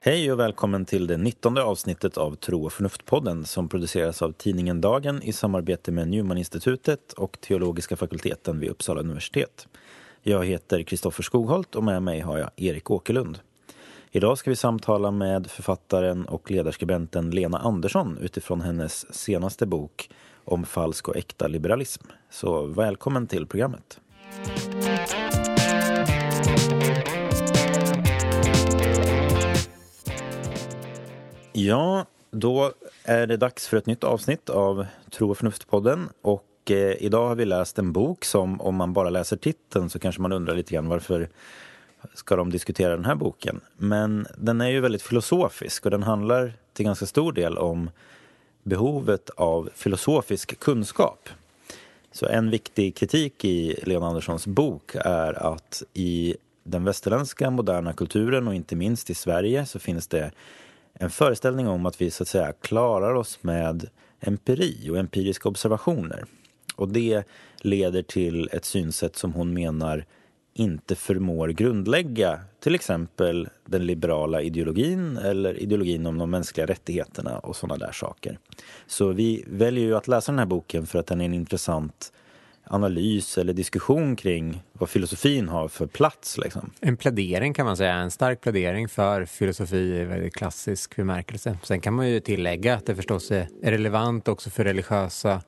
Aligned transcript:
Hej 0.00 0.32
och 0.32 0.40
välkommen 0.40 0.84
till 0.84 1.06
det 1.06 1.16
19 1.16 1.58
avsnittet 1.58 2.16
av 2.16 2.34
Tro 2.34 2.64
och 2.64 2.72
förnuft-podden 2.72 3.44
som 3.44 3.68
produceras 3.68 4.22
av 4.22 4.32
tidningen 4.32 4.80
Dagen 4.80 5.22
i 5.22 5.32
samarbete 5.32 5.92
med 5.92 6.08
Newman-institutet 6.08 7.12
och 7.12 7.40
teologiska 7.40 7.96
fakulteten 7.96 8.60
vid 8.60 8.70
Uppsala 8.70 9.00
universitet. 9.00 9.68
Jag 10.22 10.44
heter 10.44 10.82
Kristoffer 10.82 11.22
Skogholt 11.22 11.74
och 11.74 11.84
med 11.84 12.02
mig 12.02 12.20
har 12.20 12.38
jag 12.38 12.50
Erik 12.56 12.90
Åkerlund. 12.90 13.38
Idag 14.10 14.38
ska 14.38 14.50
vi 14.50 14.56
samtala 14.56 15.10
med 15.10 15.46
författaren 15.46 16.26
och 16.26 16.50
ledarskribenten 16.50 17.30
Lena 17.30 17.58
Andersson 17.58 18.18
utifrån 18.20 18.60
hennes 18.60 19.14
senaste 19.14 19.66
bok 19.66 20.10
om 20.46 20.64
falsk 20.64 21.08
och 21.08 21.16
äkta 21.16 21.46
liberalism. 21.46 22.04
Så 22.30 22.66
välkommen 22.66 23.26
till 23.26 23.46
programmet. 23.46 24.00
Ja, 31.52 32.06
då 32.30 32.72
är 33.04 33.26
det 33.26 33.36
dags 33.36 33.68
för 33.68 33.76
ett 33.76 33.86
nytt 33.86 34.04
avsnitt 34.04 34.50
av 34.50 34.86
Tro 35.10 35.30
och 35.30 35.38
förnuft-podden. 35.38 36.08
Och 36.22 36.70
eh, 36.70 37.02
idag 37.02 37.28
har 37.28 37.34
vi 37.34 37.44
läst 37.44 37.78
en 37.78 37.92
bok 37.92 38.24
som, 38.24 38.60
om 38.60 38.74
man 38.74 38.92
bara 38.92 39.10
läser 39.10 39.36
titeln 39.36 39.90
så 39.90 39.98
kanske 39.98 40.22
man 40.22 40.32
undrar 40.32 40.54
lite 40.54 40.74
grann 40.74 40.88
varför 40.88 41.28
ska 42.14 42.36
de 42.36 42.50
diskutera 42.50 42.96
den 42.96 43.04
här 43.04 43.14
boken. 43.14 43.60
Men 43.76 44.26
den 44.36 44.60
är 44.60 44.68
ju 44.68 44.80
väldigt 44.80 45.02
filosofisk 45.02 45.84
och 45.84 45.90
den 45.90 46.02
handlar 46.02 46.52
till 46.72 46.84
ganska 46.84 47.06
stor 47.06 47.32
del 47.32 47.58
om 47.58 47.90
behovet 48.66 49.30
av 49.30 49.70
filosofisk 49.74 50.60
kunskap. 50.60 51.28
Så 52.12 52.26
en 52.26 52.50
viktig 52.50 52.96
kritik 52.96 53.44
i 53.44 53.80
Leon 53.82 54.02
Anderssons 54.02 54.46
bok 54.46 54.94
är 54.94 55.52
att 55.54 55.82
i 55.94 56.36
den 56.64 56.84
västerländska 56.84 57.50
moderna 57.50 57.92
kulturen 57.92 58.48
och 58.48 58.54
inte 58.54 58.76
minst 58.76 59.10
i 59.10 59.14
Sverige 59.14 59.66
så 59.66 59.78
finns 59.78 60.06
det 60.06 60.32
en 60.94 61.10
föreställning 61.10 61.68
om 61.68 61.86
att 61.86 62.00
vi 62.00 62.10
så 62.10 62.22
att 62.22 62.28
säga 62.28 62.52
klarar 62.52 63.14
oss 63.14 63.38
med 63.42 63.88
empiri 64.20 64.90
och 64.90 64.98
empiriska 64.98 65.48
observationer. 65.48 66.24
Och 66.76 66.88
det 66.88 67.24
leder 67.60 68.02
till 68.02 68.48
ett 68.52 68.64
synsätt 68.64 69.16
som 69.16 69.32
hon 69.32 69.54
menar 69.54 70.04
inte 70.58 70.94
förmår 70.94 71.48
grundlägga 71.48 72.40
till 72.60 72.74
exempel 72.74 73.48
den 73.66 73.86
liberala 73.86 74.42
ideologin 74.42 75.16
eller 75.16 75.62
ideologin 75.62 76.06
om 76.06 76.18
de 76.18 76.30
mänskliga 76.30 76.66
rättigheterna 76.66 77.38
och 77.38 77.56
sådana 77.56 77.86
där 77.86 77.92
saker. 77.92 78.38
Så 78.86 79.12
vi 79.12 79.44
väljer 79.46 79.84
ju 79.84 79.96
att 79.96 80.08
läsa 80.08 80.32
den 80.32 80.38
här 80.38 80.46
boken 80.46 80.86
för 80.86 80.98
att 80.98 81.06
den 81.06 81.20
är 81.20 81.24
en 81.24 81.34
intressant 81.34 82.12
analys 82.64 83.38
eller 83.38 83.52
diskussion 83.52 84.16
kring 84.16 84.62
vad 84.72 84.88
filosofin 84.88 85.48
har 85.48 85.68
för 85.68 85.86
plats. 85.86 86.38
Liksom. 86.38 86.70
En 86.80 86.96
plädering 86.96 87.54
kan 87.54 87.66
man 87.66 87.76
säga, 87.76 87.94
en 87.94 88.10
stark 88.10 88.40
plädering 88.40 88.88
för 88.88 89.24
filosofi 89.24 89.76
i 89.76 90.04
väldigt 90.04 90.34
klassisk 90.34 90.96
bemärkelse. 90.96 91.58
Sen 91.62 91.80
kan 91.80 91.94
man 91.94 92.08
ju 92.10 92.20
tillägga 92.20 92.74
att 92.74 92.86
det 92.86 92.96
förstås 92.96 93.30
är 93.30 93.48
relevant 93.62 94.28
också 94.28 94.50
för 94.50 94.64
religiösa 94.64 95.42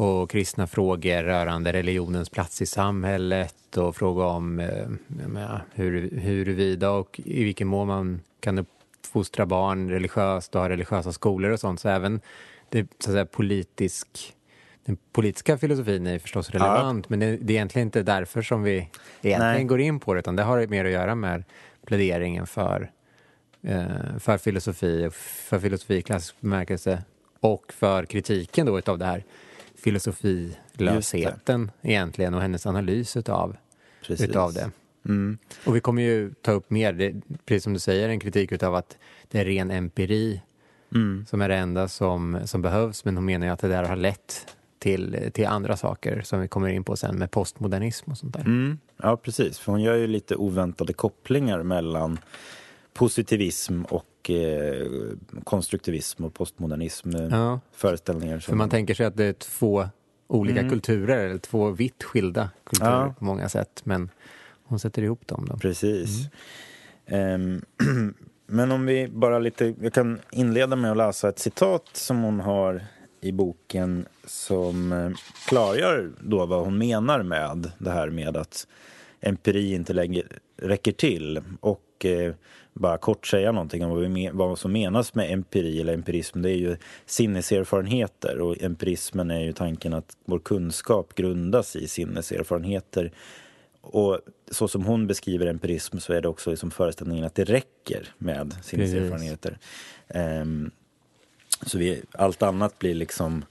och 0.00 0.30
kristna 0.30 0.66
frågor 0.66 1.22
rörande 1.22 1.72
religionens 1.72 2.28
plats 2.28 2.62
i 2.62 2.66
samhället 2.66 3.76
och 3.76 3.96
fråga 3.96 4.24
om 4.24 4.60
eh, 4.60 4.88
menar, 5.06 5.64
hur, 5.74 6.10
huruvida 6.20 6.90
och 6.90 7.20
i 7.24 7.44
vilken 7.44 7.68
mån 7.68 7.86
man 7.86 8.20
kan 8.40 8.58
uppfostra 8.58 9.46
barn 9.46 9.90
religiöst 9.90 10.54
och 10.54 10.60
ha 10.60 10.68
religiösa 10.68 11.12
skolor 11.12 11.50
och 11.50 11.60
sånt. 11.60 11.80
Så 11.80 11.88
även 11.88 12.20
det 12.68 12.86
så 12.98 13.10
att 13.10 13.14
säga, 13.14 13.26
politisk 13.26 14.34
den 14.84 14.98
politiska 15.12 15.58
filosofin 15.58 16.06
är 16.06 16.18
förstås 16.18 16.50
relevant, 16.50 17.06
ja. 17.06 17.10
men 17.10 17.20
det, 17.20 17.36
det, 17.36 17.52
är 17.52 17.56
egentligen 17.56 17.88
inte 17.88 18.02
därför 18.02 18.42
som 18.42 18.62
vi 18.62 18.88
egentligen 19.22 19.40
Nej. 19.40 19.64
går 19.64 19.80
in 19.80 20.00
på 20.00 20.14
det, 20.14 20.20
utan 20.20 20.36
det 20.36 20.42
har 20.42 20.66
mer 20.66 20.84
att 20.84 20.90
göra 20.90 21.14
med 21.14 21.44
pläderingen 21.86 22.46
för, 22.46 22.90
eh, 23.62 24.18
för 24.18 24.38
filosofi, 24.38 25.10
för 25.12 25.58
filosofi 25.58 25.96
i 25.96 26.02
klassisk 26.02 26.40
bemärkelse 26.40 27.02
och 27.40 27.72
för 27.72 28.04
kritiken 28.04 28.66
då 28.66 28.78
utav 28.78 28.98
det 28.98 29.04
här 29.06 29.24
filosofilösheten 29.82 31.70
egentligen 31.82 32.34
och 32.34 32.40
hennes 32.40 32.66
analys 32.66 33.16
utav, 33.16 33.56
utav 34.08 34.52
det. 34.52 34.70
Mm. 35.08 35.38
Och 35.64 35.76
vi 35.76 35.80
kommer 35.80 36.02
ju 36.02 36.32
ta 36.42 36.52
upp 36.52 36.70
mer, 36.70 36.92
det, 36.92 37.14
precis 37.44 37.64
som 37.64 37.72
du 37.72 37.78
säger, 37.78 38.08
en 38.08 38.20
kritik 38.20 38.52
utav 38.52 38.74
att 38.74 38.98
det 39.28 39.40
är 39.40 39.44
ren 39.44 39.70
empiri 39.70 40.42
mm. 40.94 41.26
som 41.28 41.40
är 41.40 41.48
det 41.48 41.56
enda 41.56 41.88
som, 41.88 42.38
som 42.44 42.62
behövs, 42.62 43.04
men 43.04 43.16
hon 43.16 43.24
menar 43.24 43.46
ju 43.46 43.52
att 43.52 43.60
det 43.60 43.68
där 43.68 43.84
har 43.84 43.96
lett 43.96 44.56
till, 44.78 45.30
till 45.32 45.46
andra 45.46 45.76
saker 45.76 46.22
som 46.22 46.40
vi 46.40 46.48
kommer 46.48 46.68
in 46.68 46.84
på 46.84 46.96
sen 46.96 47.18
med 47.18 47.30
postmodernism 47.30 48.10
och 48.10 48.18
sånt 48.18 48.34
där. 48.34 48.40
Mm. 48.40 48.78
Ja, 48.96 49.16
precis. 49.16 49.58
För 49.58 49.72
hon 49.72 49.82
gör 49.82 49.96
ju 49.96 50.06
lite 50.06 50.36
oväntade 50.36 50.92
kopplingar 50.92 51.62
mellan 51.62 52.18
positivism 52.92 53.82
och 53.84 54.06
eh, 54.28 54.86
konstruktivism 55.44 56.24
och 56.24 56.34
postmodernism. 56.34 57.16
Eh, 57.16 57.28
ja. 57.30 57.60
Föreställningar. 57.72 58.40
Som... 58.40 58.52
För 58.52 58.56
man 58.56 58.70
tänker 58.70 58.94
sig 58.94 59.06
att 59.06 59.16
det 59.16 59.24
är 59.24 59.32
två 59.32 59.88
olika 60.26 60.60
mm. 60.60 60.70
kulturer, 60.70 61.26
eller 61.26 61.38
två 61.38 61.70
vitt 61.70 62.02
skilda 62.02 62.50
kulturer 62.64 62.90
ja. 62.90 63.14
på 63.18 63.24
många 63.24 63.48
sätt. 63.48 63.80
Men 63.84 64.10
hon 64.64 64.78
sätter 64.78 65.02
ihop 65.02 65.26
dem. 65.26 65.46
Då. 65.50 65.56
Precis. 65.56 66.28
Mm. 67.06 67.64
Um, 67.80 68.14
men 68.46 68.72
om 68.72 68.86
vi 68.86 69.08
bara 69.08 69.38
lite, 69.38 69.74
jag 69.80 69.92
kan 69.92 70.20
inleda 70.30 70.76
med 70.76 70.90
att 70.90 70.96
läsa 70.96 71.28
ett 71.28 71.38
citat 71.38 71.90
som 71.92 72.22
hon 72.22 72.40
har 72.40 72.82
i 73.20 73.32
boken 73.32 74.06
som 74.24 74.92
eh, 74.92 75.10
klargör 75.48 76.12
då 76.20 76.46
vad 76.46 76.64
hon 76.64 76.78
menar 76.78 77.22
med 77.22 77.70
det 77.78 77.90
här 77.90 78.10
med 78.10 78.36
att 78.36 78.66
empiri 79.20 79.74
inte 79.74 79.92
längre 79.92 80.22
räcker 80.56 80.92
till. 80.92 81.40
Och 81.60 82.04
eh, 82.04 82.34
bara 82.72 82.98
kort 82.98 83.26
säga 83.26 83.52
någonting 83.52 83.84
om 83.84 83.90
vad, 83.90 84.00
vi, 84.00 84.30
vad 84.32 84.58
som 84.58 84.72
menas 84.72 85.14
med 85.14 85.32
empiri 85.32 85.80
eller 85.80 85.94
empirism. 85.94 86.42
Det 86.42 86.50
är 86.50 86.56
ju 86.56 86.76
sinneserfarenheter 87.06 88.40
och 88.40 88.62
empirismen 88.62 89.30
är 89.30 89.40
ju 89.40 89.52
tanken 89.52 89.94
att 89.94 90.16
vår 90.24 90.38
kunskap 90.38 91.14
grundas 91.14 91.76
i 91.76 91.88
sinneserfarenheter. 91.88 93.12
Och 93.80 94.20
så 94.50 94.68
som 94.68 94.84
hon 94.84 95.06
beskriver 95.06 95.46
empirism 95.46 95.98
så 95.98 96.12
är 96.12 96.20
det 96.20 96.28
också 96.28 96.50
liksom 96.50 96.70
föreställningen 96.70 97.24
att 97.24 97.34
det 97.34 97.44
räcker 97.44 98.08
med 98.18 98.54
sinneserfarenheter. 98.62 99.58
Um, 100.14 100.70
så 101.66 101.78
vi, 101.78 102.02
allt 102.12 102.42
annat 102.42 102.78
blir 102.78 102.94
liksom 102.94 103.44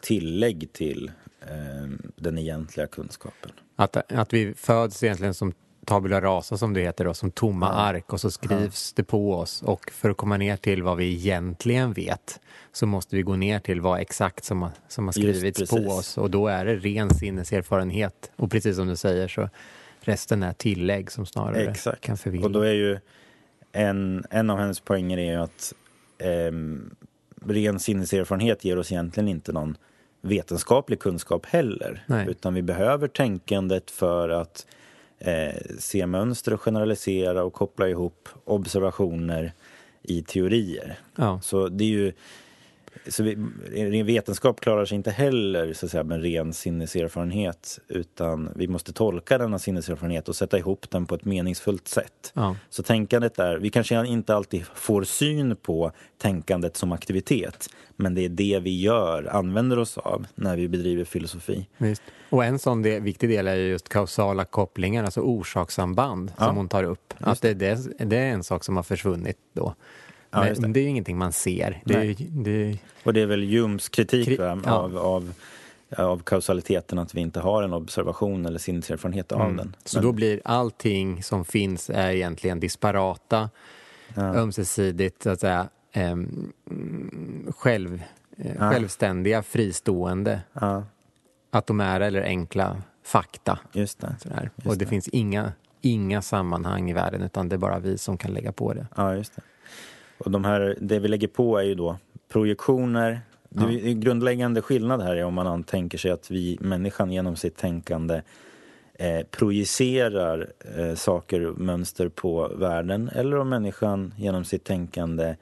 tillägg 0.00 0.72
till 0.72 1.10
eh, 1.40 1.88
den 2.16 2.38
egentliga 2.38 2.86
kunskapen. 2.86 3.50
Att, 3.76 4.12
att 4.12 4.32
vi 4.32 4.54
föds 4.54 5.02
egentligen 5.02 5.34
som 5.34 5.52
tabula 5.86 6.20
rasa 6.20 6.56
som 6.56 6.74
det 6.74 6.80
heter 6.80 7.04
då, 7.04 7.14
som 7.14 7.30
tomma 7.30 7.66
ja. 7.66 7.72
ark 7.72 8.12
och 8.12 8.20
så 8.20 8.30
skrivs 8.30 8.92
ja. 8.92 9.02
det 9.02 9.04
på 9.04 9.34
oss 9.34 9.62
och 9.62 9.90
för 9.90 10.10
att 10.10 10.16
komma 10.16 10.36
ner 10.36 10.56
till 10.56 10.82
vad 10.82 10.96
vi 10.96 11.12
egentligen 11.12 11.92
vet 11.92 12.40
så 12.72 12.86
måste 12.86 13.16
vi 13.16 13.22
gå 13.22 13.36
ner 13.36 13.58
till 13.58 13.80
vad 13.80 14.00
exakt 14.00 14.44
som 14.44 14.62
har, 14.62 14.70
som 14.88 15.04
har 15.04 15.12
skrivits 15.12 15.70
på 15.70 15.76
oss 15.76 16.18
och 16.18 16.30
då 16.30 16.48
är 16.48 16.64
det 16.64 16.76
ren 16.76 17.10
sinneserfarenhet 17.14 18.30
och 18.36 18.50
precis 18.50 18.76
som 18.76 18.88
du 18.88 18.96
säger 18.96 19.28
så 19.28 19.48
resten 20.00 20.42
är 20.42 20.52
tillägg 20.52 21.10
som 21.10 21.26
snarare 21.26 21.64
exakt. 21.64 22.00
kan 22.00 22.16
förvilla. 22.16 22.44
Och 22.44 22.50
då 22.50 22.60
är 22.60 22.72
ju 22.72 22.98
en, 23.72 24.24
en 24.30 24.50
av 24.50 24.58
hennes 24.58 24.80
poänger 24.80 25.18
är 25.18 25.32
ju 25.32 25.36
att 25.36 25.74
eh, 26.18 26.52
ren 27.52 27.80
sinneserfarenhet 27.80 28.64
ger 28.64 28.78
oss 28.78 28.92
egentligen 28.92 29.28
inte 29.28 29.52
någon 29.52 29.76
vetenskaplig 30.20 31.00
kunskap 31.00 31.46
heller. 31.46 32.04
Nej. 32.06 32.26
Utan 32.28 32.54
vi 32.54 32.62
behöver 32.62 33.08
tänkandet 33.08 33.90
för 33.90 34.28
att 34.28 34.66
eh, 35.24 35.54
se 35.78 36.06
mönster 36.06 36.54
och 36.54 36.60
generalisera 36.60 37.44
och 37.44 37.52
koppla 37.52 37.88
ihop 37.88 38.28
observationer 38.44 39.52
i 40.02 40.22
teorier. 40.22 40.98
Ja. 41.16 41.40
Så 41.42 41.68
det 41.68 41.84
är 41.84 41.88
ju 41.88 42.12
så 43.08 43.22
vi, 43.22 44.02
vetenskap 44.02 44.60
klarar 44.60 44.84
sig 44.84 44.96
inte 44.96 45.10
heller 45.10 45.72
så 45.72 45.86
att 45.86 45.92
säga, 45.92 46.04
med 46.04 46.22
ren 46.22 46.52
sinneserfarenhet 46.52 47.78
utan 47.88 48.50
vi 48.56 48.68
måste 48.68 48.92
tolka 48.92 49.38
denna 49.38 49.58
sinneserfarenhet 49.58 50.28
och 50.28 50.36
sätta 50.36 50.58
ihop 50.58 50.90
den 50.90 51.06
på 51.06 51.14
ett 51.14 51.24
meningsfullt 51.24 51.88
sätt. 51.88 52.32
Ja. 52.34 52.56
Så 52.70 52.82
tänkandet 52.82 53.38
är, 53.38 53.56
vi 53.56 53.70
kanske 53.70 54.06
inte 54.06 54.34
alltid 54.34 54.66
får 54.74 55.02
syn 55.02 55.56
på 55.56 55.92
tänkandet 56.18 56.76
som 56.76 56.92
aktivitet 56.92 57.68
men 57.96 58.14
det 58.14 58.24
är 58.24 58.28
det 58.28 58.60
vi 58.62 58.80
gör, 58.80 59.28
använder 59.32 59.78
oss 59.78 59.98
av 59.98 60.26
när 60.34 60.56
vi 60.56 60.68
bedriver 60.68 61.04
filosofi. 61.04 61.68
Visst. 61.78 62.02
Och 62.30 62.44
en 62.44 62.58
sån 62.58 62.82
del, 62.82 63.02
viktig 63.02 63.28
del 63.28 63.48
är 63.48 63.56
just 63.56 63.88
kausala 63.88 64.44
kopplingar, 64.44 65.04
alltså 65.04 65.20
orsakssamband 65.20 66.32
ja. 66.38 66.46
som 66.46 66.56
hon 66.56 66.68
tar 66.68 66.84
upp. 66.84 67.14
Att 67.18 67.42
det, 67.42 67.54
det, 67.54 67.78
det 67.98 68.16
är 68.16 68.30
en 68.30 68.44
sak 68.44 68.64
som 68.64 68.76
har 68.76 68.82
försvunnit 68.82 69.38
då. 69.52 69.74
Ja, 70.32 70.40
Men 70.40 70.62
det. 70.62 70.68
det. 70.68 70.80
är 70.80 70.82
ju 70.82 70.88
ingenting 70.88 71.18
man 71.18 71.32
ser. 71.32 71.82
Det 71.84 71.94
är, 71.94 72.16
det... 72.18 72.78
Och 73.04 73.12
det 73.12 73.20
är 73.20 73.26
väl 73.26 73.44
Jums 73.44 73.88
kritik 73.88 74.26
Kri 74.26 74.36
va, 74.36 74.60
ja. 74.64 74.72
av, 74.72 74.98
av, 74.98 75.32
av 75.96 76.22
kausaliteten, 76.22 76.98
att 76.98 77.14
vi 77.14 77.20
inte 77.20 77.40
har 77.40 77.62
en 77.62 77.72
observation 77.72 78.46
eller 78.46 78.58
sinneserfarenhet 78.58 79.32
av 79.32 79.40
mm. 79.40 79.56
den. 79.56 79.76
Så 79.84 79.98
Men... 79.98 80.04
då 80.04 80.12
blir 80.12 80.40
allting 80.44 81.22
som 81.22 81.44
finns 81.44 81.90
är 81.90 82.10
egentligen 82.10 82.60
disparata, 82.60 83.50
ja. 84.14 84.22
ömsesidigt, 84.22 85.22
så 85.22 85.30
att 85.30 85.40
säga, 85.40 85.68
eh, 85.92 86.16
själv, 87.56 88.02
eh, 88.36 88.70
självständiga, 88.70 89.42
fristående. 89.42 90.40
atomära 91.50 92.06
eller 92.06 92.22
enkla 92.22 92.82
fakta. 93.04 93.58
Just 93.72 94.00
det. 94.00 94.14
Sådär. 94.22 94.50
Just 94.56 94.66
och 94.66 94.72
det, 94.72 94.84
det. 94.84 94.88
finns 94.88 95.08
inga, 95.08 95.52
inga 95.80 96.22
sammanhang 96.22 96.90
i 96.90 96.92
världen 96.92 97.22
utan 97.22 97.48
det 97.48 97.56
är 97.56 97.58
bara 97.58 97.78
vi 97.78 97.98
som 97.98 98.18
kan 98.18 98.30
lägga 98.30 98.52
på 98.52 98.72
det. 98.72 98.86
Ja, 98.96 99.14
just 99.14 99.36
det. 99.36 99.42
Och 100.18 100.30
de 100.30 100.44
här, 100.44 100.76
det 100.80 100.98
vi 100.98 101.08
lägger 101.08 101.28
på 101.28 101.58
är 101.58 101.62
ju 101.62 101.74
då 101.74 101.96
projektioner. 102.28 103.20
Det 103.48 103.64
är 103.64 103.86
en 103.86 104.00
grundläggande 104.00 104.62
skillnad 104.62 105.02
här 105.02 105.16
är 105.16 105.24
om 105.24 105.34
man 105.34 105.64
tänker 105.64 105.98
sig 105.98 106.10
att 106.10 106.30
vi, 106.30 106.58
människan 106.60 107.12
genom 107.12 107.36
sitt 107.36 107.56
tänkande 107.56 108.22
eh, 108.94 109.26
projicerar 109.30 110.52
eh, 110.76 110.94
saker 110.94 111.46
och 111.46 111.58
mönster 111.58 112.08
på 112.08 112.48
världen 112.48 113.10
eller 113.14 113.38
om 113.38 113.48
människan 113.48 114.14
genom 114.16 114.44
sitt 114.44 114.64
tänkande 114.64 115.36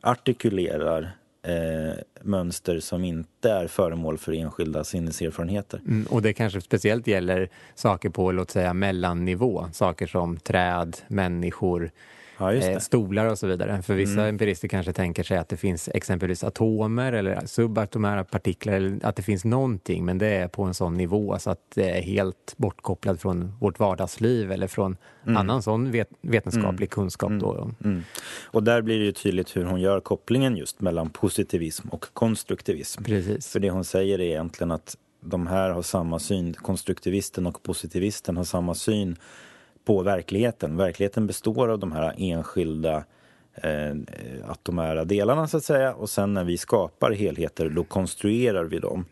artikulerar 0.00 1.10
eh, 1.42 1.94
mönster 2.22 2.80
som 2.80 3.04
inte 3.04 3.50
är 3.50 3.66
föremål 3.66 4.18
för 4.18 4.32
enskilda 4.32 4.84
sinneserfarenheter. 4.84 5.80
Mm, 5.86 6.06
och 6.06 6.22
det 6.22 6.32
kanske 6.32 6.60
speciellt 6.60 7.06
gäller 7.06 7.48
saker 7.74 8.08
på, 8.08 8.32
låt 8.32 8.50
säga, 8.50 8.74
mellannivå. 8.74 9.66
Saker 9.72 10.06
som 10.06 10.36
träd, 10.36 10.96
människor, 11.08 11.90
Ja, 12.38 12.52
eh, 12.52 12.78
stolar 12.78 13.26
och 13.26 13.38
så 13.38 13.46
vidare. 13.46 13.82
För 13.82 13.94
vissa 13.94 14.12
Mm. 14.12 14.26
empirister 14.26 14.68
kanske 14.68 14.92
tänker 14.92 15.22
sig 15.22 15.38
att 15.38 15.48
det 15.48 15.56
finns 15.56 15.88
exempelvis 15.94 16.44
atomer 16.44 17.12
eller 17.12 17.46
subatomära 17.46 18.24
partiklar, 18.24 18.72
eller 18.72 18.98
att 19.02 19.16
det 19.16 19.22
finns 19.22 19.44
någonting, 19.44 20.04
men 20.04 20.18
det 20.18 20.26
är 20.26 20.48
på 20.48 20.62
en 20.62 20.74
sån 20.74 20.94
nivå 20.94 21.38
så 21.38 21.50
att 21.50 21.60
det 21.74 21.98
är 21.98 22.02
helt 22.02 22.54
bortkopplat 22.56 23.20
från 23.22 23.52
vårt 23.60 23.78
vardagsliv 23.78 24.52
eller 24.52 24.66
från 24.66 24.96
annan 25.26 25.62
sån 25.62 25.90
vet 25.90 26.08
vetenskaplig 26.20 26.90
kunskap. 26.90 27.32
Då. 27.40 27.70
Mm. 27.84 28.02
Och 28.44 28.62
där 28.62 28.82
blir 28.82 28.98
det 28.98 29.04
ju 29.04 29.12
tydligt 29.12 29.56
hur 29.56 29.64
hon 29.64 29.80
gör 29.80 30.00
kopplingen 30.00 30.56
just 30.56 30.80
mellan 30.80 31.10
positivism 31.10 31.88
och 31.88 32.06
konstruktivism. 32.12 33.04
Precis. 33.04 33.48
För 33.48 33.60
det 33.60 33.70
hon 33.70 33.84
säger 33.84 34.20
är 34.20 34.24
egentligen 34.24 34.70
att 34.70 34.96
de 35.20 35.46
här 35.46 35.70
har 35.70 35.82
samma 35.82 36.18
syn, 36.18 36.54
konstruktivisten 36.54 37.46
och 37.46 37.62
positivisten 37.62 38.36
har 38.36 38.44
samma 38.44 38.74
syn 38.74 39.16
på 39.84 40.02
verkligheten. 40.02 40.76
Verkligheten 40.76 41.26
består 41.26 41.68
av 41.68 41.78
de 41.78 41.92
här 41.92 42.14
enskilda 42.18 43.04
eh, 43.54 43.94
atomära 44.48 45.04
delarna 45.04 45.48
så 45.48 45.56
att 45.56 45.64
säga 45.64 45.94
och 45.94 46.10
sen 46.10 46.34
när 46.34 46.44
vi 46.44 46.58
skapar 46.58 47.10
helheter 47.10 47.68
då 47.68 47.84
konstruerar 47.84 48.64
vi 48.64 48.78
dem. 48.78 49.04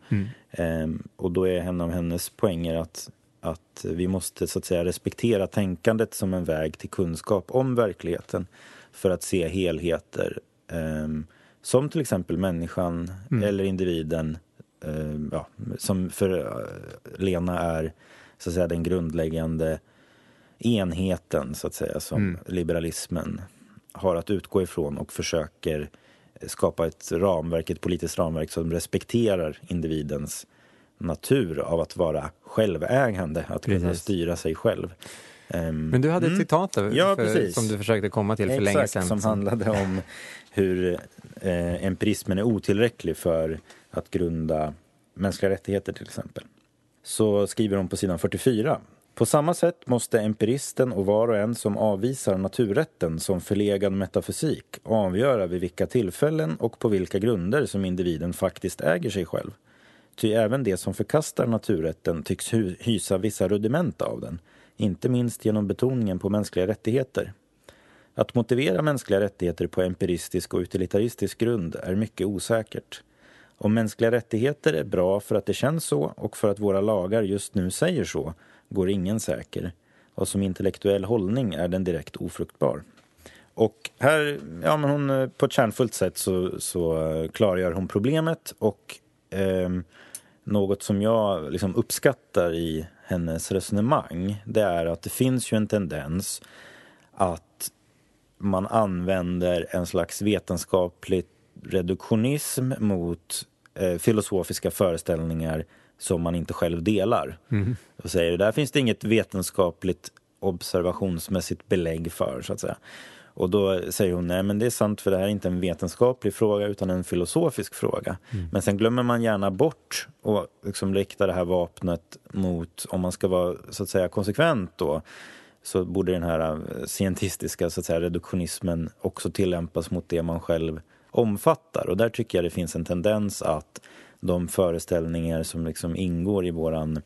Eh, 0.51 0.87
och 1.15 1.31
då 1.31 1.47
är 1.47 1.59
en 1.59 1.81
av 1.81 1.91
hennes 1.91 2.29
poänger 2.29 2.75
att, 2.75 3.09
att 3.41 3.85
vi 3.89 4.07
måste 4.07 4.47
så 4.47 4.59
att 4.59 4.65
säga 4.65 4.85
respektera 4.85 5.47
tänkandet 5.47 6.13
som 6.13 6.33
en 6.33 6.43
väg 6.43 6.77
till 6.77 6.89
kunskap 6.89 7.45
om 7.47 7.75
verkligheten 7.75 8.47
för 8.91 9.09
att 9.09 9.23
se 9.23 9.47
helheter 9.47 10.39
eh, 10.71 11.07
som 11.61 11.89
till 11.89 12.01
exempel 12.01 12.37
människan 12.37 13.11
eller 13.43 13.63
individen 13.63 14.37
eh, 14.85 15.19
ja, 15.31 15.47
som 15.77 16.09
för 16.09 16.39
eh, 16.39 17.19
Lena 17.19 17.59
är 17.59 17.93
så 18.37 18.49
att 18.49 18.53
säga 18.53 18.67
den 18.67 18.83
grundläggande 18.83 19.79
enheten 20.65 21.55
så 21.55 21.67
att 21.67 21.73
säga 21.73 21.99
som 21.99 22.37
liberalismen 22.45 23.41
har 23.91 24.15
att 24.15 24.29
utgå 24.29 24.61
ifrån 24.61 24.97
och 24.97 25.13
försöker 25.13 25.89
skapa 26.47 26.87
ett 26.87 27.11
ramverk, 27.11 27.69
ett 27.69 27.81
politiskt 27.81 28.17
ramverk 28.17 28.51
som 28.51 28.71
respekterar 28.71 29.57
individens 29.67 30.47
natur 30.97 31.59
av 31.59 31.79
att 31.81 31.97
vara 31.97 32.29
självägande, 32.45 33.45
att 33.47 33.65
kunna 33.65 33.79
Precis. 33.79 34.01
styra 34.03 34.35
sig 34.35 34.55
själv. 34.55 34.93
Ehm, 35.47 35.89
Men 35.89 36.01
du 36.01 36.09
hade 36.09 36.27
ett 36.27 36.37
citat 36.37 36.71
där, 36.71 36.91
Ja, 36.95 37.15
för, 37.15 37.47
som 37.51 37.67
du 37.67 37.77
försökte 37.77 38.09
komma 38.09 38.35
till 38.35 38.49
för 38.49 38.61
länge 38.61 38.81
Exakt, 38.83 39.07
sedan. 39.07 39.19
som 39.21 39.29
handlade 39.29 39.69
om 39.69 40.01
hur 40.51 40.99
eh, 41.41 41.85
empirismen 41.85 42.37
är 42.37 42.43
otillräcklig 42.43 43.17
för 43.17 43.59
att 43.91 44.11
grunda 44.11 44.73
mänskliga 45.13 45.51
rättigheter 45.51 45.93
till 45.93 46.03
exempel. 46.03 46.43
Så 47.03 47.47
skriver 47.47 47.77
hon 47.77 47.87
på 47.87 47.97
sidan 47.97 48.19
44. 48.19 48.81
På 49.15 49.25
samma 49.25 49.53
sätt 49.53 49.87
måste 49.87 50.19
empiristen 50.19 50.91
och 50.91 51.05
var 51.05 51.27
och 51.27 51.37
en 51.37 51.55
som 51.55 51.77
avvisar 51.77 52.37
naturrätten 52.37 53.19
som 53.19 53.41
förlegad 53.41 53.93
metafysik 53.93 54.65
avgöra 54.83 55.45
vid 55.45 55.61
vilka 55.61 55.87
tillfällen 55.87 56.55
och 56.55 56.79
på 56.79 56.87
vilka 56.87 57.19
grunder 57.19 57.65
som 57.65 57.85
individen 57.85 58.33
faktiskt 58.33 58.81
äger 58.81 59.09
sig 59.09 59.25
själv. 59.25 59.51
Ty 60.15 60.33
även 60.33 60.63
de 60.63 60.77
som 60.77 60.93
förkastar 60.93 61.47
naturrätten 61.47 62.23
tycks 62.23 62.53
hysa 62.79 63.17
vissa 63.17 63.47
rudiment 63.47 64.01
av 64.01 64.21
den, 64.21 64.39
inte 64.77 65.09
minst 65.09 65.45
genom 65.45 65.67
betoningen 65.67 66.19
på 66.19 66.29
mänskliga 66.29 66.67
rättigheter. 66.67 67.33
Att 68.15 68.35
motivera 68.35 68.81
mänskliga 68.81 69.19
rättigheter 69.19 69.67
på 69.67 69.81
empiristisk 69.81 70.53
och 70.53 70.59
utilitaristisk 70.59 71.37
grund 71.37 71.75
är 71.83 71.95
mycket 71.95 72.27
osäkert. 72.27 73.03
Om 73.57 73.73
mänskliga 73.73 74.11
rättigheter 74.11 74.73
är 74.73 74.83
bra 74.83 75.19
för 75.19 75.35
att 75.35 75.45
det 75.45 75.53
känns 75.53 75.85
så 75.85 76.13
och 76.17 76.37
för 76.37 76.49
att 76.49 76.59
våra 76.59 76.81
lagar 76.81 77.23
just 77.23 77.55
nu 77.55 77.71
säger 77.71 78.03
så 78.03 78.33
går 78.73 78.89
ingen 78.89 79.19
säker. 79.19 79.71
Och 80.15 80.27
som 80.27 80.43
intellektuell 80.43 81.03
hållning 81.03 81.53
är 81.53 81.67
den 81.67 81.83
direkt 81.83 82.15
ofruktbar. 82.15 82.83
Och 83.53 83.91
här, 83.99 84.39
ja 84.63 84.77
men 84.77 84.89
hon, 84.89 85.09
eh, 85.09 85.29
på 85.29 85.45
ett 85.45 85.51
kärnfullt 85.51 85.93
sätt 85.93 86.17
så, 86.17 86.59
så 86.59 87.09
eh, 87.09 87.29
klargör 87.29 87.71
hon 87.71 87.87
problemet 87.87 88.53
och 88.59 88.99
eh, 89.29 89.69
något 90.43 90.83
som 90.83 91.01
jag 91.01 91.51
liksom 91.51 91.75
uppskattar 91.75 92.53
i 92.53 92.87
hennes 93.05 93.51
resonemang 93.51 94.43
det 94.45 94.61
är 94.61 94.85
att 94.85 95.01
det 95.01 95.09
finns 95.09 95.51
ju 95.53 95.57
en 95.57 95.67
tendens 95.67 96.41
att 97.13 97.71
man 98.37 98.67
använder 98.67 99.67
en 99.69 99.85
slags 99.85 100.21
vetenskaplig 100.21 101.25
reduktionism 101.63 102.71
mot 102.79 103.47
eh, 103.73 103.97
filosofiska 103.97 104.71
föreställningar 104.71 105.65
som 106.03 106.21
man 106.21 106.35
inte 106.35 106.53
själv 106.53 106.83
delar. 106.83 107.37
Och 108.03 108.11
säger 108.11 108.37
där 108.37 108.51
finns 108.51 108.71
det 108.71 108.79
inget 108.79 109.03
vetenskapligt 109.03 110.11
observationsmässigt 110.39 111.69
belägg 111.69 112.11
för, 112.11 112.41
så 112.41 112.53
att 112.53 112.59
säga. 112.59 112.77
Och 113.35 113.49
då 113.49 113.91
säger 113.91 114.13
hon, 114.13 114.27
nej 114.27 114.43
men 114.43 114.59
det 114.59 114.65
är 114.65 114.69
sant 114.69 115.01
för 115.01 115.11
det 115.11 115.17
här 115.17 115.23
är 115.23 115.29
inte 115.29 115.47
en 115.47 115.59
vetenskaplig 115.59 116.33
fråga 116.33 116.67
utan 116.67 116.89
en 116.89 117.03
filosofisk 117.03 117.75
fråga. 117.75 118.17
Men 118.51 118.61
sen 118.61 118.77
glömmer 118.77 119.03
man 119.03 119.21
gärna 119.21 119.51
bort 119.51 120.07
och 120.21 120.47
liksom 120.65 120.95
rikta 120.95 121.27
det 121.27 121.33
här 121.33 121.45
vapnet 121.45 122.17
mot, 122.31 122.85
om 122.89 123.01
man 123.01 123.11
ska 123.11 123.27
vara 123.27 123.55
så 123.69 123.83
att 123.83 123.89
säga 123.89 124.07
konsekvent 124.07 124.71
då, 124.77 125.01
så 125.63 125.85
borde 125.85 126.11
den 126.11 126.23
här 126.23 126.51
eh, 126.51 126.85
scientistiska 126.85 127.69
så 127.69 127.79
att 127.79 127.85
säga, 127.85 128.01
reduktionismen 128.01 128.89
också 129.01 129.31
tillämpas 129.31 129.91
mot 129.91 130.09
det 130.09 130.23
man 130.23 130.39
själv 130.39 130.81
omfattar. 131.11 131.89
Och 131.89 131.97
där 131.97 132.09
tycker 132.09 132.37
jag 132.37 132.45
det 132.45 132.49
finns 132.49 132.75
en 132.75 132.85
tendens 132.85 133.41
att 133.41 133.81
de 134.23 134.47
föreställningar 134.47 135.43
som 135.43 135.65
liksom 135.65 135.95
ingår 135.95 136.45
i 136.45 136.51
våran 136.51 137.01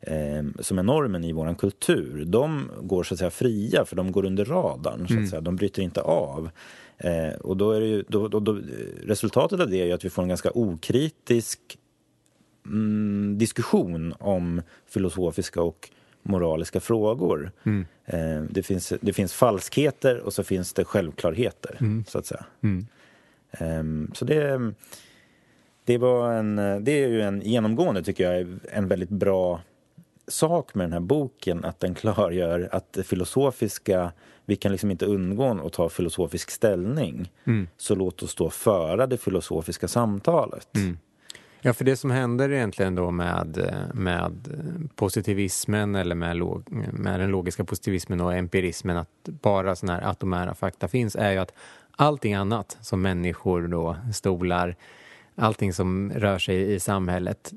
eh, 0.00 0.44
som 0.60 0.78
är 0.78 0.82
normen 0.82 1.24
i 1.24 1.32
våran 1.32 1.54
kultur, 1.54 2.24
de 2.24 2.70
går 2.82 3.02
så 3.02 3.14
att 3.14 3.18
säga 3.18 3.30
fria 3.30 3.84
för 3.84 3.96
de 3.96 4.12
går 4.12 4.24
under 4.24 4.44
radarn, 4.44 5.08
så 5.08 5.20
att 5.20 5.28
säga. 5.28 5.40
de 5.40 5.56
bryter 5.56 5.82
inte 5.82 6.00
av. 6.00 6.50
Eh, 6.98 7.34
och 7.40 7.56
då 7.56 7.72
är 7.72 7.80
ju, 7.80 8.04
då, 8.08 8.28
då, 8.28 8.40
då, 8.40 8.60
resultatet 9.06 9.60
av 9.60 9.70
det 9.70 9.80
är 9.80 9.86
ju 9.86 9.92
att 9.92 10.04
vi 10.04 10.10
får 10.10 10.22
en 10.22 10.28
ganska 10.28 10.50
okritisk 10.54 11.60
mm, 12.66 13.38
diskussion 13.38 14.14
om 14.18 14.62
filosofiska 14.86 15.62
och 15.62 15.90
moraliska 16.22 16.80
frågor. 16.80 17.52
Eh, 18.04 18.42
det, 18.50 18.62
finns, 18.62 18.92
det 19.00 19.12
finns 19.12 19.32
falskheter 19.32 20.18
och 20.18 20.32
så 20.32 20.42
finns 20.42 20.72
det 20.72 20.84
självklarheter, 20.84 21.76
så 22.08 22.18
att 22.18 22.26
säga. 22.26 22.44
Ehm, 23.52 24.10
så 24.14 24.24
det, 24.24 24.72
det, 25.90 25.98
var 25.98 26.32
en, 26.32 26.56
det 26.84 26.92
är 26.92 27.08
ju 27.08 27.22
en 27.22 27.40
genomgående, 27.40 28.02
tycker 28.02 28.32
jag, 28.32 28.58
en 28.72 28.88
väldigt 28.88 29.10
bra 29.10 29.60
sak 30.28 30.74
med 30.74 30.84
den 30.84 30.92
här 30.92 31.00
boken, 31.00 31.64
att 31.64 31.80
den 31.80 31.94
klargör 31.94 32.68
att 32.72 32.92
det 32.92 33.02
filosofiska, 33.02 34.12
vi 34.44 34.56
kan 34.56 34.72
liksom 34.72 34.90
inte 34.90 35.06
undgå 35.06 35.66
att 35.66 35.72
ta 35.72 35.88
filosofisk 35.88 36.50
ställning. 36.50 37.32
Så 37.76 37.94
låt 37.94 38.22
oss 38.22 38.34
då 38.34 38.50
föra 38.50 39.06
det 39.06 39.16
filosofiska 39.16 39.88
samtalet. 39.88 40.68
Ja, 41.60 41.72
för 41.72 41.84
det 41.84 41.96
som 41.96 42.10
händer 42.10 42.52
egentligen 42.52 42.94
då 42.94 43.10
med, 43.10 43.74
med 43.94 44.48
positivismen 44.94 45.94
eller 45.94 46.14
med, 46.14 46.36
log, 46.36 46.72
med 46.92 47.20
den 47.20 47.30
logiska 47.30 47.64
positivismen 47.64 48.20
och 48.20 48.34
empirismen, 48.34 48.96
att 48.96 49.08
bara 49.24 49.76
sådana 49.76 50.00
här 50.00 50.10
atomära 50.10 50.54
fakta 50.54 50.88
finns, 50.88 51.16
är 51.16 51.32
ju 51.32 51.38
att 51.38 51.52
allting 51.96 52.34
annat 52.34 52.78
som 52.80 53.02
människor 53.02 53.68
då, 53.68 53.96
stolar, 54.14 54.76
allting 55.40 55.72
som 55.72 56.12
rör 56.12 56.38
sig 56.38 56.74
i 56.74 56.80
samhället, 56.80 57.52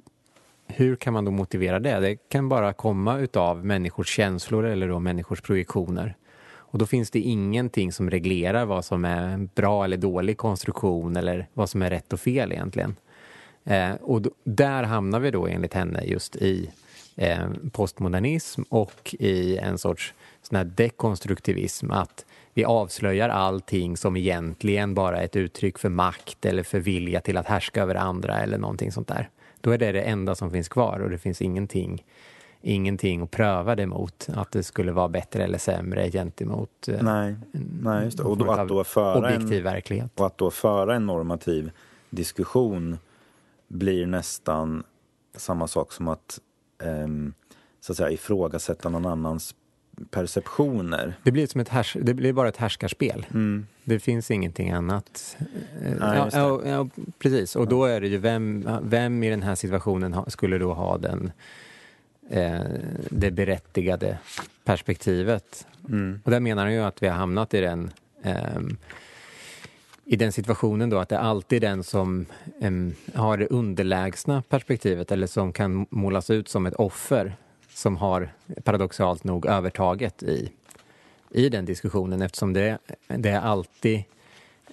hur 0.68 0.96
kan 0.96 1.14
man 1.14 1.26
då 1.26 1.32
motivera 1.32 1.80
det? 1.80 2.00
Det 2.00 2.16
kan 2.16 2.50
bara 2.50 2.74
komma 2.74 3.18
utav 3.18 3.66
människors 3.66 4.08
känslor 4.08 4.66
eller 4.66 4.88
då 4.88 5.00
människors 5.00 5.42
projektioner. 5.42 6.16
Och 6.74 6.80
då 6.80 6.86
finns 6.86 7.12
det 7.12 7.20
ingenting 7.20 7.92
som 7.92 8.10
reglerar 8.10 8.66
vad 8.66 8.86
som 8.86 9.06
är 9.06 9.22
en 9.22 9.50
bra 9.56 9.84
eller 9.84 9.98
dålig 9.98 10.38
konstruktion 10.38 11.16
eller 11.16 11.48
vad 11.54 11.70
som 11.70 11.82
är 11.82 11.90
rätt 11.90 12.14
och 12.14 12.20
fel 12.20 12.52
egentligen. 12.52 12.96
Eh, 13.64 13.94
och 13.94 14.22
då, 14.22 14.32
där 14.44 14.84
hamnar 14.84 15.20
vi 15.20 15.32
då 15.32 15.48
enligt 15.48 15.74
henne 15.74 16.04
just 16.06 16.36
i 16.36 16.70
eh, 17.16 17.48
postmodernism 17.72 18.62
och 18.70 19.16
i 19.20 19.58
en 19.58 19.78
sorts 19.78 20.14
sån 20.42 20.56
här 20.56 20.66
dekonstruktivism. 20.66 21.92
Att 21.92 22.26
vi 22.54 22.66
avslöjar 22.66 23.30
allting 23.30 23.98
som 23.98 24.18
egentligen 24.18 24.94
bara 24.94 25.18
är 25.22 25.26
ett 25.26 25.36
uttryck 25.36 25.80
för 25.80 25.90
makt 25.90 26.46
eller 26.46 26.64
för 26.64 26.80
vilja 26.80 27.22
till 27.22 27.38
att 27.38 27.46
härska 27.46 27.82
över 27.82 27.96
andra 27.96 28.40
eller 28.40 28.58
någonting 28.58 28.92
sånt 28.92 29.08
där. 29.08 29.30
Då 29.62 29.72
är 29.72 29.78
det 29.78 29.92
det 29.92 30.02
enda 30.02 30.36
som 30.36 30.52
finns 30.52 30.70
kvar 30.70 31.00
och 31.00 31.10
det 31.10 31.18
finns 31.18 31.42
ingenting, 31.42 32.06
ingenting 32.62 33.22
att 33.22 33.32
pröva 33.32 33.76
det 33.76 33.86
mot. 33.86 34.28
Att 34.34 34.52
det 34.52 34.64
skulle 34.64 34.92
vara 34.92 35.08
bättre 35.08 35.44
eller 35.44 35.58
sämre 35.58 36.12
gentemot 36.12 36.88
eh, 36.88 37.04
nej, 37.04 37.36
nej, 37.82 38.06
just 38.06 38.18
det. 38.18 38.24
Och 38.24 38.38
då, 38.38 38.52
att 38.52 38.68
då 38.68 38.84
föra 38.84 39.18
objektiv 39.18 39.58
en, 39.58 39.74
verklighet. 39.74 40.20
Och 40.20 40.26
att 40.26 40.38
då 40.38 40.52
föra 40.52 40.96
en 40.96 41.06
normativ 41.06 41.72
diskussion 42.10 42.98
blir 43.68 44.06
nästan 44.06 44.84
samma 45.36 45.68
sak 45.68 45.92
som 45.92 46.08
att, 46.08 46.40
um, 46.84 47.34
så 47.80 47.92
att 47.92 47.98
säga, 47.98 48.12
ifrågasätta 48.12 48.90
någon 48.90 49.06
annans 49.06 49.56
perceptioner. 50.10 51.14
Det 51.24 51.32
blir, 51.32 51.48
som 51.48 51.62
ett 51.62 51.70
härs 51.70 51.98
det 52.02 52.14
blir 52.14 52.34
bara 52.34 52.50
ett 52.50 52.58
härskarspel. 52.58 53.26
Mm. 53.34 53.68
Det 53.84 54.00
finns 54.00 54.32
ingenting 54.32 54.72
annat. 54.72 55.38
Ja, 56.00 56.30
ja, 56.34 56.62
ja, 56.66 56.88
precis, 57.20 57.56
och 57.56 57.68
då 57.68 57.86
är 57.86 58.02
det 58.02 58.08
ju 58.08 58.18
vem, 58.18 58.70
vem 58.84 59.24
i 59.24 59.30
den 59.30 59.44
här 59.44 59.56
situationen 59.56 60.16
skulle 60.28 60.58
då 60.58 60.74
ha 60.74 60.98
den, 60.98 61.32
eh, 62.30 62.62
det 63.10 63.32
berättigade 63.32 64.18
perspektivet. 64.64 65.68
Mm. 65.90 66.22
Och 66.24 66.32
där 66.32 66.40
menar 66.40 66.64
han 66.64 66.74
ju 66.74 66.82
att 66.82 67.04
vi 67.04 67.08
har 67.08 67.16
hamnat 67.16 67.54
i 67.54 67.62
den 67.62 67.92
eh, 68.24 68.62
i 70.06 70.16
den 70.16 70.32
situationen 70.32 70.90
då 70.90 70.98
att 70.98 71.10
det 71.10 71.16
är 71.16 71.20
alltid 71.20 71.62
den 71.62 71.84
som 71.84 72.26
um, 72.62 72.96
har 73.14 73.38
det 73.38 73.48
underlägsna 73.48 74.44
perspektivet 74.50 75.12
eller 75.12 75.28
som 75.28 75.54
kan 75.54 75.86
målas 75.90 76.30
ut 76.30 76.50
som 76.50 76.66
ett 76.66 76.76
offer 76.76 77.36
som 77.74 77.98
har 77.98 78.34
paradoxalt 78.64 79.24
nog 79.24 79.46
övertaget 79.46 80.24
i, 80.24 80.52
i 81.30 81.50
den 81.50 81.66
diskussionen 81.66 82.22
eftersom 82.22 82.54
det, 82.54 82.78
det 83.08 83.30
är 83.30 83.40
alltid 83.40 84.04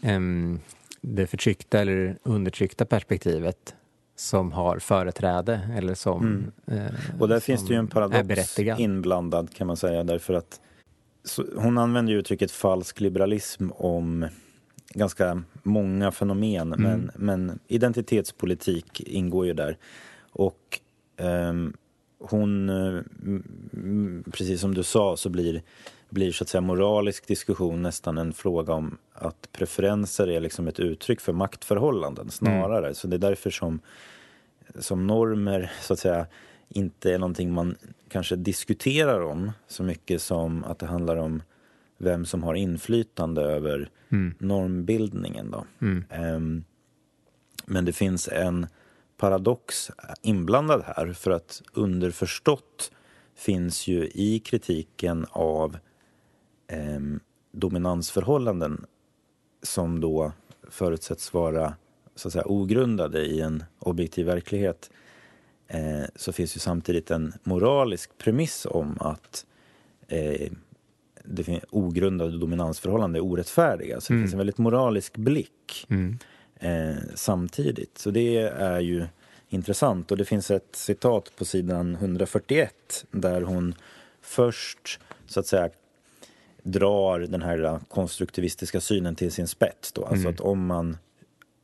um, 0.03 0.61
det 1.01 1.27
förtryckta 1.27 1.81
eller 1.81 2.17
undertryckta 2.23 2.85
perspektivet 2.85 3.75
som 4.17 4.53
har 4.53 4.79
företräde 4.79 5.61
eller 5.77 5.95
som 5.95 6.23
mm. 6.67 6.87
eh, 6.87 6.93
Och 7.19 7.29
där 7.29 7.41
finns 7.41 7.67
det 7.67 7.73
ju 7.73 7.79
en 7.79 7.89
paradox 7.89 8.59
inblandad 8.59 9.55
kan 9.55 9.67
man 9.67 9.77
säga 9.77 10.05
därför 10.05 10.35
att 10.35 10.61
så, 11.25 11.45
hon 11.57 11.79
använder 11.79 12.13
ju 12.13 12.19
uttrycket 12.19 12.51
falsk 12.51 13.01
liberalism 13.01 13.71
om 13.71 14.29
ganska 14.95 15.43
många 15.63 16.11
fenomen 16.13 16.73
mm. 16.73 16.83
men, 16.83 17.11
men 17.15 17.59
identitetspolitik 17.69 19.01
ingår 19.01 19.47
ju 19.47 19.53
där. 19.53 19.77
Och 20.33 20.81
um, 21.17 21.77
hon, 22.21 22.69
eh, 22.69 23.03
precis 24.33 24.61
som 24.61 24.75
du 24.75 24.83
sa, 24.83 25.17
så 25.17 25.29
blir, 25.29 25.63
blir 26.09 26.33
så 26.33 26.45
att 26.45 26.49
säga 26.49 26.61
moralisk 26.61 27.27
diskussion 27.27 27.83
nästan 27.83 28.19
en 28.19 28.33
fråga 28.33 28.73
om 28.73 28.99
att 29.13 29.49
preferenser 29.53 30.27
är 30.27 30.41
liksom 30.41 30.69
ett 30.69 30.81
uttryck 30.81 31.21
för 31.21 31.33
maktförhållanden 31.33 32.31
snarare. 32.31 32.87
Mm. 32.87 32.95
Så 32.95 33.07
det 33.07 33.17
är 33.17 33.19
därför 33.19 33.51
som, 33.51 33.81
som 34.79 35.07
normer 35.07 35.73
så 35.81 35.93
att 35.93 35.99
säga 35.99 36.27
inte 36.69 37.15
är 37.15 37.19
någonting 37.19 37.53
man 37.53 37.77
kanske 38.09 38.37
diskuterar 38.37 39.21
om 39.21 39.53
så 39.69 39.83
mycket 39.83 40.23
som 40.23 40.65
att 40.65 40.79
det 40.79 40.87
handlar 40.87 41.17
om 41.17 41.43
vem 41.99 42.27
som 42.27 42.43
har 42.43 42.55
inflytande 42.55 43.43
över 43.43 43.91
mm. 44.09 44.35
normbildningen. 44.39 45.51
Då. 45.51 45.65
Mm. 45.81 46.05
Um, 46.35 46.65
men 47.67 47.85
det 47.85 47.93
finns 47.93 48.29
en 48.29 48.67
paradox 49.21 49.91
inblandad 50.23 50.83
här 50.87 51.13
för 51.13 51.31
att 51.31 51.63
underförstått 51.73 52.93
finns 53.35 53.87
ju 53.89 54.09
i 54.15 54.39
kritiken 54.39 55.27
av 55.31 55.77
eh, 56.67 57.01
dominansförhållanden 57.53 58.85
som 59.63 60.01
då 60.01 60.33
förutsätts 60.69 61.35
vara 61.35 61.75
så 62.15 62.29
att 62.29 62.33
säga, 62.33 62.45
ogrundade 62.47 63.21
i 63.21 63.41
en 63.41 63.65
objektiv 63.79 64.27
verklighet 64.27 64.91
eh, 65.69 66.05
så 66.17 66.33
finns 66.33 66.57
ju 66.57 66.61
samtidigt 66.61 67.11
en 67.11 67.33
moralisk 67.43 68.19
premiss 68.19 68.67
om 68.71 68.97
att 69.01 69.47
eh, 70.09 70.53
det 71.25 71.61
ogrundade 71.71 72.39
dominansförhållanden 72.39 73.23
är 73.23 73.27
orättfärdiga. 73.27 74.01
Så 74.01 74.13
det 74.13 74.17
mm. 74.17 74.25
finns 74.25 74.35
en 74.35 74.39
väldigt 74.39 74.59
moralisk 74.59 75.17
blick. 75.17 75.87
Mm 75.89 76.19
eh, 76.61 76.97
samtidigt. 77.15 77.99
Så 77.99 78.11
det 78.11 78.37
är 78.39 78.81
ju 78.81 79.07
intressant. 79.49 80.11
Och 80.11 80.17
det 80.17 80.25
finns 80.25 80.51
ett 80.51 80.77
citat 80.77 81.33
på 81.37 81.45
sidan 81.45 81.95
141 81.95 83.05
där 83.11 83.43
hon 83.43 83.75
först 84.21 85.01
så 85.27 85.41
att 85.41 85.47
säga 85.47 85.71
drar 86.63 87.21
den 87.21 87.43
här 87.43 87.81
konstruktivistiska 87.89 88.81
synen 88.81 89.15
till 89.15 89.33
sin 89.33 89.49
spets. 89.49 89.93
Då. 89.93 90.05
Alltså 90.05 90.21
mm. 90.21 90.35
att 90.35 90.41
om 90.41 90.67
man 90.67 90.97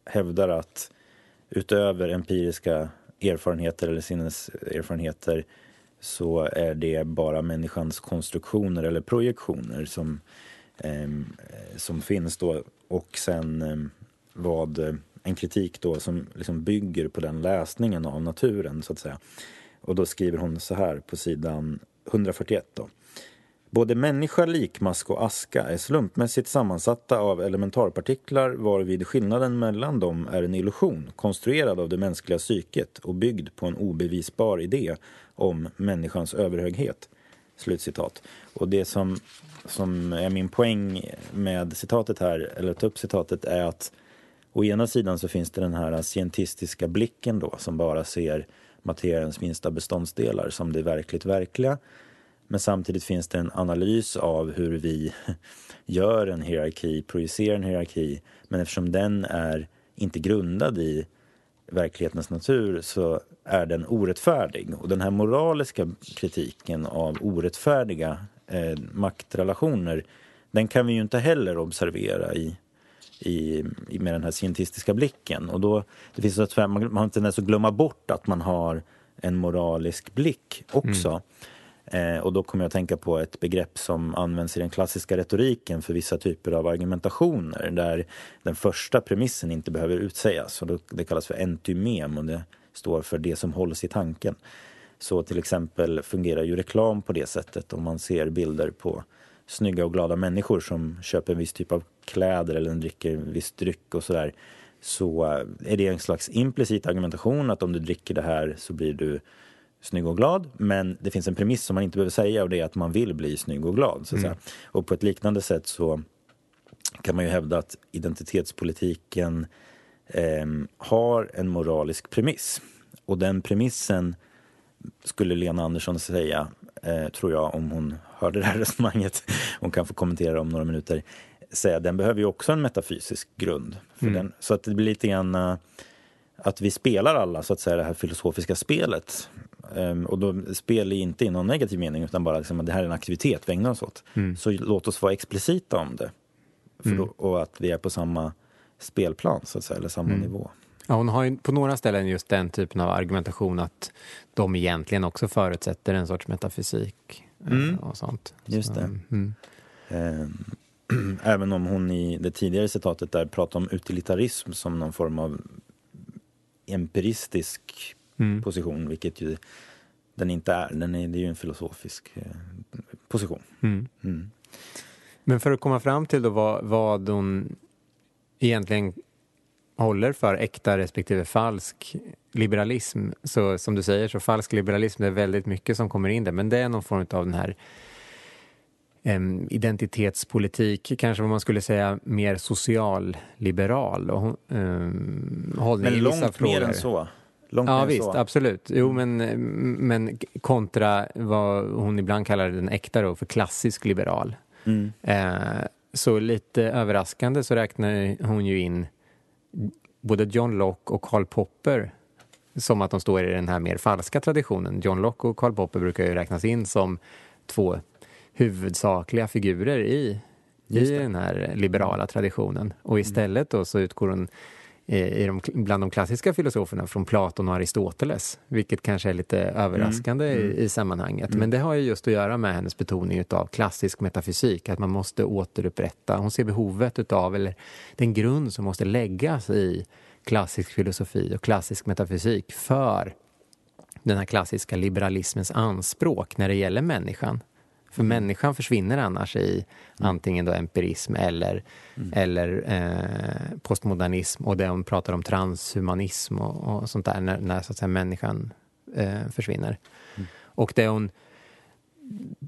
hävdar 0.05 0.49
att 0.49 0.91
utöver 1.51 2.09
empiriska 2.09 2.89
erfarenheter 3.21 3.89
eller 3.89 4.01
sinneserfarenheter 4.01 5.45
så 6.01 6.49
är 6.53 6.75
det 6.75 7.07
bara 7.07 7.43
människans 7.43 8.01
konstruktioner 8.01 8.83
eller 8.83 9.01
projektioner 9.01 9.85
som, 9.85 10.21
eh, 10.79 11.11
som 11.77 12.03
finns 12.03 12.37
då. 12.37 12.63
Och 12.89 13.19
sen 13.19 13.63
eh, 13.63 13.96
vad 14.37 14.79
eh, 14.79 14.95
en 15.23 15.35
kritik 15.35 15.81
då 15.81 16.01
som 16.01 16.27
liksom 16.35 16.65
bygger 16.65 17.09
på 17.09 17.21
den 17.21 17.43
läsningen 17.43 18.07
av 18.07 18.23
naturen 18.23 18.83
så 18.83 18.93
att 18.93 18.99
säga. 18.99 19.19
Och 19.81 19.95
då 19.95 20.07
skriver 20.07 20.39
hon 20.39 20.61
så 20.61 20.75
här 20.75 21.01
på 21.01 21.17
sidan 21.17 21.79
141 22.11 22.67
då. 22.75 22.89
Både 23.71 23.95
människa, 23.95 24.47
likmask 24.47 25.11
och 25.11 25.25
aska 25.25 25.63
är 25.63 25.77
slumpmässigt 25.77 26.49
sammansatta 26.49 27.19
av 27.19 27.43
elementarpartiklar 27.43 28.51
varvid 28.51 29.07
skillnaden 29.07 29.59
mellan 29.59 30.01
dem 30.01 30.29
är 30.33 30.43
en 30.43 30.55
illusion 30.55 31.11
konstruerad 31.17 31.81
av 31.81 31.89
det 31.89 31.97
mänskliga 31.97 32.39
psyket 32.39 32.99
och 32.99 33.15
byggd 33.15 33.49
på 33.57 33.67
en 33.67 33.77
obevisbar 33.77 34.61
idé 34.61 34.97
om 35.35 35.69
människans 35.77 36.35
överhöghet. 36.35 37.09
Slutcitat. 37.57 38.23
Och 38.55 38.69
det 38.69 38.85
som, 38.85 39.17
som 39.65 40.13
är 40.13 40.31
min 40.31 40.49
poäng 40.49 41.11
med 41.35 41.77
citatet 41.77 42.19
här, 42.19 42.53
eller 42.57 42.71
att 42.71 42.79
ta 42.79 42.87
upp 42.87 42.99
citatet, 42.99 43.45
är 43.45 43.65
att 43.65 43.93
Å 44.57 44.65
ena 44.65 44.87
sidan 44.87 45.19
så 45.19 45.29
finns 45.29 45.51
det 45.51 45.61
den 45.61 45.75
här 45.75 46.03
scientistiska 46.03 46.89
blicken 46.89 47.39
då 47.39 47.55
som 47.59 47.77
bara 47.77 48.05
ser 48.05 48.47
materiens 48.83 49.41
minsta 49.41 49.71
beståndsdelar 49.71 50.51
som 50.51 50.73
det 50.73 50.83
verkligt 50.83 51.25
verkliga. 51.25 51.79
Men 52.49 52.61
samtidigt 52.61 53.05
finns 53.05 53.29
det 53.29 53.39
en 53.39 53.51
analys 53.55 54.17
av 54.17 54.53
hur 54.53 54.79
vi 54.79 55.13
gör 55.87 56.27
en 56.27 56.43
hierarki, 56.43 57.03
projicerar 57.03 57.57
en 57.57 57.63
hierarki. 57.63 58.23
Men 58.49 58.61
eftersom 58.61 58.93
den 58.93 59.25
är 59.25 59.69
inte 59.95 60.19
grundad 60.19 60.79
i 60.79 61.07
verklighetens 61.67 62.31
natur 62.31 62.81
så 62.81 63.21
är 63.45 63.67
den 63.67 63.87
orättfärdig. 63.87 64.75
Och 64.81 64.89
den 64.89 65.01
här 65.01 65.11
moraliska 65.11 65.89
kritiken 66.17 66.87
av 66.87 67.19
orättfärdiga 67.21 68.27
eh, 68.47 68.79
maktrelationer 68.93 70.05
den 70.51 70.69
kan 70.69 70.87
vi 70.87 70.93
ju 70.93 71.01
inte 71.01 71.19
heller 71.19 71.59
observera 71.59 72.35
i 72.35 72.57
i, 73.21 73.65
i, 73.89 73.99
med 73.99 74.15
den 74.15 74.25
här 74.25 74.31
scientistiska 74.31 74.95
blicken. 74.95 75.51
Och 75.51 75.61
då, 75.61 75.85
det 76.15 76.23
finns 76.23 76.35
så 76.35 76.61
man, 76.69 76.71
man 76.71 76.97
har 76.97 77.05
en 77.05 77.11
tendens 77.11 77.39
att 77.39 77.45
glömma 77.45 77.73
bort 77.73 78.11
att 78.11 78.27
man 78.27 78.41
har 78.41 78.83
en 79.17 79.37
moralisk 79.37 80.15
blick 80.15 80.65
också. 80.73 81.09
Mm. 81.09 81.23
Eh, 81.87 82.21
och 82.21 82.33
då 82.33 82.43
kommer 82.43 82.65
jag 82.65 82.67
att 82.67 82.73
tänka 82.73 82.97
på 82.97 83.19
ett 83.19 83.41
begrepp 83.41 83.79
som 83.79 84.15
används 84.15 84.57
i 84.57 84.61
den 84.61 84.71
klassiska 84.71 85.17
retoriken 85.17 85.83
för 85.83 85.95
vissa 85.95 86.19
typer 86.19 86.53
av 86.53 86.67
argumentationer 86.67 87.71
där 87.71 88.07
den 88.43 88.57
första 88.57 89.01
premissen 89.01 89.51
inte 89.51 89.71
behöver 89.71 89.97
utsägas. 89.97 90.63
Och 90.63 90.69
då, 90.69 90.79
det 90.91 91.05
kallas 91.05 91.27
för 91.27 91.35
entymem 91.35 92.19
och 92.19 92.25
det 92.25 92.43
står 92.73 93.03
för 93.03 93.19
det 93.19 93.37
som 93.37 93.53
hålls 93.53 93.85
i 93.85 93.89
tanken. 93.89 94.35
Så 94.99 95.23
till 95.23 95.39
exempel 95.39 96.03
fungerar 96.03 96.43
ju 96.43 96.57
reklam 96.57 97.03
på 97.03 97.13
det 97.13 97.29
sättet 97.29 97.73
om 97.73 97.83
man 97.83 97.99
ser 97.99 98.31
bilder 98.31 98.71
på 98.71 99.05
snygga 99.47 99.85
och 99.85 99.93
glada 99.93 100.17
människor 100.17 100.61
som 100.61 101.03
köper 101.03 101.33
en 101.33 101.39
viss 101.39 101.53
typ 101.53 101.73
av 101.73 101.85
kläder 102.05 102.55
eller 102.55 102.75
dricker 102.75 103.15
en 103.15 103.33
viss 103.33 103.53
dryck 103.53 103.95
och 103.95 104.05
sådär 104.05 104.33
så 104.81 105.25
är 105.65 105.77
det 105.77 105.87
en 105.87 105.99
slags 105.99 106.29
implicit 106.29 106.87
argumentation 106.87 107.51
att 107.51 107.63
om 107.63 107.73
du 107.73 107.79
dricker 107.79 108.15
det 108.15 108.23
här 108.23 108.55
så 108.59 108.73
blir 108.73 108.93
du 108.93 109.21
snygg 109.81 110.07
och 110.07 110.17
glad. 110.17 110.51
Men 110.57 110.99
det 111.01 111.11
finns 111.11 111.29
en 111.29 111.35
premiss 111.35 111.65
som 111.65 111.75
man 111.75 111.85
inte 111.85 111.97
behöver 111.97 112.11
säga 112.11 112.43
och 112.43 112.49
det 112.49 112.61
är 112.61 112.65
att 112.65 112.75
man 112.75 112.93
vill 112.93 113.15
bli 113.15 113.37
snygg 113.37 113.67
och 113.67 113.77
glad. 113.77 114.07
Så 114.07 114.17
mm. 114.17 114.37
Och 114.65 114.87
på 114.87 114.95
ett 114.95 115.03
liknande 115.03 115.43
sätt 115.43 115.67
så 115.67 116.03
kan 117.03 117.17
man 117.17 117.25
ju 117.25 117.31
hävda 117.31 117.59
att 117.59 117.77
identitetspolitiken 117.93 119.47
eh, 120.07 120.47
har 120.77 121.31
en 121.35 121.49
moralisk 121.49 122.11
premiss. 122.11 122.61
Och 123.05 123.19
den 123.19 123.43
premissen 123.43 124.17
skulle 125.05 125.35
Lena 125.35 125.65
Andersson 125.65 125.99
säga, 125.99 126.49
eh, 126.83 127.09
tror 127.09 127.33
jag, 127.33 127.55
om 127.55 127.71
hon 127.71 127.95
hörde 128.19 128.39
det 128.39 128.47
här 128.47 128.59
resonemanget, 128.59 129.31
hon 129.61 129.71
kan 129.71 129.87
få 129.87 129.95
kommentera 129.95 130.41
om 130.41 130.49
några 130.49 130.65
minuter, 130.65 131.03
säga 131.51 131.81
den 131.81 131.97
behöver 131.97 132.21
ju 132.21 132.27
också 132.27 132.53
en 132.53 132.63
metafysisk 132.63 133.29
grund. 133.37 133.77
Mm. 133.99 134.15
den, 134.15 134.33
så 134.41 134.55
att 134.55 134.63
det 134.63 134.75
blir 134.75 134.87
lite 134.87 135.09
grann 135.09 135.35
uh, 135.35 135.57
att 136.37 136.61
vi 136.61 136.71
spelar 136.71 137.15
alla 137.15 137.43
så 137.43 137.53
att 137.53 137.61
säga 137.61 137.77
det 137.77 137.85
här 137.85 137.95
filosofiska 137.95 138.55
spelet. 138.55 139.31
Um, 139.75 140.07
och 140.07 140.19
då 140.19 140.55
spel 140.55 140.93
är 140.93 140.97
inte 140.97 141.25
i 141.25 141.31
någon 141.31 141.47
negativ 141.47 141.79
mening 141.79 142.03
utan 142.03 142.25
bara 142.25 142.39
liksom, 142.39 142.61
att 142.61 142.67
det 142.67 142.73
här 142.73 142.81
är 142.81 142.87
en 142.87 142.93
aktivitet 142.93 143.43
vi 143.47 143.53
ägnar 143.53 143.71
oss 143.71 143.83
åt. 143.83 144.05
Mm. 144.15 144.37
Så 144.37 144.51
låt 144.51 144.89
oss 144.89 145.03
vara 145.03 145.13
explicita 145.13 145.77
om 145.77 145.97
det. 145.97 146.11
Mm. 146.85 146.99
Då, 146.99 147.05
och 147.17 147.43
att 147.43 147.55
vi 147.59 147.71
är 147.71 147.79
på 147.79 147.91
samma 147.91 148.33
spelplan 148.79 149.41
så 149.45 149.59
att 149.59 149.65
säga, 149.65 149.79
eller 149.79 149.89
samma 149.89 150.09
mm. 150.09 150.21
nivå. 150.21 150.51
Ja, 150.87 150.95
hon 150.95 151.09
har 151.09 151.25
ju 151.25 151.37
på 151.37 151.53
några 151.53 151.77
ställen 151.77 152.07
just 152.07 152.29
den 152.29 152.51
typen 152.51 152.81
av 152.81 152.91
argumentation 152.91 153.59
att 153.59 153.93
de 154.35 154.57
egentligen 154.57 155.05
också 155.05 155.29
förutsätter 155.29 155.95
en 155.95 156.07
sorts 156.07 156.29
metafysik 156.29 157.25
eh, 157.47 157.53
mm. 157.53 157.79
och 157.79 157.97
sånt. 157.97 158.35
Just 158.45 158.69
Så, 158.69 158.75
det. 158.75 158.91
Mm. 159.11 159.35
Eh, 159.89 160.29
även 161.33 161.53
om 161.53 161.67
hon 161.67 161.91
i 161.91 162.19
det 162.19 162.31
tidigare 162.31 162.69
citatet 162.69 163.13
där 163.13 163.27
pratar 163.27 163.61
om 163.61 163.69
utilitarism 163.71 164.53
som 164.53 164.79
någon 164.79 164.93
form 164.93 165.19
av 165.19 165.41
empiristisk 166.67 167.95
mm. 168.17 168.43
position, 168.43 168.89
vilket 168.89 169.21
ju 169.21 169.37
den 170.15 170.31
inte 170.31 170.53
är. 170.53 170.75
Den 170.75 170.95
är 170.95 171.09
det 171.09 171.19
är 171.19 171.21
ju 171.21 171.29
en 171.29 171.37
filosofisk 171.37 172.11
eh, 172.15 172.23
position. 173.09 173.43
Mm. 173.61 173.89
Mm. 174.05 174.31
Men 175.25 175.41
för 175.41 175.53
att 175.53 175.61
komma 175.61 175.81
fram 175.81 176.07
till 176.07 176.23
då 176.23 176.31
vad, 176.31 176.65
vad 176.65 177.09
hon 177.09 177.57
egentligen 178.39 178.93
håller 179.77 180.13
för 180.13 180.35
äkta 180.35 180.79
respektive 180.79 181.25
falsk 181.25 181.97
liberalism. 182.33 183.09
Så 183.25 183.59
som 183.59 183.75
du 183.75 183.83
säger, 183.83 184.09
så 184.09 184.21
falsk 184.21 184.53
liberalism, 184.53 185.03
det 185.03 185.07
är 185.07 185.13
väldigt 185.13 185.47
mycket 185.47 185.77
som 185.77 185.89
kommer 185.89 186.09
in 186.09 186.25
där. 186.25 186.33
Men 186.33 186.49
det 186.49 186.59
är 186.59 186.69
någon 186.69 186.83
form 186.83 187.07
av 187.11 187.25
den 187.25 187.35
här 187.35 187.57
um, 189.05 189.47
identitetspolitik, 189.51 190.93
kanske 190.99 191.23
vad 191.23 191.31
man 191.31 191.41
skulle 191.41 191.61
säga 191.61 191.99
mer 192.03 192.37
socialliberal 192.37 194.11
och, 194.11 194.37
um, 194.49 195.57
hållning 195.59 195.93
Men 195.93 196.03
långt 196.03 196.41
mer 196.41 196.61
än 196.61 196.75
så. 196.75 197.09
Långt 197.49 197.69
ja 197.69 197.85
visst, 197.85 198.05
så. 198.05 198.17
absolut. 198.17 198.71
Jo, 198.75 198.93
men, 198.93 199.17
men 199.73 200.19
kontra 200.41 201.09
vad 201.15 201.71
hon 201.71 201.99
ibland 201.99 202.27
kallar 202.27 202.51
den 202.51 202.69
äkta 202.69 203.03
då, 203.03 203.15
för 203.17 203.27
klassisk 203.27 203.85
liberal. 203.85 204.37
Mm. 204.65 204.93
Eh, 205.03 205.67
så 205.93 206.19
lite 206.19 206.63
överraskande 206.63 207.43
så 207.43 207.55
räknar 207.55 208.23
hon 208.27 208.47
ju 208.47 208.59
in 208.59 208.87
både 210.01 210.25
John 210.25 210.59
Locke 210.59 210.93
och 210.93 211.03
Karl 211.03 211.25
Popper 211.25 211.95
som 212.57 212.83
att 212.83 212.91
de 212.91 213.01
står 213.01 213.25
i 213.25 213.33
den 213.33 213.49
här 213.49 213.61
mer 213.61 213.77
falska 213.77 214.21
traditionen. 214.21 214.81
John 214.81 215.03
Locke 215.03 215.27
och 215.27 215.37
Karl 215.37 215.53
Popper 215.53 215.81
brukar 215.81 216.05
ju 216.05 216.15
räknas 216.15 216.45
in 216.45 216.67
som 216.67 216.99
två 217.47 217.81
huvudsakliga 218.33 219.29
figurer 219.29 219.79
i, 219.79 220.21
i 220.69 220.91
den 220.91 221.15
här 221.15 221.53
liberala 221.55 222.07
traditionen. 222.07 222.73
Och 222.83 223.01
istället 223.01 223.51
då 223.51 223.65
så 223.65 223.79
utgår 223.79 224.09
hon 224.09 224.29
i 224.87 225.27
de, 225.27 225.41
bland 225.55 225.83
de 225.83 225.91
klassiska 225.91 226.35
filosoferna 226.35 226.87
från 226.87 227.05
Platon 227.05 227.49
och 227.49 227.55
Aristoteles, 227.55 228.39
vilket 228.49 228.83
kanske 228.83 229.09
är 229.11 229.15
lite 229.15 229.39
överraskande 229.39 230.33
mm. 230.33 230.45
Mm. 230.45 230.59
I, 230.59 230.61
i, 230.61 230.69
sammanhanget. 230.69 231.29
Mm. 231.29 231.41
Men 231.41 231.51
det 231.51 231.59
har 231.59 231.75
ju 231.75 231.83
just 231.83 232.07
att 232.07 232.13
göra 232.13 232.37
med 232.37 232.55
hennes 232.55 232.77
betoning 232.77 233.25
av 233.31 233.47
klassisk 233.47 234.01
metafysik, 234.01 234.69
att 234.69 234.79
man 234.79 234.91
måste 234.91 235.25
återupprätta, 235.25 236.17
hon 236.17 236.31
ser 236.31 236.45
behovet 236.45 236.99
utav, 236.99 237.35
eller 237.35 237.55
den 237.97 238.15
grund 238.15 238.53
som 238.53 238.65
måste 238.65 238.85
läggas 238.85 239.51
i 239.51 239.85
klassisk 240.25 240.71
filosofi 240.71 241.35
och 241.37 241.43
klassisk 241.43 241.87
metafysik 241.87 242.53
för 242.53 243.15
den 244.03 244.19
här 244.19 244.25
klassiska 244.25 244.77
liberalismens 244.77 245.51
anspråk 245.51 246.37
när 246.37 246.49
det 246.49 246.55
gäller 246.55 246.83
människan. 246.83 247.41
För 247.97 248.03
mm. 248.03 248.09
människan 248.09 248.55
försvinner 248.55 248.99
annars 248.99 249.37
i 249.37 249.65
antingen 249.99 250.45
då 250.45 250.53
empirism 250.53 251.15
eller, 251.15 251.65
mm. 251.95 252.13
eller 252.17 252.65
eh, 252.67 253.59
postmodernism 253.63 254.45
och 254.45 254.57
det 254.57 254.69
hon 254.69 254.85
pratar 254.85 255.13
om 255.13 255.23
transhumanism 255.23 256.39
och, 256.39 256.83
och 256.83 256.91
sånt 256.91 257.05
där 257.05 257.21
när, 257.21 257.41
när 257.41 257.61
så 257.61 257.73
att 257.73 257.79
säga, 257.79 257.89
människan 257.89 258.53
eh, 258.95 259.29
försvinner. 259.31 259.79
Mm. 260.17 260.27
Och 260.45 260.73
det 260.77 260.89
hon 260.89 261.11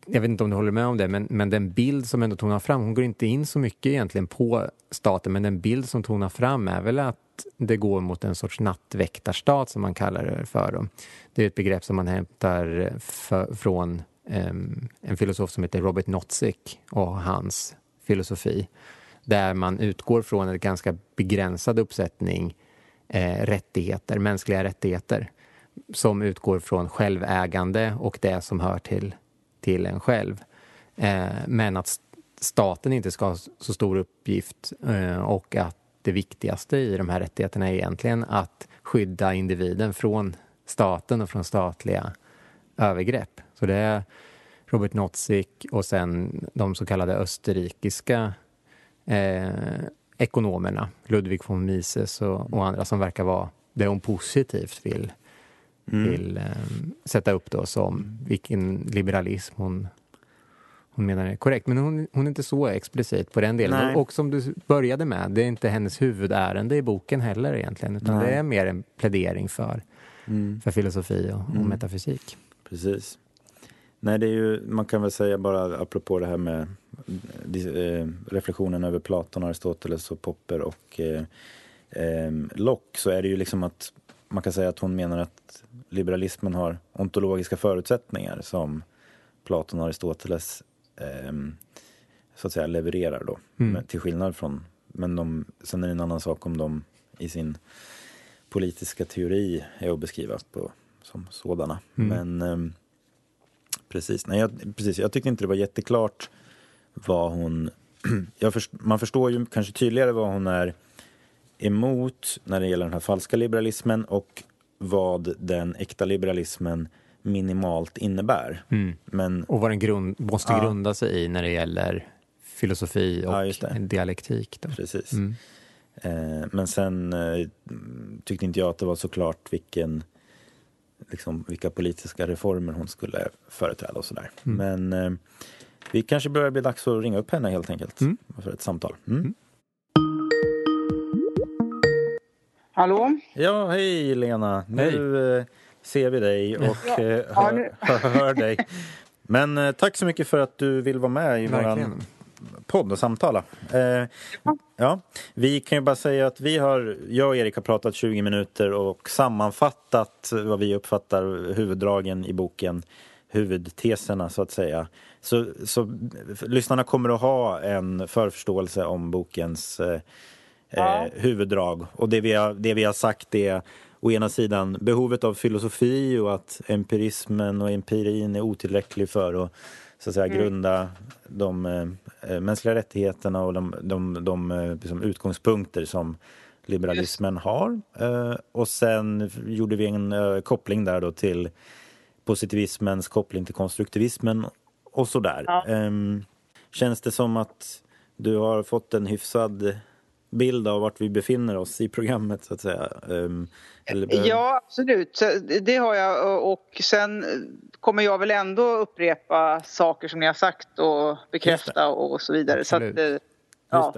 jag 0.06 0.20
vet 0.20 0.30
inte 0.30 0.44
om 0.44 0.50
du 0.50 0.56
håller 0.56 0.72
med 0.72 0.86
om 0.86 0.96
det, 0.96 1.08
men, 1.08 1.26
men 1.30 1.50
den 1.50 1.72
bild 1.72 2.08
som 2.08 2.22
ändå 2.22 2.36
tonar 2.36 2.58
fram, 2.58 2.80
hon 2.80 2.94
går 2.94 3.04
inte 3.04 3.26
in 3.26 3.46
så 3.46 3.58
mycket 3.58 3.86
egentligen 3.86 4.26
på 4.26 4.70
staten, 4.90 5.32
men 5.32 5.42
den 5.42 5.60
bild 5.60 5.88
som 5.88 6.02
tonar 6.02 6.28
fram 6.28 6.68
är 6.68 6.80
väl 6.80 6.98
att 6.98 7.16
det 7.56 7.76
går 7.76 8.00
mot 8.00 8.24
en 8.24 8.34
sorts 8.34 8.60
nattväktarstat 8.60 9.70
som 9.70 9.82
man 9.82 9.94
kallar 9.94 10.24
det 10.24 10.46
för. 10.46 10.88
Det 11.34 11.42
är 11.42 11.46
ett 11.46 11.54
begrepp 11.54 11.84
som 11.84 11.96
man 11.96 12.06
hämtar 12.06 12.80
eh, 12.80 12.98
för, 12.98 13.54
från 13.54 14.02
Ehm, 14.30 14.88
en 15.00 15.16
filosof 15.16 15.50
som 15.50 15.62
heter 15.62 15.80
Robert 15.80 16.06
Nozick 16.06 16.80
och 16.90 17.20
hans 17.20 17.76
filosofi 18.02 18.68
där 19.24 19.54
man 19.54 19.78
utgår 19.78 20.22
från 20.22 20.48
en 20.48 20.58
ganska 20.58 20.96
begränsad 21.16 21.78
uppsättning 21.78 22.54
eh, 23.08 23.46
rättigheter, 23.46 24.18
mänskliga 24.18 24.64
rättigheter 24.64 25.30
som 25.94 26.22
utgår 26.22 26.58
från 26.58 26.88
självägande 26.88 27.94
och 28.00 28.18
det 28.22 28.40
som 28.40 28.60
hör 28.60 28.78
till, 28.78 29.14
till 29.60 29.86
en 29.86 30.00
själv. 30.00 30.42
Eh, 30.96 31.26
men 31.46 31.76
att 31.76 32.00
staten 32.40 32.92
inte 32.92 33.10
ska 33.10 33.26
ha 33.26 33.36
så 33.58 33.74
stor 33.74 33.96
uppgift 33.96 34.72
eh, 34.86 35.18
och 35.18 35.56
att 35.56 35.76
det 36.02 36.12
viktigaste 36.12 36.76
i 36.76 36.96
de 36.96 37.08
här 37.08 37.20
rättigheterna 37.20 37.68
är 37.68 37.74
egentligen 37.74 38.24
att 38.24 38.68
skydda 38.82 39.34
individen 39.34 39.94
från 39.94 40.36
staten 40.66 41.20
och 41.20 41.30
från 41.30 41.44
statliga 41.44 42.12
övergrepp. 42.76 43.40
Så 43.58 43.66
det 43.66 43.74
är 43.74 44.02
Robert 44.66 44.94
Nozick 44.94 45.66
och 45.72 45.84
sen 45.84 46.40
de 46.54 46.74
så 46.74 46.86
kallade 46.86 47.14
österrikiska 47.14 48.34
eh, 49.06 49.48
ekonomerna, 50.18 50.88
Ludwig 51.06 51.40
von 51.46 51.64
Mises 51.64 52.22
och, 52.22 52.52
och, 52.52 52.66
andra 52.66 52.84
som 52.84 52.98
verkar 52.98 53.24
vara 53.24 53.48
det 53.72 53.86
hon 53.86 54.00
positivt 54.00 54.80
vill, 54.86 55.12
mm. 55.92 56.10
vill 56.10 56.36
eh, 56.36 56.42
sätta 57.04 57.32
upp 57.32 57.50
då 57.50 57.66
som 57.66 58.18
vilken 58.26 58.76
liberalism 58.76 59.54
hon, 59.56 59.88
hon 60.90 61.06
menar 61.06 61.26
är 61.26 61.36
korrekt. 61.36 61.66
Men 61.66 61.78
hon, 61.78 62.06
hon 62.12 62.26
är 62.26 62.28
inte 62.28 62.42
så 62.42 62.66
explicit 62.66 63.32
på 63.32 63.40
den 63.40 63.56
delen. 63.56 63.94
Och, 63.94 64.02
och, 64.02 64.12
som 64.12 64.30
du 64.30 64.54
började 64.66 65.04
med, 65.04 65.30
det 65.30 65.42
är 65.42 65.46
inte 65.46 65.68
hennes 65.68 66.02
huvudärende 66.02 66.76
i 66.76 66.82
boken 66.82 67.20
heller 67.20 67.54
egentligen, 67.54 67.96
utan 67.96 68.18
Nej. 68.18 68.26
det 68.26 68.32
är 68.32 68.42
mer 68.42 68.66
en 68.66 68.82
plädering 68.96 69.48
för, 69.48 69.82
mm. 70.26 70.60
för 70.60 70.70
filosofi 70.70 71.30
och, 71.32 71.40
och 71.48 71.54
mm. 71.56 71.68
metafysik. 71.68 72.36
Precis. 72.68 73.18
Nej, 74.00 74.18
det 74.18 74.26
är 74.26 74.30
ju, 74.30 74.60
man 74.66 74.84
kan 74.84 75.02
väl 75.02 75.10
säga 75.10 75.38
bara 75.38 75.76
apropå 75.76 76.18
det 76.18 76.26
här 76.26 76.36
med 76.36 76.66
eh, 77.54 78.08
reflektionen 78.26 78.84
över 78.84 78.98
Platon, 78.98 79.44
Aristoteles 79.44 80.10
och 80.10 80.22
Popper 80.22 80.60
och 80.60 81.00
eh, 81.00 81.22
eh, 81.90 82.32
Locke 82.54 82.98
så 82.98 83.10
är 83.10 83.22
det 83.22 83.28
ju 83.28 83.36
liksom 83.36 83.62
att 83.62 83.92
man 84.28 84.42
kan 84.42 84.52
säga 84.52 84.68
att 84.68 84.78
hon 84.78 84.96
menar 84.96 85.18
att 85.18 85.64
liberalismen 85.88 86.54
har 86.54 86.78
ontologiska 86.92 87.56
förutsättningar 87.56 88.40
som 88.42 88.82
Platon 89.44 89.80
och 89.80 89.86
Aristoteles 89.86 90.62
eh, 90.96 91.32
så 92.34 92.46
att 92.46 92.52
säga 92.52 92.66
levererar 92.66 93.24
då. 93.24 93.38
Mm. 93.58 93.84
Till 93.84 94.00
skillnad 94.00 94.36
från, 94.36 94.64
men 94.86 95.16
de, 95.16 95.44
sen 95.62 95.84
är 95.84 95.88
det 95.88 95.92
en 95.92 96.00
annan 96.00 96.20
sak 96.20 96.46
om 96.46 96.56
de 96.56 96.84
i 97.18 97.28
sin 97.28 97.58
politiska 98.48 99.04
teori 99.04 99.64
är 99.78 99.90
att 99.90 99.98
beskriva 99.98 100.38
på, 100.52 100.72
som 101.02 101.26
sådana. 101.30 101.78
Mm. 101.96 102.08
Men 102.08 102.42
ehm, 102.52 102.72
Precis. 103.88 104.26
Nej, 104.26 104.38
jag, 104.38 104.76
precis. 104.76 104.98
jag 104.98 105.12
tyckte 105.12 105.28
inte 105.28 105.44
det 105.44 105.48
var 105.48 105.54
jätteklart 105.54 106.30
vad 106.94 107.32
hon... 107.32 107.70
Först, 108.52 108.70
man 108.72 108.98
förstår 108.98 109.30
ju 109.30 109.46
kanske 109.46 109.72
tydligare 109.72 110.12
vad 110.12 110.28
hon 110.28 110.46
är 110.46 110.74
emot 111.58 112.40
när 112.44 112.60
det 112.60 112.66
gäller 112.66 112.84
den 112.84 112.92
här 112.92 113.00
falska 113.00 113.36
liberalismen 113.36 114.04
och 114.04 114.42
vad 114.78 115.34
den 115.38 115.74
äkta 115.74 116.04
liberalismen 116.04 116.88
minimalt 117.22 117.98
innebär. 117.98 118.64
Mm. 118.68 118.96
Men, 119.04 119.44
och 119.44 119.60
vad 119.60 119.70
den 119.70 119.78
grund, 119.78 120.20
måste 120.20 120.52
ja. 120.52 120.62
grunda 120.62 120.94
sig 120.94 121.24
i 121.24 121.28
när 121.28 121.42
det 121.42 121.50
gäller 121.50 122.08
filosofi 122.42 123.24
och 123.26 123.32
ja, 123.32 123.68
dialektik. 123.78 124.58
Då. 124.60 124.68
Precis. 124.68 125.12
Mm. 125.12 125.34
Eh, 126.02 126.48
men 126.52 126.66
sen 126.66 127.12
eh, 127.12 127.48
tyckte 128.24 128.44
inte 128.44 128.60
jag 128.60 128.70
att 128.70 128.78
det 128.78 128.86
var 128.86 128.96
så 128.96 129.08
klart 129.08 129.52
vilken 129.52 130.02
liksom, 131.10 131.44
vilka 131.48 131.70
politiska 131.70 132.26
reformer 132.26 132.72
hon 132.72 132.88
skulle 132.88 133.28
företräda 133.48 133.92
och 133.92 134.04
sådär. 134.04 134.30
Mm. 134.46 134.88
Men 134.88 135.04
eh, 135.04 135.18
vi 135.92 136.02
kanske 136.02 136.28
börjar 136.28 136.50
bli 136.50 136.60
dags 136.60 136.88
att 136.88 137.02
ringa 137.02 137.18
upp 137.18 137.30
henne 137.30 137.50
helt 137.50 137.70
enkelt 137.70 138.00
mm. 138.00 138.16
för 138.42 138.52
ett 138.52 138.62
samtal. 138.62 138.96
Mm. 139.06 139.20
mm. 139.20 139.34
Hallå? 142.72 143.18
Ja, 143.34 143.68
hej 143.68 144.14
Lena. 144.14 144.64
Hej. 144.76 144.98
Nu 144.98 145.36
eh, 145.38 145.44
ser 145.82 146.10
vi 146.10 146.20
dig 146.20 146.56
och 146.56 146.76
ja. 146.86 147.00
eh, 147.00 147.24
hör, 147.34 147.72
hör, 147.80 147.98
hör, 147.98 148.34
dig. 148.34 148.56
Men 149.22 149.58
eh, 149.58 149.72
tack 149.72 149.96
så 149.96 150.06
mycket 150.06 150.28
för 150.28 150.38
att 150.38 150.58
du 150.58 150.82
vill 150.82 150.98
vara 150.98 151.12
med 151.12 151.44
i 151.44 151.46
Verkligen. 151.46 151.78
våran 151.78 152.02
podd 152.66 152.92
och 152.92 152.98
samtala. 152.98 153.44
Eh, 153.72 154.08
ja. 154.76 155.00
Vi 155.34 155.60
kan 155.60 155.78
ju 155.78 155.82
bara 155.82 155.96
säga 155.96 156.26
att 156.26 156.40
vi 156.40 156.58
har, 156.58 156.96
jag 157.08 157.28
och 157.28 157.36
Erik 157.36 157.54
har 157.54 157.62
pratat 157.62 157.94
20 157.94 158.22
minuter 158.22 158.72
och 158.72 159.10
sammanfattat 159.10 160.32
vad 160.32 160.58
vi 160.58 160.74
uppfattar 160.74 161.54
huvuddragen 161.54 162.24
i 162.24 162.32
boken, 162.32 162.82
huvudteserna 163.28 164.28
så 164.28 164.42
att 164.42 164.50
säga. 164.50 164.88
Så, 165.20 165.46
så 165.64 165.98
lyssnarna 166.40 166.84
kommer 166.84 167.08
att 167.08 167.20
ha 167.20 167.60
en 167.60 168.08
förförståelse 168.08 168.84
om 168.84 169.10
bokens 169.10 169.80
eh, 169.80 170.00
ja. 170.70 171.04
eh, 171.04 171.12
huvuddrag. 171.14 171.86
Och 171.92 172.08
det 172.08 172.20
vi, 172.20 172.32
har, 172.32 172.54
det 172.54 172.74
vi 172.74 172.84
har 172.84 172.92
sagt 172.92 173.34
är 173.34 173.62
å 174.00 174.10
ena 174.10 174.28
sidan 174.28 174.78
behovet 174.80 175.24
av 175.24 175.34
filosofi 175.34 176.18
och 176.18 176.34
att 176.34 176.60
empirismen 176.66 177.62
och 177.62 177.70
empirin 177.70 178.36
är 178.36 178.40
otillräcklig 178.40 179.08
för 179.08 179.44
att 179.44 179.52
så 179.98 180.10
att 180.10 180.14
säga, 180.14 180.26
mm. 180.26 180.38
grunda 180.38 180.88
de 181.26 181.66
eh, 182.22 182.40
mänskliga 182.40 182.74
rättigheterna 182.74 183.44
och 183.44 183.52
de, 183.52 183.74
de, 183.82 184.14
de, 184.14 184.24
de 184.24 184.78
liksom 184.82 185.02
utgångspunkter 185.02 185.84
som 185.84 186.16
liberalismen 186.66 187.36
har. 187.36 187.80
Eh, 187.98 188.34
och 188.52 188.68
sen 188.68 189.30
gjorde 189.46 189.76
vi 189.76 189.86
en 189.86 190.12
eh, 190.12 190.40
koppling 190.40 190.84
där 190.84 191.00
då 191.00 191.12
till 191.12 191.50
positivismens 192.24 193.08
koppling 193.08 193.44
till 193.44 193.54
konstruktivismen 193.54 194.46
och 194.84 195.08
sådär. 195.08 195.44
Ja. 195.46 195.64
Ehm, 195.66 196.24
känns 196.72 197.00
det 197.00 197.10
som 197.10 197.36
att 197.36 197.82
du 198.16 198.36
har 198.36 198.62
fått 198.62 198.94
en 198.94 199.06
hyfsad 199.06 199.76
bild 200.30 200.68
av 200.68 200.80
vart 200.80 201.00
vi 201.00 201.10
befinner 201.10 201.56
oss 201.56 201.80
i 201.80 201.88
programmet 201.88 202.44
så 202.44 202.54
att 202.54 202.60
säga? 202.60 202.88
Ehm, 203.10 203.48
eller 203.84 204.26
Ja, 204.28 204.60
absolut. 204.64 205.22
Det 205.60 205.76
har 205.76 205.94
jag 205.94 206.42
och 206.44 206.80
sen 206.80 207.24
kommer 207.80 208.02
jag 208.02 208.18
väl 208.18 208.30
ändå 208.30 208.62
upprepa 208.62 209.60
saker 209.64 210.08
som 210.08 210.20
ni 210.20 210.26
har 210.26 210.34
sagt 210.34 210.78
och 210.78 211.16
bekräfta 211.30 211.88
och 211.88 212.20
så 212.20 212.32
vidare. 212.32 212.64
Så 212.64 212.76
att, 212.76 212.82
eh, 212.82 213.16
ja. 213.70 213.94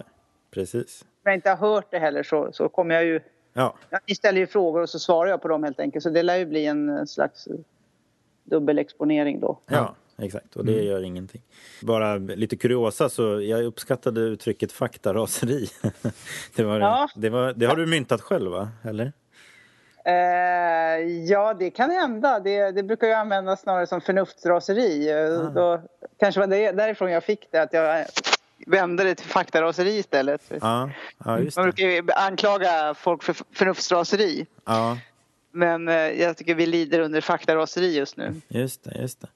Precis. 0.50 1.02
om 1.02 1.08
jag 1.24 1.34
inte 1.34 1.50
har 1.50 1.56
hört 1.56 1.90
det 1.90 1.98
heller 1.98 2.22
så, 2.22 2.52
så 2.52 2.68
kommer 2.68 2.94
jag 2.94 3.04
ju... 3.04 3.20
Ja, 3.52 3.74
ni 4.06 4.14
ställer 4.14 4.40
ju 4.40 4.46
frågor 4.46 4.80
och 4.80 4.88
så 4.88 4.98
svarar 4.98 5.30
jag 5.30 5.42
på 5.42 5.48
dem 5.48 5.64
helt 5.64 5.80
enkelt. 5.80 6.02
Så 6.02 6.10
det 6.10 6.22
lär 6.22 6.36
ju 6.36 6.46
bli 6.46 6.66
en 6.66 7.06
slags 7.06 7.48
dubbelexponering 8.44 9.40
då. 9.40 9.58
Ja, 9.66 9.94
exakt. 10.22 10.56
Och 10.56 10.64
det 10.64 10.72
Mm. 10.72 10.84
gör 10.86 11.02
ingenting. 11.02 11.42
Bara 11.82 12.16
lite 12.16 12.56
kuriosa, 12.56 13.08
så 13.08 13.40
jag 13.40 13.64
uppskattade 13.64 14.20
uttrycket 14.20 14.72
faktaraseri. 14.72 15.68
det, 16.56 16.62
var, 16.64 16.80
Ja. 16.80 17.08
det, 17.14 17.30
var, 17.30 17.52
det 17.52 17.66
har 17.66 17.76
du 17.76 17.86
myntat 17.86 18.20
själv, 18.20 18.50
va? 18.50 18.68
Eller? 18.84 19.12
Eh, 20.04 21.06
ja, 21.28 21.54
det 21.54 21.70
kan 21.70 21.90
hända. 21.90 22.40
Det, 22.40 22.70
det 22.70 22.82
brukar 22.82 23.06
ju 23.06 23.12
användas 23.12 23.60
snarare 23.60 23.86
som 23.86 24.00
förnuftsraseri. 24.00 25.12
Ah. 25.12 25.50
Då, 25.50 25.82
kanske 26.20 26.40
var 26.40 26.46
det 26.46 26.72
därifrån 26.72 27.10
jag 27.10 27.24
fick 27.24 27.48
det, 27.52 27.62
att 27.62 27.72
jag 27.72 28.04
vände 28.66 29.04
det 29.04 29.14
till 29.14 29.26
faktaraseri 29.26 29.98
istället. 29.98 30.52
Ja 30.60 30.90
just 31.40 31.56
Man 31.56 31.64
brukar 31.64 31.86
ju 31.86 32.02
anklaga 32.16 32.94
folk 32.94 33.22
för 33.22 33.36
förnuftsraseri. 33.52 34.46
Ja, 34.66 34.98
Men 35.52 35.88
eh, 35.88 35.94
jag 35.94 36.36
tycker 36.36 36.54
vi 36.54 36.66
lider 36.66 37.00
under 37.00 37.20
faktaraseri 37.20 37.96
just 37.96 38.16
nu. 38.16 38.34
just 38.48 38.84
det. 38.84 38.98
Just 39.00 39.20
det. 39.20 39.28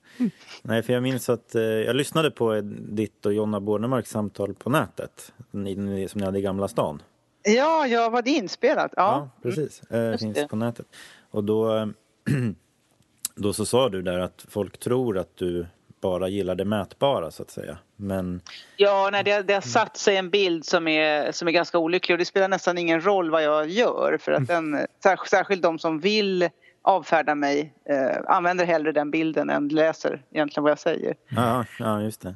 Nej, 0.62 0.82
för 0.82 0.92
jag 0.92 1.02
minns 1.02 1.28
att 1.28 1.54
eh, 1.54 1.62
jag 1.62 1.96
lyssnade 1.96 2.30
på 2.30 2.60
ditt 2.88 3.26
och 3.26 3.32
Jonna 3.34 3.60
Bornemarks 3.60 4.10
samtal 4.10 4.54
på 4.54 4.70
nätet, 4.70 5.32
ni, 5.50 6.08
som 6.08 6.18
ni 6.18 6.24
hade 6.24 6.38
i 6.38 6.42
Gamla 6.42 6.68
stan. 6.68 7.02
Ja, 7.42 7.86
ja, 7.86 8.08
var 8.10 8.22
det 8.22 8.30
inspelat? 8.30 8.92
Ja, 8.96 9.30
Ja. 9.36 9.40
precis. 9.42 9.82
Eh, 9.90 10.00
Just 10.10 10.22
finns 10.22 10.34
det. 10.36 10.48
på 10.48 10.56
nätet. 10.56 10.86
Och 11.30 11.44
då, 11.44 11.76
eh, 11.76 11.86
då 13.34 13.52
så 13.52 13.66
sa 13.66 13.88
du 13.88 14.02
där 14.02 14.18
att 14.18 14.44
folk 14.48 14.78
tror 14.78 15.18
att 15.18 15.36
du 15.36 15.66
bara 16.04 16.28
gillar 16.28 16.54
det 16.54 16.64
mätbara, 16.64 17.30
så 17.30 17.42
att 17.42 17.50
säga. 17.50 17.78
Men 17.96 18.40
Ja, 18.76 19.08
nej, 19.12 19.24
det, 19.24 19.42
det 19.42 19.54
har 19.54 19.60
satt 19.60 19.96
sig 19.96 20.16
en 20.16 20.30
bild 20.30 20.64
som 20.64 20.88
är, 20.88 21.32
som 21.32 21.48
är 21.48 21.52
ganska 21.52 21.78
olycklig 21.78 22.14
och 22.14 22.18
det 22.18 22.24
spelar 22.24 22.48
nästan 22.48 22.78
ingen 22.78 23.00
roll 23.04 23.30
vad 23.30 23.42
jag 23.42 23.68
gör 23.68 24.18
för 24.20 24.32
att 24.32 24.46
den, 24.46 24.74
särsk- 25.04 25.28
särskilt 25.30 25.62
de 25.62 25.78
som 25.78 25.98
vill 26.00 26.48
avfärda 26.82 27.34
mig 27.34 27.74
eh, 27.88 28.16
använder 28.26 28.64
hellre 28.64 28.92
den 28.92 29.10
bilden 29.10 29.50
än 29.50 29.68
läser 29.68 30.22
egentligen 30.32 30.62
vad 30.62 30.70
jag 30.70 30.78
säger. 30.78 31.14
Ja, 31.28 31.64
ja 31.78 32.00
just 32.02 32.20
det. 32.20 32.34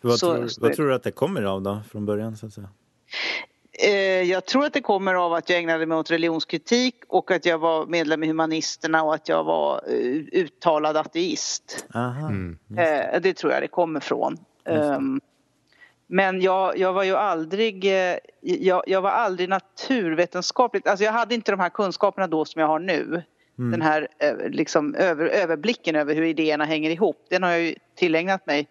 Vad, 0.00 0.18
Så- 0.18 0.34
tror, 0.34 0.48
vad 0.60 0.72
tror 0.76 0.88
du 0.88 0.94
att 0.94 1.02
det 1.02 1.10
kommer 1.12 1.42
av 1.42 1.62
då, 1.62 1.80
från 1.90 2.06
början? 2.06 2.36
Så 2.36 2.46
att 2.46 2.52
säga? 2.52 2.68
Eh, 3.72 4.22
jag 4.22 4.46
tror 4.46 4.64
att 4.64 4.72
det 4.72 4.80
kommer 4.80 5.14
av 5.14 5.32
att 5.32 5.50
jag 5.50 5.58
ägnade 5.58 5.86
mig 5.86 5.98
åt 5.98 6.10
religionskritik 6.10 6.94
och 7.08 7.30
att 7.30 7.46
jag 7.46 7.58
var 7.58 7.86
medlem 7.86 8.22
i 8.22 8.26
Humanisterna 8.26 9.02
och 9.02 9.14
att 9.14 9.28
jag 9.28 9.44
var 9.44 9.82
eh, 9.86 9.94
uttalad 10.32 10.96
ateist. 10.96 11.86
Aha. 11.94 12.28
Mm. 12.28 12.58
Eh, 12.76 13.20
det 13.20 13.34
tror 13.34 13.52
jag 13.52 13.62
det 13.62 13.68
kommer 13.68 14.00
från. 14.00 14.38
Ehm, 14.64 15.20
men 16.06 16.40
jag, 16.40 16.78
jag 16.78 16.92
var 16.92 17.04
ju 17.04 17.16
aldrig, 17.16 17.84
jag, 18.40 18.82
jag 18.86 19.02
var 19.02 19.10
aldrig 19.10 19.48
naturvetenskapligt, 19.48 20.88
alltså 20.88 21.04
jag 21.04 21.12
hade 21.12 21.34
inte 21.34 21.52
de 21.52 21.60
här 21.60 21.68
kunskaperna 21.68 22.26
då 22.26 22.44
som 22.44 22.60
jag 22.60 22.68
har 22.68 22.78
nu. 22.78 23.22
Den 23.56 23.82
här 23.82 24.08
liksom 24.48 24.94
över, 24.94 25.26
överblicken 25.26 25.96
över 25.96 26.14
hur 26.14 26.22
idéerna 26.22 26.64
hänger 26.64 26.90
ihop, 26.90 27.26
den 27.30 27.42
har 27.42 27.50
jag 27.50 27.60
ju 27.60 27.74
tillägnat 27.94 28.46
mig 28.46 28.68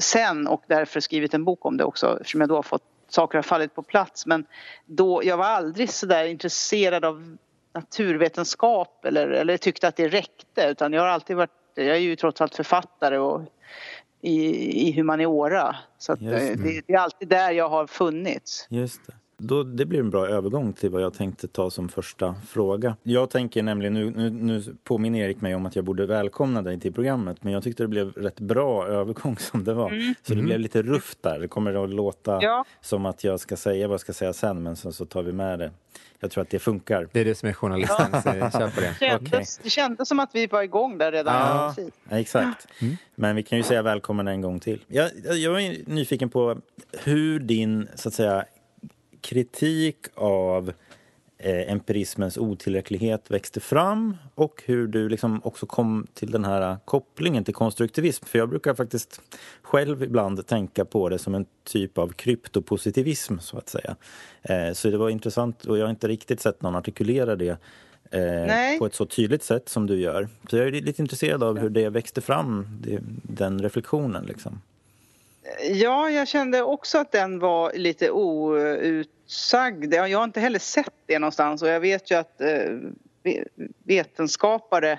sen 0.00 0.46
och 0.46 0.62
därför 0.66 1.00
skrivit 1.00 1.34
en 1.34 1.44
bok 1.44 1.66
om 1.66 1.76
det 1.76 1.84
också 1.84 2.18
eftersom 2.20 2.40
jag 2.40 2.48
då 2.48 2.54
har 2.54 2.62
fått 2.62 2.91
saker 3.14 3.38
har 3.38 3.42
fallit 3.42 3.74
på 3.74 3.82
plats. 3.82 4.26
Men 4.26 4.46
då, 4.86 5.24
jag 5.24 5.36
var 5.36 5.44
aldrig 5.44 5.90
så 5.90 6.06
där 6.06 6.24
intresserad 6.24 7.04
av 7.04 7.36
naturvetenskap 7.74 9.04
eller, 9.04 9.28
eller 9.28 9.56
tyckte 9.56 9.88
att 9.88 9.96
det 9.96 10.08
räckte 10.08 10.68
utan 10.68 10.92
jag 10.92 11.02
har 11.02 11.08
alltid 11.08 11.36
varit, 11.36 11.50
jag 11.74 11.86
är 11.86 11.96
ju 11.96 12.16
trots 12.16 12.40
allt 12.40 12.54
författare 12.54 13.18
och 13.18 13.42
i, 14.20 14.88
i 14.88 14.92
humaniora. 14.92 15.76
Så 15.98 16.12
eh, 16.12 16.18
det, 16.18 16.82
det 16.86 16.92
är 16.92 16.98
alltid 16.98 17.28
där 17.28 17.50
jag 17.50 17.68
har 17.68 17.86
funnits. 17.86 18.66
Just 18.70 19.06
det. 19.06 19.12
Då, 19.44 19.62
det 19.62 19.86
blir 19.86 20.00
en 20.00 20.10
bra 20.10 20.26
övergång 20.28 20.72
till 20.72 20.90
vad 20.90 21.02
jag 21.02 21.14
tänkte 21.14 21.48
ta 21.48 21.70
som 21.70 21.88
första 21.88 22.34
fråga. 22.48 22.96
Jag 23.02 23.30
tänker 23.30 23.62
nämligen, 23.62 23.94
nu, 23.94 24.10
nu, 24.10 24.30
nu 24.30 24.62
påminner 24.84 25.18
Erik 25.18 25.40
mig 25.40 25.54
om 25.54 25.66
att 25.66 25.76
jag 25.76 25.84
borde 25.84 26.06
välkomna 26.06 26.62
dig 26.62 26.80
till 26.80 26.92
programmet 26.92 27.44
men 27.44 27.52
jag 27.52 27.62
tyckte 27.62 27.82
det 27.82 27.88
blev 27.88 28.12
rätt 28.12 28.40
bra 28.40 28.86
övergång 28.86 29.36
som 29.38 29.64
det 29.64 29.74
var. 29.74 30.14
Så 30.22 30.34
det 30.34 30.42
blev 30.42 30.60
lite 30.60 30.82
rufft 30.82 31.22
där. 31.22 31.38
Det 31.38 31.48
kommer 31.48 31.84
att 31.84 31.90
låta 31.90 32.42
Ja. 32.42 32.64
som 32.80 33.06
att 33.06 33.24
jag 33.24 33.40
ska 33.40 33.56
säga 33.56 33.88
vad 33.88 33.92
jag 33.94 34.00
ska 34.00 34.12
säga 34.12 34.32
sen 34.32 34.62
men 34.62 34.76
sen 34.76 34.92
så 34.92 35.04
tar 35.06 35.22
vi 35.22 35.32
med 35.32 35.58
det. 35.58 35.70
Jag 36.20 36.30
tror 36.30 36.42
att 36.42 36.50
det 36.50 36.58
funkar. 36.58 37.08
Det 37.12 37.20
är 37.20 37.24
du 37.24 37.34
som 37.34 37.48
är 37.48 37.52
journalisten, 37.52 38.06
så 38.22 38.28
kör 38.58 38.70
på 38.74 38.80
det. 38.80 38.96
Det 39.00 39.06
kändes, 39.06 39.58
det 39.58 39.70
kändes 39.70 40.08
som 40.08 40.20
att 40.20 40.30
vi 40.32 40.46
var 40.46 40.62
igång 40.62 40.98
där 40.98 41.12
redan. 41.12 41.34
Ja, 41.34 41.74
exakt. 42.10 42.68
Men 43.14 43.36
vi 43.36 43.42
kan 43.42 43.58
ju 43.58 43.64
säga 43.64 43.82
välkommen 43.82 44.28
en 44.28 44.40
gång 44.40 44.60
till. 44.60 44.84
Jag, 44.88 45.10
jag 45.24 45.36
jag 45.36 45.62
är 45.62 45.76
nyfiken 45.86 46.28
på 46.28 46.56
hur 47.04 47.40
din, 47.40 47.88
så 47.94 48.08
att 48.08 48.14
säga, 48.14 48.44
kritik 49.22 49.96
av 50.14 50.72
eh, 51.38 51.72
empirismens 51.72 52.38
otillräcklighet 52.38 53.30
växte 53.30 53.60
fram 53.60 54.16
och 54.34 54.62
hur 54.66 54.86
du 54.86 55.08
liksom 55.08 55.40
också 55.44 55.66
kom 55.66 56.06
till 56.14 56.30
den 56.30 56.44
här 56.44 56.76
kopplingen 56.84 57.44
till 57.44 57.54
konstruktivism. 57.54 58.24
För 58.24 58.38
jag 58.38 58.48
brukar 58.48 58.74
faktiskt 58.74 59.20
själv 59.62 60.02
ibland 60.02 60.46
tänka 60.46 60.84
på 60.84 61.08
det 61.08 61.18
som 61.18 61.34
en 61.34 61.46
typ 61.64 61.98
av 61.98 62.08
kryptopositivism, 62.08 63.38
så 63.38 63.58
att 63.58 63.68
säga. 63.68 63.96
Eh, 64.42 64.72
så 64.72 64.90
det 64.90 64.96
var 64.96 65.08
intressant 65.10 65.64
och 65.64 65.78
jag 65.78 65.84
har 65.84 65.90
inte 65.90 66.08
riktigt 66.08 66.40
sett 66.40 66.62
någon 66.62 66.76
artikulera 66.76 67.36
det 67.36 67.58
eh, 68.10 68.78
på 68.78 68.86
ett 68.86 68.94
så 68.94 69.06
tydligt 69.06 69.42
sätt 69.42 69.68
som 69.68 69.86
du 69.86 70.00
gör. 70.00 70.28
Så 70.50 70.56
jag 70.56 70.66
är 70.66 70.70
lite 70.70 71.02
intresserad 71.02 71.42
av 71.42 71.58
hur 71.58 71.70
det 71.70 71.88
växte 71.88 72.20
fram, 72.20 72.66
det, 72.80 72.98
den 73.22 73.62
reflektionen. 73.62 74.24
Liksom. 74.24 74.60
Ja, 75.60 76.10
jag 76.10 76.28
kände 76.28 76.62
också 76.62 76.98
att 76.98 77.12
den 77.12 77.38
var 77.38 77.72
lite 77.72 78.10
outsagd. 78.10 79.94
Jag 79.94 80.18
har 80.18 80.24
inte 80.24 80.40
heller 80.40 80.58
sett 80.58 80.94
det 81.06 81.18
någonstans 81.18 81.62
och 81.62 81.68
jag 81.68 81.80
vet 81.80 82.10
ju 82.10 82.14
att 82.14 82.40
eh, 82.40 82.70
vetenskapare, 83.84 84.98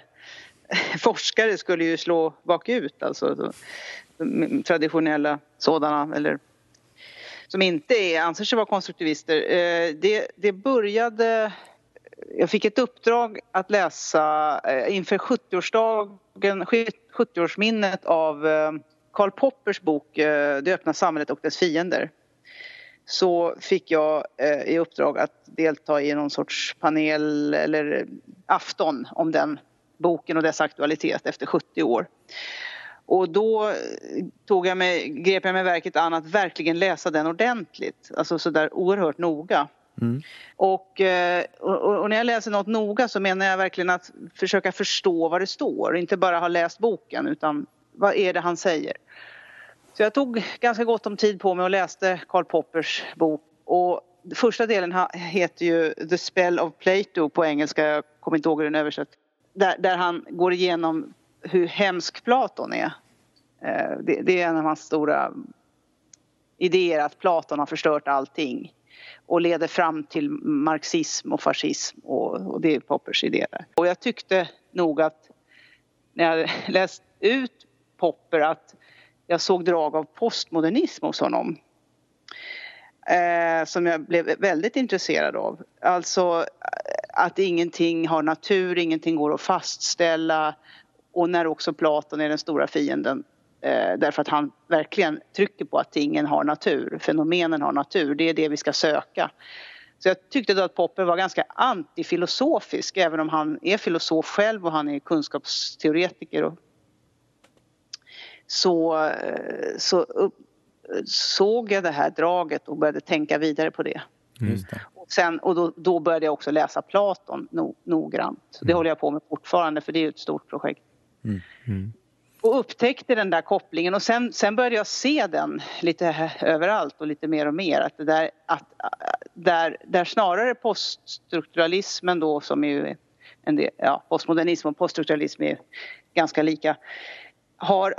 forskare 0.99 1.57
skulle 1.57 1.85
ju 1.85 1.97
slå 1.97 2.33
bakut, 2.43 3.03
alltså 3.03 3.53
mm, 4.19 4.63
traditionella 4.63 5.39
sådana 5.57 6.15
eller 6.15 6.39
som 7.47 7.61
inte 7.61 7.93
är, 7.93 8.21
anser 8.21 8.45
sig 8.45 8.55
vara 8.55 8.65
konstruktivister. 8.65 9.35
Eh, 9.35 9.93
det, 9.93 10.27
det 10.35 10.51
började 10.51 11.51
jag 12.37 12.49
fick 12.49 12.65
ett 12.65 12.79
uppdrag 12.79 13.39
att 13.51 13.71
läsa 13.71 14.59
eh, 14.63 14.95
inför 14.95 15.17
70-årsdagen, 15.17 16.65
70-årsminnet 17.13 18.05
av 18.05 18.47
Karl 19.13 19.31
Poppers 19.31 19.81
bok 19.81 20.17
eh, 20.17 20.57
Det 20.57 20.73
öppna 20.73 20.93
samhället 20.93 21.29
och 21.29 21.39
dess 21.41 21.57
fiender. 21.57 22.11
Så 23.05 23.55
fick 23.59 23.91
jag 23.91 24.25
eh, 24.37 24.61
i 24.61 24.79
uppdrag 24.79 25.17
att 25.17 25.31
delta 25.45 26.01
i 26.01 26.13
någon 26.13 26.29
sorts 26.29 26.75
panel 26.79 27.53
eller 27.53 28.07
afton 28.45 29.07
om 29.11 29.31
den 29.31 29.59
boken 29.97 30.37
och 30.37 30.43
dess 30.43 30.61
aktualitet 30.61 31.25
efter 31.25 31.45
70 31.45 31.83
år. 31.83 32.07
Och 33.05 33.29
då 33.29 33.69
eh, 33.69 33.75
tog 34.45 34.67
jag 34.67 34.77
mig, 34.77 35.09
grep 35.09 35.45
jag 35.45 35.53
mig 35.53 35.63
verket 35.63 35.95
an 35.95 36.13
att 36.13 36.25
verkligen 36.25 36.79
läsa 36.79 37.11
den 37.11 37.27
ordentligt, 37.27 38.11
alltså 38.17 38.39
sådär 38.39 38.73
oerhört 38.73 39.17
noga. 39.17 39.67
Och, 40.55 41.01
eh, 41.01 41.43
och, 41.59 42.01
och 42.01 42.09
när 42.09 42.17
jag 42.17 42.25
läser 42.25 42.51
något 42.51 42.67
noga 42.67 43.07
så 43.07 43.19
menar 43.19 43.45
jag 43.45 43.57
verkligen 43.57 43.89
att 43.89 44.11
försöka 44.35 44.71
förstå 44.71 45.29
vad 45.29 45.41
det 45.41 45.47
står, 45.47 45.97
inte 45.97 46.17
bara 46.17 46.39
ha 46.39 46.47
läst 46.47 46.79
boken 46.79 47.27
utan 47.27 47.65
vad 47.93 48.15
är 48.15 48.33
det 48.33 48.39
han 48.39 48.57
säger. 48.57 48.93
Så 49.93 50.03
jag 50.03 50.13
tog 50.13 50.43
ganska 50.59 50.83
gott 50.83 51.05
om 51.05 51.17
tid 51.17 51.39
på 51.39 51.53
mig 51.53 51.63
och 51.63 51.69
läste 51.69 52.21
Karl 52.27 52.43
Poppers 52.43 53.03
bok. 53.15 53.41
Och 53.65 54.01
första 54.35 54.65
delen 54.65 54.95
heter 55.13 55.65
ju 55.65 55.93
The 55.93 56.17
Spell 56.17 56.59
of 56.59 56.73
Plato 56.79 57.29
på 57.29 57.45
engelska, 57.45 57.85
jag 57.85 58.03
kommer 58.19 58.37
inte 58.37 58.49
ihåg 58.49 58.59
hur 58.59 58.63
den 58.63 58.75
översätts. 58.75 59.11
Där, 59.53 59.75
där 59.79 59.97
han 59.97 60.25
går 60.29 60.53
igenom 60.53 61.13
hur 61.41 61.67
hemsk 61.67 62.23
Platon 62.23 62.73
är. 62.73 62.91
Eh, 63.61 63.97
det, 64.03 64.21
det 64.21 64.41
är 64.41 64.47
en 64.47 64.57
av 64.57 64.63
hans 64.63 64.79
stora 64.79 65.33
idéer 66.57 66.99
att 66.99 67.19
Platon 67.19 67.59
har 67.59 67.65
förstört 67.65 68.07
allting 68.07 68.73
och 69.25 69.41
leder 69.41 69.67
fram 69.67 70.03
till 70.03 70.29
marxism 70.29 71.33
och 71.33 71.41
fascism 71.41 71.99
och, 72.03 72.53
och 72.53 72.61
det 72.61 72.75
är 72.75 72.79
Poppers 72.79 73.23
idé. 73.23 73.45
Och 73.75 73.87
jag 73.87 73.99
tyckte 73.99 74.49
nog 74.71 75.01
att 75.01 75.29
när 76.13 76.37
jag 76.37 76.49
läst 76.67 77.03
ut 77.19 77.62
Popper 77.97 78.39
att 78.39 78.75
jag 79.27 79.41
såg 79.41 79.65
drag 79.65 79.95
av 79.95 80.03
postmodernism 80.03 81.05
hos 81.05 81.19
honom. 81.19 81.57
eh, 83.07 83.65
som 83.65 83.85
jag 83.85 84.01
blev 84.01 84.39
väldigt 84.39 84.75
intresserad 84.75 85.35
av. 85.35 85.63
Alltså 85.81 86.21
eh, 86.39 87.23
att 87.23 87.39
ingenting 87.39 88.07
har 88.07 88.23
natur, 88.23 88.77
ingenting 88.77 89.15
går 89.15 89.33
att 89.33 89.41
fastställa 89.41 90.55
och 91.13 91.29
när 91.29 91.47
också 91.47 91.73
Platon 91.73 92.21
är 92.21 92.29
den 92.29 92.37
stora 92.37 92.67
fienden 92.67 93.23
eh, 93.61 93.97
därför 93.97 94.21
att 94.21 94.27
han 94.27 94.51
verkligen 94.67 95.19
trycker 95.35 95.65
på 95.65 95.77
att 95.77 95.91
tingen 95.91 96.25
har 96.25 96.43
natur, 96.43 96.97
fenomenen 97.01 97.61
har 97.61 97.71
natur, 97.71 98.15
det 98.15 98.29
är 98.29 98.33
det 98.33 98.49
vi 98.49 98.57
ska 98.57 98.73
söka. 98.73 99.31
Så 99.99 100.09
jag 100.09 100.29
tyckte 100.29 100.53
då 100.53 100.61
att 100.61 100.75
Popper 100.75 101.03
var 101.03 101.17
ganska 101.17 101.45
antifilosofisk 101.49 102.97
även 102.97 103.19
om 103.19 103.29
han 103.29 103.59
är 103.61 103.77
filosof 103.77 104.25
själv 104.25 104.65
och 104.65 104.71
han 104.71 104.89
är 104.89 104.99
kunskapsteoretiker. 104.99 106.43
Och 106.43 106.53
så, 108.47 109.05
eh, 109.07 109.77
så 109.77 110.01
upp, 110.01 110.33
såg 111.05 111.71
jag 111.71 111.83
det 111.83 111.91
här 111.91 112.09
draget 112.09 112.67
och 112.67 112.77
började 112.77 113.01
tänka 113.01 113.37
vidare 113.37 113.71
på 113.71 113.83
det. 113.83 114.01
Mm. 114.41 114.59
Och, 114.93 115.11
sen, 115.11 115.39
och 115.39 115.55
då, 115.55 115.73
då, 115.75 115.99
började 115.99 116.25
jag 116.25 116.33
också 116.33 116.51
läsa 116.51 116.81
Platon 116.81 117.47
no, 117.51 117.75
noggrant. 117.83 118.59
Det 118.61 118.65
mm. 118.65 118.77
håller 118.77 118.89
jag 118.89 118.99
på 118.99 119.11
med 119.11 119.21
fortfarande 119.29 119.81
för 119.81 119.91
det 119.91 119.99
är 119.99 120.09
ett 120.09 120.19
stort 120.19 120.49
projekt. 120.49 120.81
Mm. 121.23 121.41
mm. 121.67 121.93
Och 122.41 122.59
upptäckte 122.59 123.15
den 123.15 123.29
där 123.29 123.41
kopplingen 123.41 123.93
och 123.93 124.01
sen, 124.01 124.33
sen 124.33 124.55
började 124.55 124.75
jag 124.75 124.87
se 124.87 125.27
den 125.27 125.61
lite 125.81 126.31
överallt 126.41 126.95
och 126.97 127.07
lite 127.07 127.27
mer 127.27 127.45
och 127.45 127.53
mer. 127.53 127.81
Att 127.81 127.97
det 127.97 128.03
där, 128.03 128.31
att, 128.45 128.65
där, 129.33 129.77
där 129.85 130.05
snarare 130.05 130.55
poststrukturalismen 130.55 132.19
då 132.19 132.41
som 132.41 132.63
är 132.63 132.97
en 133.41 133.55
del, 133.55 133.69
ja, 133.77 134.03
postmodernism 134.09 134.67
och 134.67 134.77
poststrukturalism 134.77 135.43
är 135.43 135.59
ganska 136.13 136.43
lika 136.43 136.77
har 137.57 137.95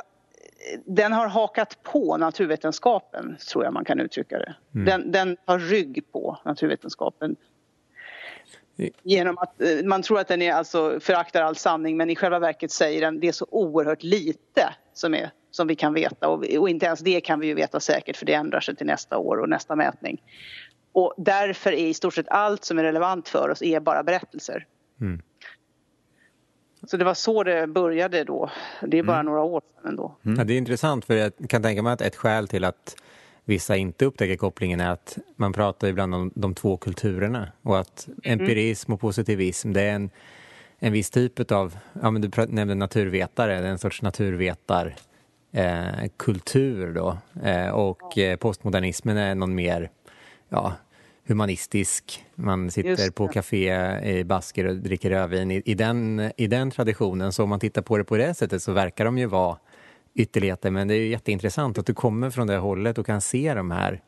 den 0.87 1.13
har 1.13 1.27
hakat 1.27 1.83
på 1.83 2.17
naturvetenskapen, 2.17 3.37
tror 3.51 3.65
jag 3.65 3.73
man 3.73 3.85
kan 3.85 4.01
uttrycka 4.01 4.39
det. 4.39 4.55
Mm. 4.75 4.85
Den, 4.87 5.13
den 5.13 5.37
tar 5.37 5.59
rygg 5.59 6.05
på 6.13 6.39
naturvetenskapen. 6.45 7.37
Genom 9.03 9.39
att 9.39 9.61
eh, 9.63 9.85
man 9.85 10.03
tror 10.03 10.21
att 10.21 10.29
den 10.29 10.43
är 10.43 10.53
alltså 10.53 11.01
föraktar 11.01 11.43
all 11.43 11.57
sanning 11.57 11.97
men 11.97 12.11
i 12.11 12.17
själva 12.17 12.39
verket 12.39 12.71
säger 12.71 13.01
den 13.01 13.21
det 13.21 13.29
är 13.29 13.33
så 13.33 13.47
oerhört 13.51 14.03
lite 14.03 14.75
som, 14.93 15.15
är, 15.15 15.31
som 15.51 15.67
vi 15.67 15.77
kan 15.77 15.95
veta 15.95 16.29
och, 16.29 16.45
och 16.59 16.69
inte 16.69 16.87
ens 16.87 17.01
det 17.01 17.21
kan 17.21 17.41
vi 17.41 17.47
ju 17.47 17.55
veta 17.55 17.81
säkert 17.81 18.17
för 18.17 18.27
det 18.27 18.35
ändrar 18.35 18.61
sig 18.61 18.77
till 18.77 18.87
nästa 18.87 19.19
år 19.19 19.37
och 19.37 19.49
nästa 19.49 19.77
mätning. 19.77 20.23
Och 20.93 21.15
därför 21.17 21.73
är 21.73 21.87
i 21.87 21.95
stort 21.95 22.15
sett 22.15 22.29
allt 22.29 22.65
som 22.65 22.79
är 22.79 22.83
relevant 22.83 23.29
för 23.29 23.49
oss 23.49 23.63
är 23.63 23.81
bara 23.81 24.03
berättelser. 24.03 24.67
Mm. 25.01 25.23
Så 26.87 26.97
det 26.97 27.05
var 27.05 27.15
så 27.15 27.43
det 27.43 27.67
började 27.67 28.25
då. 28.25 28.51
Det 28.83 28.99
är 28.99 29.03
bara 29.03 29.21
mm. 29.21 29.27
några 29.27 29.43
år 29.43 29.61
sedan 29.61 29.91
ändå. 29.91 30.17
Mm. 30.25 30.39
Ja, 30.39 30.45
det 30.45 30.53
är 30.55 30.59
intressant 30.59 31.05
för 31.05 31.15
jag 31.15 31.33
kan 31.49 31.63
tänka 31.63 31.83
mig 31.83 31.93
att 31.93 32.01
ett 32.01 32.17
skäl 32.17 32.49
till 32.49 32.65
att 32.65 32.97
vissa 33.45 33.77
inte 33.77 34.05
upptäcker 34.05 34.37
kopplingen 34.37 34.81
är 34.81 34.91
att 34.91 35.19
man 35.37 35.53
pratar 35.53 35.89
ibland 35.89 36.15
om 36.15 36.31
de 36.35 36.55
två 36.55 36.77
kulturerna 36.77 37.49
och 37.63 37.79
att 37.79 38.09
mm. 38.09 38.41
empirism 38.41 38.93
och 38.93 39.01
positivism 39.01 39.73
det 39.73 39.83
är 39.83 39.95
en, 39.95 40.11
en 40.79 40.93
viss 40.93 41.11
typ 41.11 41.53
av, 41.53 41.77
ja 42.03 42.11
men 42.11 42.23
du 42.23 42.47
nämnde 42.49 42.75
naturvetare, 42.75 43.61
det 43.61 43.67
är 43.67 43.71
en 43.71 43.79
sorts 43.79 44.03
naturvetar 44.03 44.95
eh, 45.53 46.09
kultur 46.17 46.95
då 46.95 47.19
eh, 47.43 47.69
och 47.69 48.19
eh, 48.19 48.37
postmodernismen 48.37 49.17
är 49.17 49.35
någon 49.35 49.55
mer 49.55 49.91
ja, 50.49 50.73
humanistisk. 51.27 52.25
Man 52.35 52.71
sitter 52.71 53.11
på 53.11 53.29
café 53.29 53.73
i 54.19 54.25
basker 54.25 54.67
och 54.67 54.77
dricker 54.77 55.11
rödvin. 55.11 55.51
I, 55.51 55.63
i, 55.65 55.75
den, 55.75 56.31
I 56.37 56.47
den 56.47 56.71
traditionen, 56.71 57.33
så 57.33 57.43
om 57.43 57.49
man 57.49 57.61
tittar 57.61 57.83
på 57.83 57.99
det 57.99 58.05
på 58.05 58.17
det 58.17 58.35
sättet 58.35 58.63
så 58.63 58.73
verkar 58.73 59.05
de 59.05 59.19
ju 59.19 59.27
vara 59.27 59.59
ytterligheter. 60.15 60.71
Men 60.71 60.89
det 60.89 60.95
är 60.95 61.07
jätteintressant 61.07 61.79
att 61.79 61.87
du 61.87 61.95
kommer 61.95 62.31
från 62.31 62.47
det 62.47 62.57
hållet 62.57 62.99
och 62.99 63.07
kan 63.07 63.21
se 63.21 63.55
de 63.55 63.71
här 63.71 64.01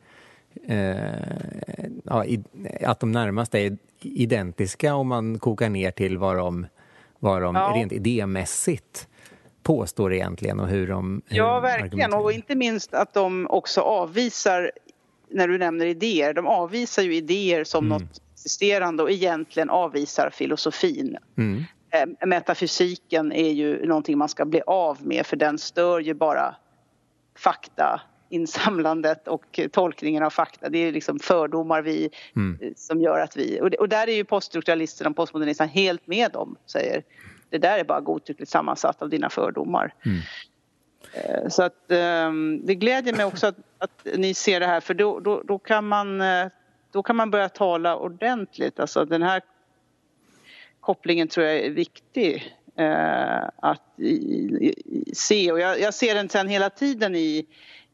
eh, 0.67 0.97
ja, 2.03 2.25
i, 2.25 2.43
att 2.81 2.99
de 2.99 3.11
närmast 3.11 3.55
är 3.55 3.77
identiska 4.01 4.95
om 4.95 5.07
man 5.07 5.39
kokar 5.39 5.69
ner 5.69 5.91
till 5.91 6.17
vad 6.17 6.37
de, 6.37 6.67
vad 7.19 7.41
de 7.41 7.55
ja. 7.55 7.73
rent 7.75 7.91
idémässigt 7.91 9.07
påstår 9.63 10.13
egentligen 10.13 10.59
och 10.59 10.67
hur 10.67 10.87
de 10.87 11.21
hur 11.27 11.37
Ja, 11.37 11.59
verkligen. 11.59 12.13
Och 12.13 12.31
inte 12.31 12.55
minst 12.55 12.93
att 12.93 13.13
de 13.13 13.47
också 13.49 13.81
avvisar 13.81 14.71
när 15.29 15.47
du 15.47 15.57
nämner 15.57 15.85
idéer, 15.85 16.33
de 16.33 16.47
avvisar 16.47 17.03
ju 17.03 17.15
idéer 17.15 17.63
som 17.63 17.85
mm. 17.85 17.97
något 17.97 18.21
existerande 18.33 19.03
och 19.03 19.11
egentligen 19.11 19.69
avvisar 19.69 20.29
filosofin. 20.29 21.17
Mm. 21.37 21.63
Eh, 21.89 22.27
metafysiken 22.27 23.31
är 23.31 23.51
ju 23.51 23.85
någonting 23.85 24.17
man 24.17 24.29
ska 24.29 24.45
bli 24.45 24.61
av 24.67 24.97
med 25.05 25.25
för 25.25 25.37
den 25.37 25.57
stör 25.57 25.99
ju 25.99 26.13
bara 26.13 26.55
fakta 27.37 28.01
insamlandet 28.29 29.27
och 29.27 29.59
tolkningen 29.71 30.23
av 30.23 30.29
fakta. 30.29 30.69
Det 30.69 30.77
är 30.77 30.91
liksom 30.91 31.19
fördomar 31.19 31.81
vi, 31.81 32.09
mm. 32.35 32.73
som 32.75 33.01
gör 33.01 33.19
att 33.19 33.37
vi... 33.37 33.61
Och, 33.61 33.69
det, 33.69 33.77
och 33.77 33.89
där 33.89 34.07
är 34.07 34.15
ju 34.15 34.23
poststrukturalisterna 34.23 35.09
och 35.09 35.15
postmodernisterna 35.15 35.69
helt 35.69 36.07
med 36.07 36.35
om, 36.35 36.55
säger 36.65 37.03
det 37.49 37.57
där 37.57 37.79
är 37.79 37.83
bara 37.83 38.01
godtyckligt 38.01 38.51
sammansatt 38.51 39.01
av 39.01 39.09
dina 39.09 39.29
fördomar. 39.29 39.93
Mm. 40.05 40.17
Eh, 41.13 41.49
så 41.49 41.63
att 41.63 41.91
ehm, 41.91 42.61
det 42.63 42.75
glädjer 42.75 43.13
mig 43.13 43.25
också 43.25 43.47
att, 43.47 43.57
att 43.77 44.07
ni 44.15 44.33
ser 44.33 44.59
det 44.59 44.65
här 44.65 44.79
för 44.79 44.93
då, 44.93 45.19
då, 45.19 45.41
då, 45.45 45.59
kan 45.59 45.87
man, 45.87 46.21
eh, 46.21 46.47
då 46.91 47.03
kan 47.03 47.15
man 47.15 47.31
börja 47.31 47.49
tala 47.49 47.95
ordentligt. 47.97 48.79
Alltså 48.79 49.05
den 49.05 49.21
här 49.21 49.41
kopplingen 50.79 51.27
tror 51.27 51.45
jag 51.45 51.55
är 51.55 51.69
viktig 51.69 52.55
eh, 52.77 53.49
att 53.55 53.81
se 55.13 55.51
och 55.51 55.59
jag, 55.59 55.79
jag, 55.79 55.93
ser 55.93 56.15
den 56.15 56.29
sen 56.29 56.47
hela 56.47 56.69
tiden 56.69 57.15
i, 57.15 57.45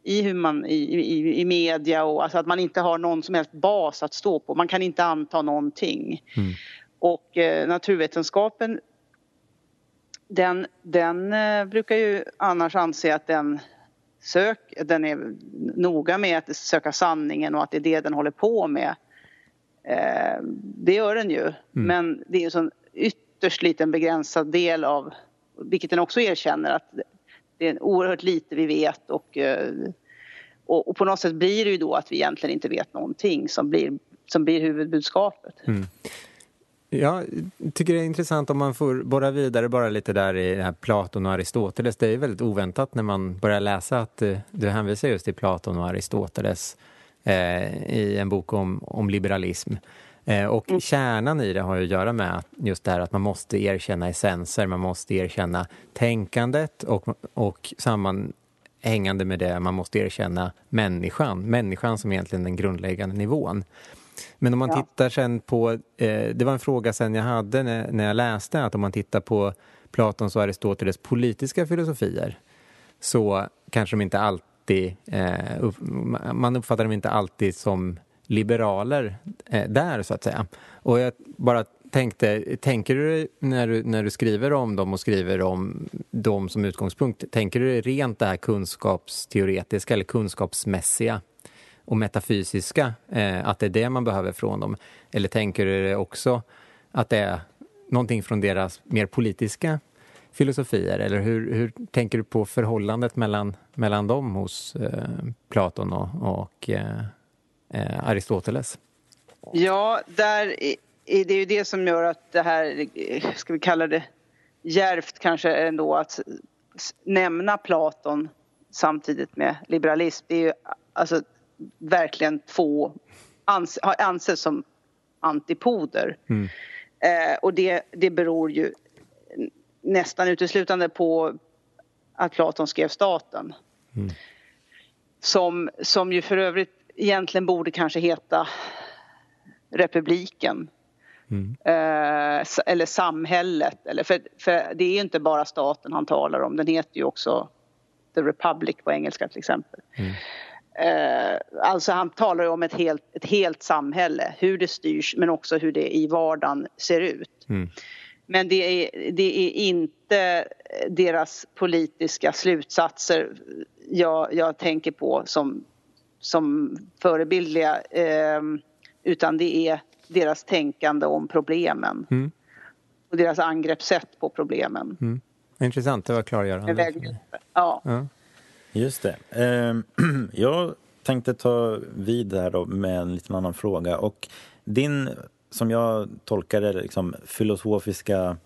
i 0.04 0.21
hur 0.21 0.34
man 0.34 0.65
i, 0.65 0.76
i, 0.76 1.41
i 1.41 1.45
media 1.45 2.04
och 2.04 2.23
alltså 2.23 2.38
att 2.38 2.45
man 2.45 2.60
inte 2.60 2.82
har 2.82 2.97
någon 2.97 3.23
som 3.23 3.36
helst 3.36 3.52
bas 3.52 4.04
att 4.04 4.13
stå 4.13 4.39
på. 4.39 4.56
Man 4.56 4.67
kan 4.67 4.82
inte 4.82 5.04
anta 5.04 5.41
någonting. 5.41 6.23
Mm. 6.38 6.54
Och 6.99 7.38
eh, 7.38 7.67
naturvetenskapen 7.67 8.80
den, 10.36 10.67
den 10.82 11.34
eh, 11.34 11.65
brukar 11.65 11.96
ju 11.96 12.24
annars 12.38 12.76
anse 12.76 13.15
att 13.15 13.28
den 13.28 13.60
sök, 14.22 14.74
den 14.86 15.06
är 15.06 15.36
noga 15.76 16.17
med 16.17 16.38
att 16.38 16.56
söka 16.56 16.91
sanningen 16.91 17.56
och 17.56 17.63
att 17.63 17.72
det 17.72 17.78
är 17.78 17.82
det 17.82 18.02
den 18.02 18.13
håller 18.13 18.32
på 18.32 18.67
med. 18.67 18.96
Eh, 19.84 20.41
det 20.60 20.93
gör 20.93 21.15
den 21.15 21.30
ju, 21.30 21.41
mm. 21.41 21.56
men 21.72 22.24
det 22.28 22.38
är 22.38 22.46
en 22.46 22.52
sån 22.52 22.72
ytterst 22.93 23.62
liten 23.62 23.91
begränsad 23.91 24.48
del 24.48 24.84
av, 24.84 25.13
vilket 25.58 25.89
den 25.89 26.00
också 26.00 26.22
erkänner, 26.22 26.72
att 26.72 26.93
det 27.58 27.67
är 27.67 27.84
oerhört 27.84 28.24
lite 28.24 28.56
vi 28.56 28.65
vet 28.65 29.10
och, 29.10 29.38
eh, 29.38 29.74
och, 30.65 30.88
och, 30.88 30.96
på 30.96 31.06
något 31.06 31.19
sätt 31.19 31.34
blir 31.34 31.65
det 31.65 31.72
ju 31.72 31.78
då 31.78 31.93
att 31.93 32.12
vi 32.12 32.15
egentligen 32.15 32.54
inte 32.54 32.69
vet 32.69 32.93
någonting 32.93 33.50
som 33.50 33.69
blir, 33.69 33.93
som 34.26 34.46
blir 34.46 34.62
huvudbudskapet. 34.62 35.56
Mm. 35.67 35.84
Jag 36.99 37.25
tycker 37.73 37.93
det 37.93 37.99
är 37.99 38.03
intressant 38.03 38.49
om 38.49 38.58
man 38.58 38.73
får 38.73 39.03
borra 39.03 39.32
vidare 39.32 39.69
bara 39.69 39.89
lite 39.89 40.13
där 40.13 40.38
i 40.38 40.62
här 40.62 40.71
Platon 40.71 41.25
och 41.25 41.32
Aristoteles. 41.32 41.97
Det 41.97 42.08
är 42.08 42.17
väldigt 42.17 42.41
oväntat 42.41 42.95
när 42.95 43.03
man 43.03 43.38
börjar 43.38 43.60
läsa 43.60 43.99
att 43.99 44.21
eh, 44.21 44.38
du 44.51 44.69
hänvisar 44.69 45.08
just 45.08 45.25
till 45.25 45.34
Platon 45.34 45.77
och 45.77 45.88
Aristoteles 45.88 46.77
eh, 47.23 47.84
i 47.93 48.17
en 48.19 48.29
bok 48.29 48.53
om, 48.53 48.84
om 48.84 49.10
liberalism. 49.10 49.73
Eh, 50.25 50.45
och 50.45 50.69
mm. 50.69 50.82
kärnan 50.82 51.41
i 51.41 51.53
det 51.53 51.62
har 51.62 51.82
att 51.82 51.88
göra 51.88 52.13
med 52.13 52.43
just 52.58 52.84
det 52.84 52.91
här 52.91 52.99
att 52.99 53.12
man 53.12 53.21
måste 53.21 53.63
erkänna 53.63 54.10
essenser, 54.10 54.67
man 54.67 54.79
måste 54.79 55.15
erkänna 55.15 55.67
tänkandet 55.93 56.84
och, 56.84 57.06
och 57.34 57.73
sammanhängande 57.77 59.25
med 59.25 59.39
det, 59.39 59.60
man 59.60 59.73
måste 59.73 59.99
erkänna 59.99 60.51
människan. 60.69 61.41
Människan 61.41 61.97
som 61.97 62.12
egentligen 62.12 62.43
den 62.43 62.56
grundläggande 62.56 63.15
nivån. 63.15 63.63
Men 64.39 64.54
om 64.54 64.60
man 64.60 64.69
ja. 64.69 64.76
tittar 64.76 65.10
sen 65.10 65.39
på, 65.39 65.71
eh, 65.71 66.30
det 66.36 66.45
var 66.45 66.54
en 66.54 66.60
fråga 66.60 66.93
sen 66.93 67.15
jag 67.15 67.23
hade 67.23 67.63
när, 67.63 67.91
när 67.91 68.04
jag 68.04 68.15
läste, 68.15 68.63
att 68.63 68.76
om 68.76 68.82
man 68.82 68.91
tittar 68.91 69.19
på 69.19 69.54
Platons 69.91 70.36
och 70.36 70.41
Aristoteles 70.41 70.97
politiska 70.97 71.67
filosofier 71.67 72.39
så 72.99 73.47
kanske 73.69 73.95
de 73.95 74.02
inte 74.02 74.19
alltid, 74.19 74.95
eh, 75.06 75.63
upp, 75.63 75.76
man 76.34 76.56
uppfattar 76.56 76.84
dem 76.84 76.93
inte 76.93 77.10
alltid 77.10 77.56
som 77.56 77.99
liberaler 78.28 79.17
eh, 79.45 79.69
där 79.69 80.02
så 80.02 80.13
att 80.13 80.23
säga. 80.23 80.45
Och 80.71 80.99
jag 80.99 81.13
bara 81.38 81.65
tänkte, 81.91 82.58
tänker 82.58 82.95
du 82.95 83.28
när, 83.39 83.67
du 83.67 83.84
när 83.84 84.04
du 84.04 84.10
skriver 84.10 84.54
om 84.54 84.76
dem 84.76 84.93
och 84.93 84.99
skriver 84.99 85.41
om 85.41 85.89
dem 86.12 86.49
som 86.49 86.65
utgångspunkt, 86.65 87.32
tänker 87.32 87.60
du 87.60 87.82
rent 87.82 88.19
det 88.19 88.26
här 88.26 88.38
kunskapsteoretiska 88.38 89.93
eller 89.93 90.04
kunskapsmässiga 90.04 91.21
och 91.86 91.98
metafysiska, 91.98 92.93
eh, 93.10 93.48
att 93.48 93.60
det 93.60 93.65
är 93.65 93.69
det 93.69 93.89
man 93.89 94.04
behöver 94.04 94.32
från 94.32 94.60
dem? 94.60 94.78
Eller 95.12 95.30
tänker 95.30 95.65
du 95.65 95.96
också 95.96 96.41
att 96.91 97.10
det 97.10 97.17
är 97.17 97.39
någonting 97.89 98.24
från 98.24 98.41
deras 98.41 98.82
mer 98.84 99.06
politiska 99.06 99.80
filosofier? 100.32 101.00
Eller 101.00 101.19
hur, 101.19 101.54
hur 101.54 101.72
tänker 101.91 102.17
du 102.17 102.24
på 102.24 102.46
förhållandet 102.46 103.15
mellan, 103.15 103.56
mellan 103.74 104.08
dem 104.08 104.36
hos 104.36 104.76
eh, 104.76 105.04
Platon 105.50 105.93
och, 105.93 106.41
och 106.41 106.69
eh, 106.69 107.00
eh 107.74 108.10
Aristoteles? 108.10 108.80
Ja, 109.52 110.02
där 110.08 110.56
är 111.06 111.26
det 111.26 111.34
ju 111.34 111.46
det 111.46 111.65
som 111.65 111.88
gör 111.88 112.04
att 112.04 112.32
det 112.32 112.41
här, 112.41 112.88
eh, 112.93 113.34
ska 113.36 113.54
vi 113.54 113.60
kalla 113.60 113.88
det 113.88 114.04
järvt 114.62 115.19
kanske 115.19 115.56
ändå 115.56 115.96
att 115.96 116.19
nämna 117.04 117.58
Platon 117.58 118.30
samtidigt 118.72 119.38
med 119.38 119.56
liberalism. 119.67 120.26
Det 120.28 120.36
är 120.36 120.39
ju, 120.39 120.54
alltså, 120.93 121.22
verkligen 121.78 122.39
två 122.39 122.91
ans 123.45 123.80
har 123.82 123.95
ansetts 123.99 124.41
som 124.41 124.63
antipoder. 125.19 126.17
Mm. 126.30 126.49
Eh, 126.99 127.38
och 127.41 127.54
det, 127.54 127.82
det 127.91 128.10
beror 128.10 128.52
ju 128.52 128.73
nästan 129.82 130.28
uteslutande 130.28 130.89
på 130.89 131.38
att 132.13 132.32
Platon 132.32 132.67
skrev 132.67 132.88
staten. 132.88 133.54
Mm. 133.95 134.10
Som, 135.19 135.69
som 135.82 136.13
ju 136.13 136.21
för 136.21 136.38
övrigt 136.38 136.84
egentligen 136.95 137.45
borde 137.45 137.71
kanske 137.71 137.99
heta 137.99 138.47
republiken. 139.69 140.69
Mm. 141.32 141.56
Eh, 141.65 142.45
eller 142.65 142.86
samhället. 142.86 143.88
Eller 143.88 144.04
för, 144.04 144.19
för 144.38 144.73
det 144.76 144.84
är 144.84 144.93
ju 144.93 144.99
inte 144.99 145.19
bara 145.19 145.45
staten 145.45 145.93
han 145.93 146.06
talar 146.06 146.39
om, 146.39 146.56
den 146.56 146.67
heter 146.67 146.97
ju 146.97 147.04
också 147.04 147.49
The 148.15 148.21
Republic 148.21 148.76
på 148.84 148.91
engelska 148.91 149.28
till 149.28 149.39
exempel. 149.39 149.80
Mm. 149.93 150.13
Eh, 150.75 151.38
alltså 151.62 151.91
han 151.91 152.09
talar 152.09 152.49
om 152.49 152.63
ett 152.63 152.73
helt, 152.73 153.03
ett 153.13 153.25
helt 153.25 153.63
samhälle, 153.63 154.36
hur 154.39 154.57
det 154.57 154.67
styrs 154.67 155.15
men 155.17 155.29
också 155.29 155.57
hur 155.57 155.71
det 155.71 155.95
i 155.95 156.07
vardagen 156.07 156.67
ser 156.77 157.01
ut. 157.01 157.45
Mm. 157.49 157.69
Men 158.25 158.47
det 158.47 158.55
är, 158.55 159.12
det 159.12 159.47
är 159.47 159.49
inte 159.49 160.47
deras 160.89 161.45
politiska 161.55 162.33
slutsatser 162.33 163.33
jag, 163.89 164.33
jag 164.33 164.57
tänker 164.57 164.91
på 164.91 165.23
som, 165.25 165.63
som 166.19 166.77
förebildliga 167.01 167.81
eh, 167.81 168.41
utan 169.03 169.38
det 169.38 169.67
är 169.67 169.81
deras 170.07 170.43
tänkande 170.43 171.05
om 171.05 171.27
problemen. 171.27 172.07
Mm. 172.12 172.31
Och 173.12 173.17
deras 173.17 173.39
angreppssätt 173.39 174.19
på 174.19 174.29
problemen. 174.29 174.97
Mm. 175.01 175.21
Intressant, 175.59 176.05
det 176.05 176.13
var 176.13 176.23
klargörande. 176.23 176.93
Ja. 177.53 177.81
ja. 177.83 178.07
Just 178.73 179.01
det. 179.01 179.15
Ehm, 179.29 179.83
jag 180.33 180.75
tänkte 181.03 181.33
ta 181.33 181.79
vid 181.95 182.33
här 182.33 182.51
då 182.51 182.65
med 182.65 182.99
en 182.99 183.15
liten 183.15 183.36
annan 183.36 183.53
fråga. 183.53 183.97
Och 183.97 184.27
din, 184.63 185.09
som 185.49 185.71
jag 185.71 186.09
tolkar 186.25 186.62
det, 186.62 186.73
liksom, 186.73 187.15
filosofiska 187.25 188.38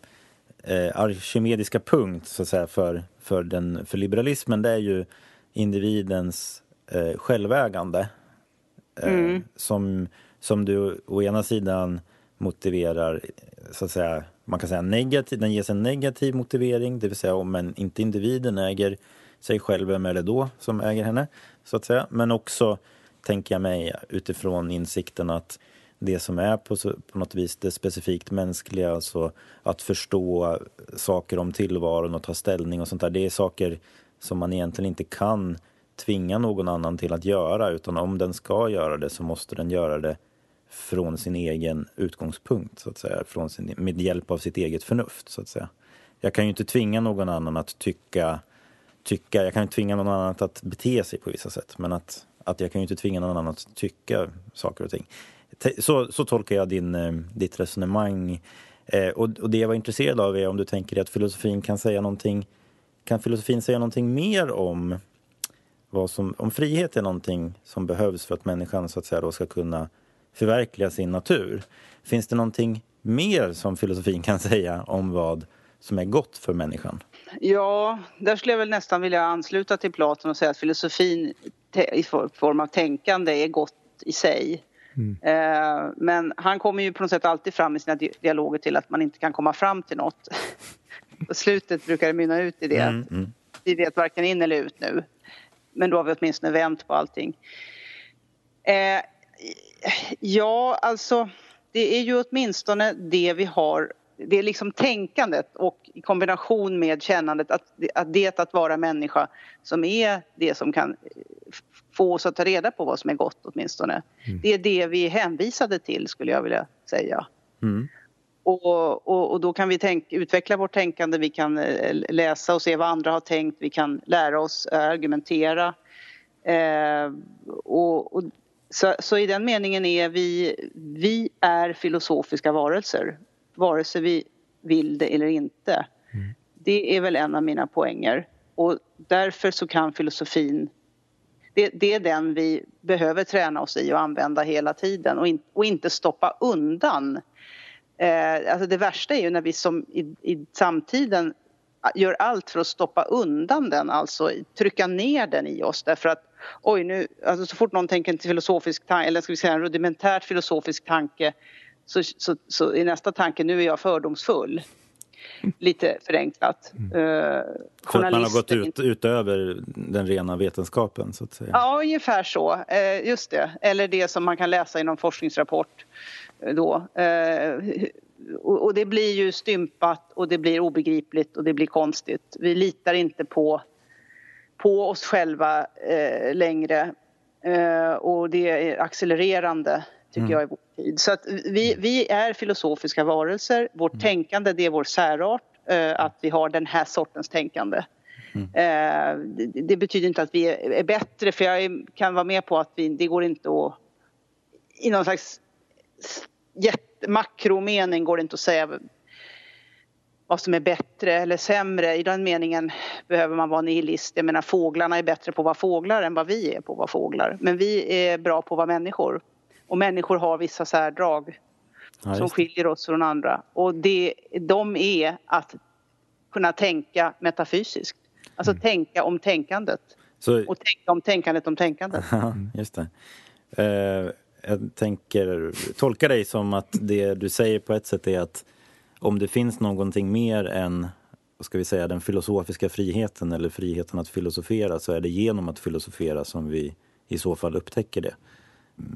eh, 0.64 1.00
arkimediska 1.00 1.80
punkt 1.80 2.28
så 2.28 2.42
att 2.42 2.48
säga, 2.48 2.68
för, 2.68 3.04
för, 3.20 3.44
den, 3.44 3.86
för 3.86 3.98
liberalismen 3.98 4.62
det 4.62 4.70
är 4.70 4.78
ju 4.78 5.06
individens 5.54 6.64
eh, 6.92 7.18
självägande. 7.18 8.10
Eh, 9.02 9.14
mm. 9.14 9.44
som, 9.56 10.08
som 10.40 10.66
du 10.66 11.02
å 11.06 11.22
ena 11.22 11.44
sidan 11.44 12.00
motiverar, 12.38 13.22
så 13.72 13.86
att 13.86 13.92
säga, 13.92 14.24
man 14.46 14.60
kan 14.60 14.70
säga 14.70 14.82
negativ, 14.82 15.40
den 15.40 15.54
ges 15.54 15.70
en 15.70 15.84
negativ 15.84 16.36
motivering, 16.36 17.00
det 17.00 17.08
vill 17.08 17.18
säga 17.18 17.36
om 17.36 17.56
en, 17.56 17.74
inte 17.76 18.02
individen 18.02 18.58
äger 18.58 18.98
sig 19.40 19.60
själv, 19.60 19.88
vem 19.88 20.06
är 20.06 20.14
det 20.14 20.22
då 20.22 20.50
som 20.60 20.82
äger 20.82 21.04
henne? 21.04 21.28
så 21.68 21.78
att 21.78 21.86
säga. 21.86 22.08
Men 22.10 22.32
också, 22.32 22.78
tänker 23.26 23.56
jag 23.56 23.62
mig, 23.62 23.94
utifrån 24.10 24.72
insikten 24.72 25.30
att 25.30 25.60
det 26.00 26.20
som 26.20 26.40
är 26.40 26.58
på, 26.58 26.76
på 27.12 27.20
något 27.20 27.36
vis 27.36 27.56
det 27.56 27.72
specifikt 27.72 28.32
mänskliga, 28.32 28.92
alltså 28.92 29.32
att 29.64 29.82
förstå 29.82 30.58
saker 30.96 31.40
om 31.40 31.52
tillvaron 31.52 32.16
och 32.16 32.24
ta 32.24 32.34
ställning 32.34 32.82
och 32.82 32.88
sånt 32.88 33.02
där, 33.02 33.10
det 33.10 33.26
är 33.26 33.30
saker 33.30 33.80
som 34.20 34.38
man 34.38 34.54
egentligen 34.54 34.90
inte 34.90 35.04
kan 35.04 35.58
tvinga 35.96 36.38
någon 36.38 36.68
annan 36.68 36.98
till 36.98 37.14
att 37.14 37.26
göra, 37.26 37.70
utan 37.70 37.98
om 37.98 38.18
den 38.18 38.34
ska 38.34 38.70
göra 38.70 38.98
det 38.98 39.10
så 39.10 39.24
måste 39.24 39.56
den 39.56 39.70
göra 39.70 40.00
det 40.00 40.18
från 40.70 41.18
sin 41.18 41.36
egen 41.36 41.88
utgångspunkt, 41.96 42.80
så 42.80 42.90
att 42.90 42.98
säga, 42.98 43.24
från 43.28 43.50
sin, 43.50 43.74
med 43.78 44.02
hjälp 44.02 44.32
av 44.32 44.38
sitt 44.38 44.58
eget 44.58 44.84
förnuft, 44.84 45.30
så 45.30 45.42
att 45.42 45.48
säga. 45.48 45.70
Jag 46.20 46.34
kan 46.34 46.46
ju 46.46 46.50
inte 46.50 46.66
tvinga 46.66 47.02
någon 47.02 47.30
annan 47.30 47.58
att 47.58 47.80
tycka 47.80 48.40
tycka, 49.08 49.44
jag 49.44 49.54
kan 49.54 49.64
ju 49.64 49.70
tvinga 49.70 49.96
någon 49.96 50.08
annan 50.08 50.36
att 50.40 50.62
bete 50.64 51.04
sig 51.04 51.20
på 51.20 51.30
vissa 51.30 51.50
sätt 51.50 51.78
men 51.78 51.94
att, 51.94 52.26
att 52.44 52.60
jag 52.60 52.72
kan 52.72 52.82
ju 52.82 52.84
inte 52.84 52.96
tvinga 52.96 53.20
någon 53.20 53.30
annan 53.30 53.48
att 53.48 53.76
tycka 53.76 54.30
saker 54.54 54.84
och 54.84 54.92
ting. 54.92 55.08
Så, 55.78 56.12
så 56.12 56.26
tolkar 56.26 56.56
jag 56.56 56.70
din, 56.70 56.96
eh, 56.96 57.12
ditt 57.36 57.60
resonemang. 57.60 58.42
Eh, 58.86 59.10
och, 59.10 59.40
och 59.40 59.50
det 59.50 59.58
jag 59.58 59.68
var 59.68 59.76
intresserad 59.76 60.20
av 60.20 60.38
är 60.38 60.48
om 60.48 60.58
du 60.58 60.66
tänker 60.66 60.96
dig 60.96 61.02
att 61.02 61.10
filosofin 61.10 61.62
kan 61.62 61.78
säga 61.78 62.02
någonting 62.02 62.48
kan 63.04 63.20
filosofin 63.20 63.62
säga 63.62 63.80
någonting 63.80 64.14
mer 64.14 64.52
om 64.52 64.98
vad 65.90 66.10
som, 66.10 66.36
om 66.38 66.52
frihet 66.52 66.98
är 66.98 67.02
någonting 67.02 67.54
som 67.64 67.86
behövs 67.86 68.26
för 68.26 68.36
att 68.36 68.46
människan 68.46 68.90
så 68.90 69.00
att 69.00 69.06
säga, 69.06 69.22
då 69.22 69.32
ska 69.32 69.46
kunna 69.46 69.90
förverkliga 70.34 70.90
sin 70.90 71.12
natur? 71.12 71.64
Finns 72.04 72.28
det 72.28 72.36
någonting 72.36 72.84
mer 73.02 73.54
som 73.54 73.78
filosofin 73.78 74.22
kan 74.22 74.40
säga 74.50 74.84
om 74.84 75.12
vad 75.12 75.46
som 75.80 76.00
är 76.00 76.06
gott 76.06 76.38
för 76.38 76.54
människan? 76.54 77.04
Ja, 77.42 78.00
där 78.18 78.36
skulle 78.36 78.54
jag 78.54 78.58
väl 78.58 78.70
nästan 78.70 79.02
vilja 79.02 79.22
ansluta 79.22 79.78
till 79.78 79.92
Platon 79.92 80.32
och 80.32 80.38
säga 80.38 80.52
att 80.52 80.58
filosofin 80.58 81.34
i 81.94 82.04
form 82.04 82.60
av 82.60 82.68
tänkande 82.68 83.44
är 83.44 83.48
gott 83.48 83.74
i 84.06 84.12
sig. 84.12 84.64
Mm. 84.98 85.18
Eh, 85.22 85.92
men 85.98 86.34
han 86.38 86.60
kommer 86.60 86.84
ju 86.84 86.94
på 86.94 87.04
något 87.04 87.10
sätt 87.10 87.26
alltid 87.26 87.54
fram 87.54 87.76
i 87.76 87.80
sina 87.80 87.96
dialoger 87.96 88.60
till 88.60 88.76
att 88.76 88.90
man 88.90 89.02
inte 89.02 89.20
kan 89.20 89.34
komma 89.34 89.54
fram 89.54 89.84
till 89.84 89.98
något. 89.98 90.28
På 91.28 91.34
slutet 91.34 91.86
brukar 91.86 92.08
det 92.08 92.14
mynna 92.14 92.42
ut 92.42 92.56
i 92.60 92.68
det. 92.68 92.82
Mm, 92.82 93.08
mm. 93.12 93.34
Vi 93.64 93.76
vet 93.76 93.96
varken 93.96 94.26
in 94.26 94.42
eller 94.42 94.56
ut 94.56 94.80
nu. 94.80 95.04
Men 95.74 95.90
då 95.90 95.98
har 95.98 96.04
vi 96.04 96.14
åtminstone 96.20 96.52
vänt 96.52 96.88
på 96.88 96.94
allting. 96.94 97.38
Eh, 98.64 99.02
ja, 100.20 100.80
alltså 100.82 101.30
det 101.72 101.98
är 101.98 102.02
ju 102.02 102.24
åtminstone 102.24 102.94
det 102.94 103.34
vi 103.34 103.46
har 103.46 103.94
det 104.18 104.40
är 104.40 104.44
liksom 104.44 104.72
tänkandet 104.72 105.56
och 105.56 105.90
i 105.94 106.02
kombination 106.02 106.80
med 106.80 107.02
kännandet 107.02 107.52
att, 107.52 107.64
att 107.96 108.14
det 108.14 108.40
att 108.40 108.54
vara 108.54 108.78
människa 108.78 109.28
som 109.64 109.84
är 109.84 110.22
det 110.36 110.58
som 110.58 110.74
kan 110.74 110.96
få 111.94 112.14
oss 112.14 112.26
att 112.26 112.36
ta 112.36 112.44
reda 112.44 112.72
på 112.72 112.86
vad 112.86 113.00
som 113.00 113.10
är 113.10 113.14
gott 113.14 113.38
åtminstone. 113.44 114.02
Mm. 114.28 114.40
Det 114.44 114.54
är 114.54 114.58
det 114.58 114.88
vi 114.88 115.06
är 115.06 115.10
hänvisade 115.10 115.80
till 115.80 116.08
skulle 116.08 116.32
jag 116.32 116.42
vilja 116.42 116.68
säga. 116.90 117.28
Mm. 117.62 117.88
Och, 118.44 119.08
och, 119.08 119.32
och, 119.32 119.42
då 119.42 119.54
kan 119.54 119.70
vi 119.70 119.78
tänk, 119.78 120.14
utveckla 120.14 120.58
vårt 120.58 120.74
tänkande, 120.74 121.18
vi 121.18 121.30
kan 121.30 121.58
eh, 121.58 121.96
läsa 122.10 122.56
och 122.56 122.62
se 122.62 122.76
vad 122.76 122.88
andra 122.88 123.12
har 123.12 123.20
tänkt, 123.20 123.58
vi 123.60 123.70
kan 123.70 124.02
lära 124.06 124.42
oss 124.42 124.68
argumentera. 124.68 125.74
Eh, 126.44 127.12
och, 127.64 128.16
och 128.16 128.24
så, 128.70 128.96
så, 129.00 129.18
i 129.18 129.28
den 129.28 129.46
meningen 129.46 129.86
är 129.86 130.10
vi, 130.10 130.56
vi 130.76 131.30
är 131.40 131.74
filosofiska 131.74 132.52
varelser 132.52 133.18
vare 133.58 133.84
sig 133.84 134.02
vi 134.02 134.24
vill 134.62 134.98
det 134.98 135.16
eller 135.16 135.26
inte. 135.26 135.86
Mm. 136.14 136.34
Det 136.54 136.98
är 136.98 137.02
väl 137.02 137.16
en 137.16 137.36
av 137.36 137.44
mina 137.44 137.68
poänger. 137.68 138.28
Och 138.56 138.80
därför 138.98 139.52
så 139.52 139.68
kan 139.68 139.94
filosofin 139.94 140.70
det, 141.58 141.70
det, 141.74 141.94
är 141.94 142.00
den 142.00 142.34
vi 142.34 142.64
behöver 142.82 143.24
träna 143.24 143.62
oss 143.62 143.78
i 143.78 143.94
och 143.94 144.00
använda 144.00 144.42
hela 144.42 144.74
tiden 144.74 145.18
och, 145.18 145.28
in, 145.28 145.40
och 145.54 145.66
inte 145.66 145.90
stoppa 145.90 146.38
undan. 146.40 147.22
Eh, 147.98 148.54
alltså 148.54 148.68
det 148.68 148.78
värsta 148.78 149.16
är 149.16 149.22
ju 149.22 149.30
när 149.30 149.42
vi 149.42 149.54
som 149.54 149.86
i, 149.90 150.32
i 150.34 150.46
samtiden 150.52 151.34
gör 151.96 152.16
allt 152.20 152.50
för 152.50 152.60
att 152.60 152.68
stoppa 152.68 153.04
undan 153.04 153.70
den, 153.70 153.90
alltså 153.90 154.32
trycka 154.58 154.88
ner 154.88 155.28
den 155.28 155.48
i 155.48 155.64
oss 155.64 155.84
därför 155.84 156.10
att 156.10 156.24
oj 156.62 156.84
nu, 156.84 157.08
alltså 157.26 157.46
så 157.46 157.56
fort 157.56 157.72
någon 157.72 157.88
tänker 157.88 158.12
en 158.12 158.18
filosofisk 158.18 158.88
tanke, 158.88 159.08
eller 159.08 159.22
ska 159.22 159.34
vi 159.34 159.38
säga 159.38 159.54
en 159.54 159.62
rudimentärt 159.62 160.24
filosofisk 160.24 160.86
tanke 160.86 161.34
så, 161.88 162.04
så, 162.04 162.36
så 162.48 162.74
är 162.74 162.86
nästa 162.86 163.12
tanke 163.12 163.44
nu 163.44 163.62
är 163.62 163.66
jag 163.66 163.80
fördomsfull. 163.80 164.62
Lite 165.60 165.98
förenklat. 166.02 166.74
Mm. 166.78 166.92
Uh, 166.92 167.44
För 167.92 168.04
att 168.04 168.12
man 168.12 168.24
har 168.24 168.34
gått 168.34 168.52
ut, 168.52 168.80
utöver 168.80 169.64
den 169.66 170.08
rena 170.08 170.38
vetenskapen 170.38 171.14
så 171.14 171.24
att 171.24 171.34
säga? 171.34 171.50
Ja, 171.54 171.80
ungefär 171.82 172.24
så. 172.24 172.54
Uh, 172.56 173.08
just 173.08 173.32
det. 173.32 173.52
Eller 173.62 173.88
det 173.88 174.08
som 174.08 174.24
man 174.24 174.38
kan 174.38 174.50
läsa 174.50 174.80
i 174.80 174.84
någon 174.84 174.98
forskningsrapport 174.98 175.86
uh, 176.48 176.54
då. 176.54 176.88
Och, 178.42 178.62
och, 178.62 178.74
det 178.74 178.86
blir 178.86 179.14
ju 179.14 179.32
stympat 179.32 180.12
och 180.14 180.28
det 180.28 180.38
blir 180.38 180.60
obegripligt 180.60 181.38
och 181.38 181.44
det 181.44 181.54
blir 181.54 181.68
konstigt. 181.68 182.38
Vi 182.40 182.56
litar 182.56 182.94
inte 182.94 183.26
på, 183.26 183.62
på 184.58 184.90
oss 184.90 185.04
själva 185.04 185.68
längre. 186.34 186.94
och 188.00 188.30
det 188.30 188.50
är 188.50 188.82
accelererande 188.82 189.86
tycker 190.12 190.20
mm. 190.20 190.32
jag, 190.32 190.44
i 190.44 190.46
vår 190.46 190.58
tid. 190.78 191.00
Så 191.00 191.16
vi, 191.26 191.76
vi 191.78 192.08
är 192.12 192.34
filosofiska 192.34 193.04
varelser. 193.04 193.70
Vårt 193.74 193.94
mm. 193.94 194.02
tänkande, 194.02 194.54
det 194.54 194.66
är 194.66 194.70
vår 194.70 194.84
särart, 194.84 195.42
eh, 195.70 196.00
att 196.00 196.18
vi 196.22 196.30
har 196.30 196.50
den 196.50 196.66
här 196.66 196.86
sortens 196.86 197.30
tänkande. 197.30 197.84
Mm. 198.36 198.48
Eh, 198.54 199.18
det, 199.64 199.78
betyder 199.78 200.08
inte 200.08 200.22
att 200.22 200.36
vi 200.36 200.48
är, 200.48 200.84
bättre, 200.84 201.32
för 201.32 201.46
jag 201.46 201.86
kan 201.94 202.14
vara 202.14 202.24
med 202.24 202.46
på 202.46 202.58
att 202.58 202.72
vi, 202.76 202.90
det 202.90 203.08
går 203.08 203.24
inte 203.24 203.50
att... 203.50 203.74
I 204.80 204.90
någon 204.90 205.04
slags 205.04 205.42
makromening 207.08 208.04
går 208.04 208.18
det 208.18 208.22
inte 208.22 208.34
att 208.34 208.40
säga 208.40 208.70
vad 210.28 210.40
som 210.40 210.54
är 210.54 210.60
bättre 210.60 211.14
eller 211.14 211.38
sämre. 211.38 211.96
I 211.96 212.04
den 212.04 212.24
meningen 212.24 212.72
behöver 213.08 213.36
man 213.36 213.50
vara 213.50 213.62
nihilist. 213.62 214.18
Jag 214.18 214.26
menar 214.26 214.42
fåglarna 214.42 214.98
är 214.98 215.04
bättre 215.04 215.32
på 215.32 215.42
att 215.42 215.46
vara 215.46 215.56
fåglar 215.56 216.02
än 216.04 216.14
vad 216.14 216.28
vi 216.28 216.56
är 216.56 216.62
på 216.62 216.74
att 216.74 216.78
vara 216.78 216.88
fåglar. 216.88 217.38
Men 217.40 217.58
vi 217.58 217.98
är 217.98 218.18
bra 218.18 218.42
på 218.42 218.56
att 218.56 218.58
vara 218.58 218.68
människor. 218.68 219.22
Och 219.68 219.78
människor 219.78 220.18
har 220.18 220.38
vissa 220.38 220.66
särdrag 220.66 221.40
ja, 222.04 222.16
som 222.16 222.30
skiljer 222.30 222.68
oss 222.68 222.86
från 222.86 223.04
andra. 223.04 223.42
Och 223.54 223.76
det, 223.76 224.14
de 224.42 224.76
är 224.76 225.18
att 225.26 225.56
kunna 226.32 226.54
tänka 226.54 227.14
metafysiskt. 227.20 227.98
Alltså 228.36 228.52
mm. 228.52 228.62
tänka 228.62 229.04
om 229.04 229.20
tänkandet. 229.20 229.82
Så... 230.20 230.46
Och 230.48 230.60
tänka 230.60 230.92
om 230.92 231.02
tänkandet 231.02 231.48
om 231.48 231.56
tänkandet. 231.56 232.04
Ja, 232.12 232.34
just 232.54 232.74
det. 232.76 232.88
Uh, 233.60 234.12
jag 234.42 234.76
tänker 234.76 235.52
tolka 235.78 236.08
dig 236.08 236.26
som 236.26 236.54
att 236.54 236.68
det 236.72 237.14
du 237.14 237.30
säger 237.30 237.60
på 237.60 237.74
ett 237.74 237.86
sätt 237.86 238.08
är 238.08 238.20
att 238.20 238.46
om 239.00 239.20
det 239.20 239.28
finns 239.28 239.60
någonting 239.60 240.12
mer 240.12 240.46
än 240.46 240.88
ska 241.40 241.58
vi 241.58 241.66
säga, 241.66 241.88
den 241.88 242.02
filosofiska 242.02 242.70
friheten 242.70 243.32
eller 243.32 243.50
friheten 243.50 244.00
att 244.00 244.08
filosofera 244.08 244.80
så 244.80 244.92
är 244.92 245.02
det 245.02 245.10
genom 245.10 245.50
att 245.50 245.60
filosofera 245.60 246.26
som 246.26 246.50
vi 246.50 246.76
i 247.08 247.18
så 247.18 247.36
fall 247.36 247.56
upptäcker 247.56 248.02
det. 248.02 248.16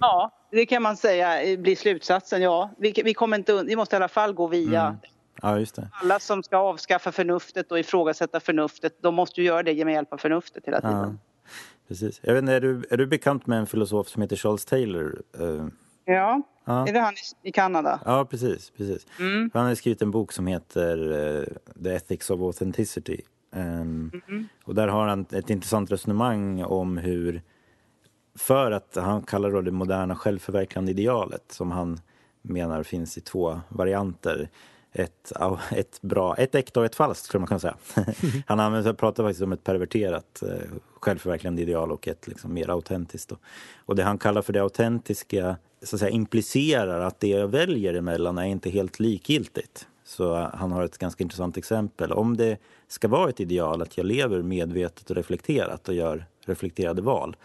Ja, 0.02 0.32
det 0.52 0.66
kan 0.66 0.82
man 0.82 0.98
säga 0.98 1.58
blir 1.58 1.76
slutsatsen. 1.76 2.42
Ja, 2.42 2.72
vi, 2.78 3.02
vi, 3.06 3.14
kommer 3.14 3.38
inte, 3.38 3.64
vi 3.64 3.76
måste 3.76 3.96
i 3.96 3.98
alla 3.98 4.08
fall 4.08 4.34
gå 4.34 4.48
via 4.48 4.82
mm. 4.82 5.00
Ja. 5.42 5.66
Alla 5.92 6.20
som 6.20 6.44
ska 6.44 6.58
avskaffa 6.58 7.12
förnuftet 7.12 7.72
och 7.72 7.80
ifrågasätta 7.80 8.40
förnuftet, 8.40 8.98
de 9.02 9.16
måste 9.16 9.42
ju 9.42 9.48
göra 9.48 9.64
det 9.64 9.86
med 9.86 9.94
hjälp 9.94 10.14
av 10.14 10.18
förnuftet 10.18 10.66
hela 10.66 10.82
tiden. 10.82 10.98
Ja, 10.98 11.16
precis. 11.88 12.20
Jag 12.24 12.34
vet 12.34 12.42
inte, 12.42 12.54
är, 12.54 12.62
du, 12.62 12.84
är 12.90 12.98
du 12.98 13.08
bekant 13.08 13.48
med 13.48 13.60
en 13.60 13.68
filosof 13.68 14.08
som 14.08 14.22
heter 14.22 14.36
Charles 14.36 14.66
Taylor? 14.66 15.22
Uh, 15.40 15.68
ja, 16.06 16.42
ja, 16.66 16.88
är 16.88 16.94
det 16.94 17.00
han 17.00 17.14
i 17.44 17.52
Kanada? 17.52 18.00
Ja, 18.06 18.26
precis. 18.26 18.70
precis. 18.70 19.08
Mm. 19.20 19.52
Han 19.54 19.66
har 19.66 19.76
skrivit 19.76 20.02
en 20.02 20.12
bok 20.12 20.32
som 20.32 20.48
heter 20.48 21.12
uh, 21.12 21.46
The 21.84 21.90
Ethics 21.90 22.30
of 22.30 22.42
Authenticity. 22.42 23.22
Um, 23.56 24.22
mm. 24.28 24.48
Och 24.64 24.76
där 24.76 24.88
har 24.88 25.08
han 25.08 25.26
ett 25.32 25.50
intressant 25.50 25.92
resonemang 25.92 26.64
om 26.64 26.98
hur 26.98 27.42
för 28.42 28.72
att 28.72 28.96
han 28.96 29.22
kallar 29.22 29.52
det 29.52 29.62
det 29.62 29.72
moderna 29.72 30.16
självförverkligande 30.16 30.92
idealet 30.92 31.44
som 31.50 31.72
han 31.72 32.00
menar 32.42 32.84
finns 32.84 33.18
i 33.18 33.22
två 33.22 33.62
varianter. 33.70 34.50
Ett, 34.94 35.32
ett, 35.72 36.02
bra, 36.02 36.36
ett 36.36 36.56
äkta 36.56 36.80
och 36.80 36.86
ett 36.86 36.96
falskt, 36.96 37.26
skulle 37.26 37.39
man 37.39 37.48
kunna 37.48 37.60
säga. 37.60 37.76
han 38.48 38.60
använder, 38.60 38.94
pratar 38.94 39.24
faktiskt 39.24 39.42
om 39.42 39.52
ett 39.52 39.64
perverterat 39.64 40.44
eh, 40.44 40.78
självförverkligande 41.00 41.62
ideal 41.62 41.92
och 41.92 42.08
ett 42.08 42.28
liksom, 42.28 42.54
mer 42.54 42.70
autentiskt. 42.70 43.30
Då. 43.30 43.38
Och 43.86 43.96
det 43.96 44.04
han 44.04 44.18
kallar 44.18 44.42
för 44.42 44.54
det 44.54 44.62
autentiska 44.62 45.56
så 45.84 45.96
att 45.96 46.00
säga, 46.00 46.10
implicerar 46.10 47.02
att 47.02 47.20
det 47.20 47.28
jag 47.28 47.48
väljer 47.48 47.94
emellan 47.94 48.38
är 48.38 48.46
inte 48.46 48.70
helt 48.70 49.00
likgiltigt. 49.00 49.88
Så 50.04 50.50
han 50.54 50.72
har 50.72 50.84
ett 50.84 50.98
ganska 50.98 51.24
intressant 51.24 51.58
exempel. 51.58 52.12
Om 52.12 52.38
det 52.38 52.58
ska 52.88 53.08
vara 53.08 53.30
ett 53.30 53.39
ideal 53.39 53.82
att 53.82 53.98
jag 53.98 54.06
lever 54.06 54.42
medvetet 54.42 55.10
och 55.10 55.16
reflekterat 55.16 55.89
och 55.89 55.96
gör 55.96 56.26
reflekterade 56.46 57.02
val 57.02 57.36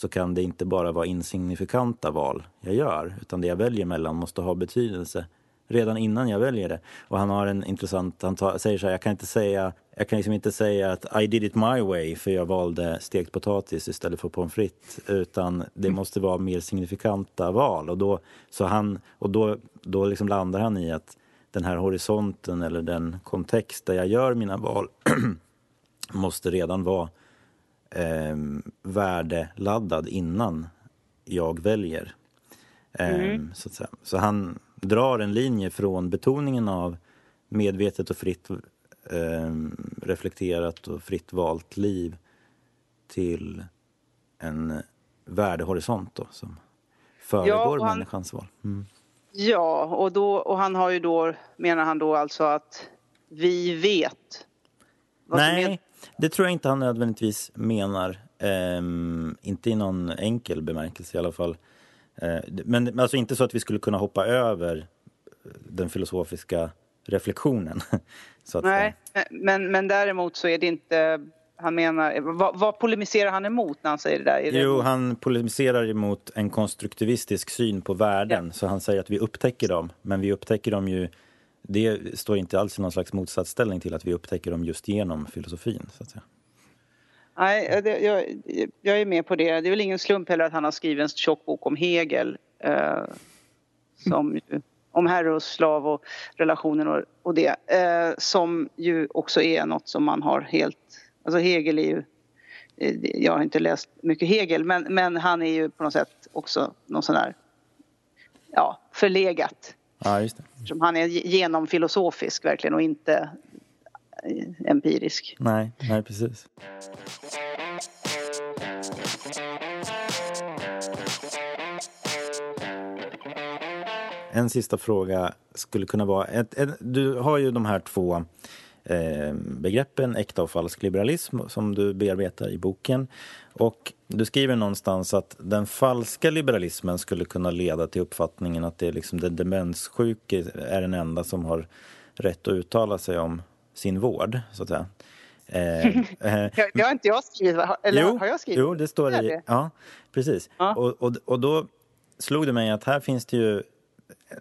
så 0.00 0.08
kan 0.08 0.34
det 0.34 0.42
inte 0.42 0.64
bara 0.64 0.92
vara 0.92 1.06
insignifikanta 1.06 2.10
val 2.10 2.42
jag 2.60 2.74
gör 2.74 3.14
utan 3.20 3.40
det 3.40 3.46
jag 3.46 3.56
väljer 3.56 3.86
mellan 3.86 4.16
måste 4.16 4.42
ha 4.42 4.54
betydelse 4.54 5.26
redan 5.68 5.96
innan 5.96 6.28
jag 6.28 6.38
väljer 6.38 6.68
det. 6.68 6.80
Och 7.08 7.18
han 7.18 7.30
har 7.30 7.46
en 7.46 7.64
intressant, 7.64 8.22
han 8.22 8.36
tar, 8.36 8.58
säger 8.58 8.78
så 8.78 8.86
här, 8.86 8.92
jag 8.92 9.02
kan 9.02 9.10
inte 9.10 9.26
säga, 9.26 9.72
jag 9.96 10.08
kan 10.08 10.16
liksom 10.16 10.32
inte 10.32 10.52
säga 10.52 10.92
att 10.92 11.22
I 11.22 11.26
did 11.26 11.44
it 11.44 11.54
my 11.54 11.80
way 11.80 12.16
för 12.16 12.30
jag 12.30 12.46
valde 12.46 13.00
stekt 13.00 13.32
potatis 13.32 13.88
istället 13.88 14.20
för 14.20 14.28
pommes 14.28 14.52
frites 14.52 15.00
utan 15.06 15.64
det 15.74 15.88
mm. 15.88 15.96
måste 15.96 16.20
vara 16.20 16.38
mer 16.38 16.60
signifikanta 16.60 17.50
val 17.50 17.90
och 17.90 17.98
då, 17.98 18.18
så 18.50 18.64
han, 18.64 18.98
och 19.18 19.30
då, 19.30 19.56
då 19.82 20.04
liksom 20.04 20.28
landar 20.28 20.60
han 20.60 20.78
i 20.78 20.92
att 20.92 21.16
den 21.50 21.64
här 21.64 21.76
horisonten 21.76 22.62
eller 22.62 22.82
den 22.82 23.16
kontext 23.24 23.86
där 23.86 23.94
jag 23.94 24.06
gör 24.06 24.34
mina 24.34 24.56
val 24.56 24.88
måste 26.12 26.50
redan 26.50 26.84
vara 26.84 27.08
eh, 27.90 28.36
värdeladdad 28.82 30.08
innan 30.08 30.68
jag 31.24 31.60
väljer. 31.60 32.14
Eh, 32.92 33.14
mm. 33.14 33.54
så, 33.54 33.86
så 34.02 34.18
han 34.18 34.58
drar 34.74 35.18
en 35.18 35.32
linje 35.32 35.70
från 35.70 36.10
betoningen 36.10 36.68
av 36.68 36.96
medvetet 37.48 38.10
och 38.10 38.16
fritt 38.16 38.50
eh, 39.10 39.54
reflekterat 40.02 40.86
och 40.86 41.02
fritt 41.02 41.32
valt 41.32 41.76
liv 41.76 42.16
till 43.08 43.64
en 44.38 44.82
värdehorisont 45.24 46.14
då, 46.14 46.26
som 46.30 46.56
föregår 47.20 47.78
ja, 47.78 47.86
han, 47.86 47.98
människans 47.98 48.32
val. 48.32 48.46
Mm. 48.64 48.86
Ja, 49.32 49.84
och, 49.84 50.12
då, 50.12 50.34
och 50.34 50.58
han 50.58 50.74
har 50.74 50.90
ju 50.90 51.00
då, 51.00 51.34
menar 51.56 51.84
han 51.84 51.98
då 51.98 52.16
alltså 52.16 52.44
att 52.44 52.88
vi 53.28 53.74
vet 53.74 54.46
Nej, 55.26 55.80
det 56.16 56.28
tror 56.28 56.46
jag 56.46 56.52
inte 56.52 56.68
han 56.68 56.78
nödvändigtvis 56.78 57.50
menar. 57.54 58.18
Um, 58.78 59.36
inte 59.42 59.70
i 59.70 59.74
någon 59.74 60.10
enkel 60.10 60.62
bemärkelse 60.62 61.16
i 61.16 61.18
alla 61.18 61.32
fall. 61.32 61.56
Uh, 62.22 62.38
men 62.64 63.00
alltså 63.00 63.16
inte 63.16 63.36
så 63.36 63.44
att 63.44 63.54
vi 63.54 63.60
skulle 63.60 63.78
kunna 63.78 63.98
hoppa 63.98 64.26
över 64.26 64.86
den 65.58 65.88
filosofiska 65.88 66.70
reflektionen. 67.06 67.80
Nej, 68.62 68.94
men, 69.30 69.70
men 69.70 69.88
däremot 69.88 70.36
så 70.36 70.48
är 70.48 70.58
det 70.58 70.66
inte 70.66 71.20
han 71.62 71.74
menar, 71.74 72.20
vad, 72.20 72.58
vad, 72.58 72.78
polemiserar 72.78 73.30
han 73.30 73.46
emot 73.46 73.78
när 73.82 73.90
han 73.90 73.98
säger 73.98 74.18
det 74.18 74.24
där? 74.24 74.50
jo, 74.52 74.72
emot? 74.72 74.84
han 74.84 75.16
polemiserar 75.16 75.90
emot 75.90 76.30
en 76.34 76.50
konstruktivistisk 76.50 77.50
syn 77.50 77.82
på 77.82 77.94
värden. 77.94 78.46
Ja. 78.46 78.52
Så 78.52 78.66
han 78.66 78.80
säger 78.80 79.00
att 79.00 79.10
vi 79.10 79.18
upptäcker 79.18 79.68
dem, 79.68 79.92
men 80.02 80.20
vi 80.20 80.32
upptäcker 80.32 80.70
dem 80.70 80.88
ju 80.88 81.08
det 81.62 82.18
står 82.18 82.36
inte 82.36 82.60
alls 82.60 82.78
i 82.78 82.82
någon 82.82 82.92
slags 82.92 83.12
motsatsställning 83.12 83.80
till 83.80 83.94
att 83.94 84.04
vi 84.04 84.14
upptäcker 84.14 84.50
dem 84.50 84.64
just 84.64 84.88
genom 84.88 85.26
filosofin. 85.26 85.86
Så 85.92 86.02
att 86.02 86.10
säga. 86.10 86.22
Nej, 87.38 87.80
det, 87.84 87.98
jag, 87.98 88.24
jag, 88.82 89.00
är 89.00 89.06
med 89.06 89.26
på 89.26 89.36
det. 89.36 89.60
Det 89.60 89.68
är 89.68 89.70
väl 89.70 89.80
ingen 89.80 89.98
slump 89.98 90.28
heller 90.28 90.44
att 90.44 90.52
han 90.52 90.64
har 90.64 90.70
skrivit 90.70 91.02
en 91.02 91.08
tjock 91.08 91.46
bok 91.46 91.66
om 91.66 91.76
Hegel. 91.76 92.38
Eh, 92.58 93.04
som 93.96 94.40
om 94.92 95.06
herre 95.06 95.34
och 95.34 95.42
slav 95.42 95.86
och 95.86 96.04
relationen 96.36 96.88
och, 96.88 97.02
och 97.22 97.34
det. 97.34 97.56
Eh, 97.66 98.14
som 98.18 98.68
ju 98.76 99.08
också 99.10 99.42
är 99.42 99.66
något 99.66 99.88
som 99.88 100.04
man 100.04 100.22
har 100.22 100.40
helt... 100.40 100.76
Alltså 101.24 101.38
Hegel 101.38 101.78
är 101.78 101.82
ju... 101.82 102.02
Eh, 102.76 102.96
jag 103.02 103.32
har 103.32 103.42
inte 103.42 103.58
läst 103.58 103.88
mycket 104.02 104.28
Hegel 104.28 104.64
men, 104.64 104.94
men 104.94 105.16
han 105.16 105.42
är 105.42 105.52
ju 105.52 105.70
på 105.70 105.84
något 105.84 105.92
sätt 105.92 106.28
också 106.32 106.74
någon 106.86 107.02
sån 107.02 107.14
där... 107.14 107.34
Ja, 108.52 108.80
förlegat 108.92 109.74
Ja, 110.04 110.20
just 110.22 110.36
det. 110.36 110.42
Som 110.66 110.80
han 110.80 110.96
är 110.96 111.06
genomfilosofisk 111.06 112.44
verkligen 112.44 112.74
och 112.74 112.82
inte 112.82 113.30
eh, 114.22 114.70
empirisk. 114.70 115.36
Nej, 115.38 115.72
nej 115.88 116.02
precis. 116.02 116.48
En 124.32 124.50
sista 124.50 124.78
fråga 124.78 125.34
skulle 125.54 125.86
kunna 125.86 126.04
vara... 126.04 126.24
Ett, 126.24 126.54
ett, 126.54 126.70
du 126.80 127.14
har 127.14 127.38
ju 127.38 127.50
de 127.50 127.64
här 127.64 127.80
två 127.80 128.24
begreppen, 129.42 130.16
äkta 130.16 130.42
och 130.42 130.50
falsk 130.50 130.82
liberalism, 130.82 131.38
som 131.48 131.74
du 131.74 131.94
bearbetar 131.94 132.48
i 132.48 132.58
boken. 132.58 133.08
Och 133.52 133.92
du 134.06 134.24
skriver 134.24 134.56
någonstans 134.56 135.14
att 135.14 135.36
den 135.38 135.66
falska 135.66 136.30
liberalismen 136.30 136.98
skulle 136.98 137.24
kunna 137.24 137.50
leda 137.50 137.86
till 137.86 138.02
uppfattningen 138.02 138.64
att 138.64 138.78
det 138.78 138.88
är 138.88 138.92
liksom 138.92 139.20
den 139.20 139.36
demenssjuke 139.36 140.44
är 140.54 140.80
den 140.80 140.94
enda 140.94 141.24
som 141.24 141.44
har 141.44 141.68
rätt 142.14 142.48
att 142.48 142.54
uttala 142.54 142.98
sig 142.98 143.18
om 143.18 143.42
sin 143.74 144.00
vård, 144.00 144.40
så 144.52 144.62
att 144.62 144.68
säga. 144.68 144.86
Eh, 145.46 145.86
eh, 145.98 146.50
det 146.74 146.82
har 146.82 146.92
inte 146.92 147.08
jag 147.08 147.24
skrivit, 147.24 147.64
eller 147.82 148.02
jo, 148.02 148.18
har 148.18 148.26
jag 148.26 148.40
skrivit? 148.40 148.58
Jo, 148.58 148.74
det 148.74 148.88
står 148.88 149.10
det 149.10 149.22
i. 149.22 149.40
Ja, 149.46 149.70
precis. 150.12 150.50
Ja. 150.58 150.74
Och, 150.74 151.02
och, 151.02 151.16
och 151.24 151.40
då 151.40 151.66
slog 152.18 152.46
det 152.46 152.52
mig 152.52 152.70
att 152.70 152.84
här 152.84 153.00
finns 153.00 153.26
det 153.26 153.36
ju 153.36 153.62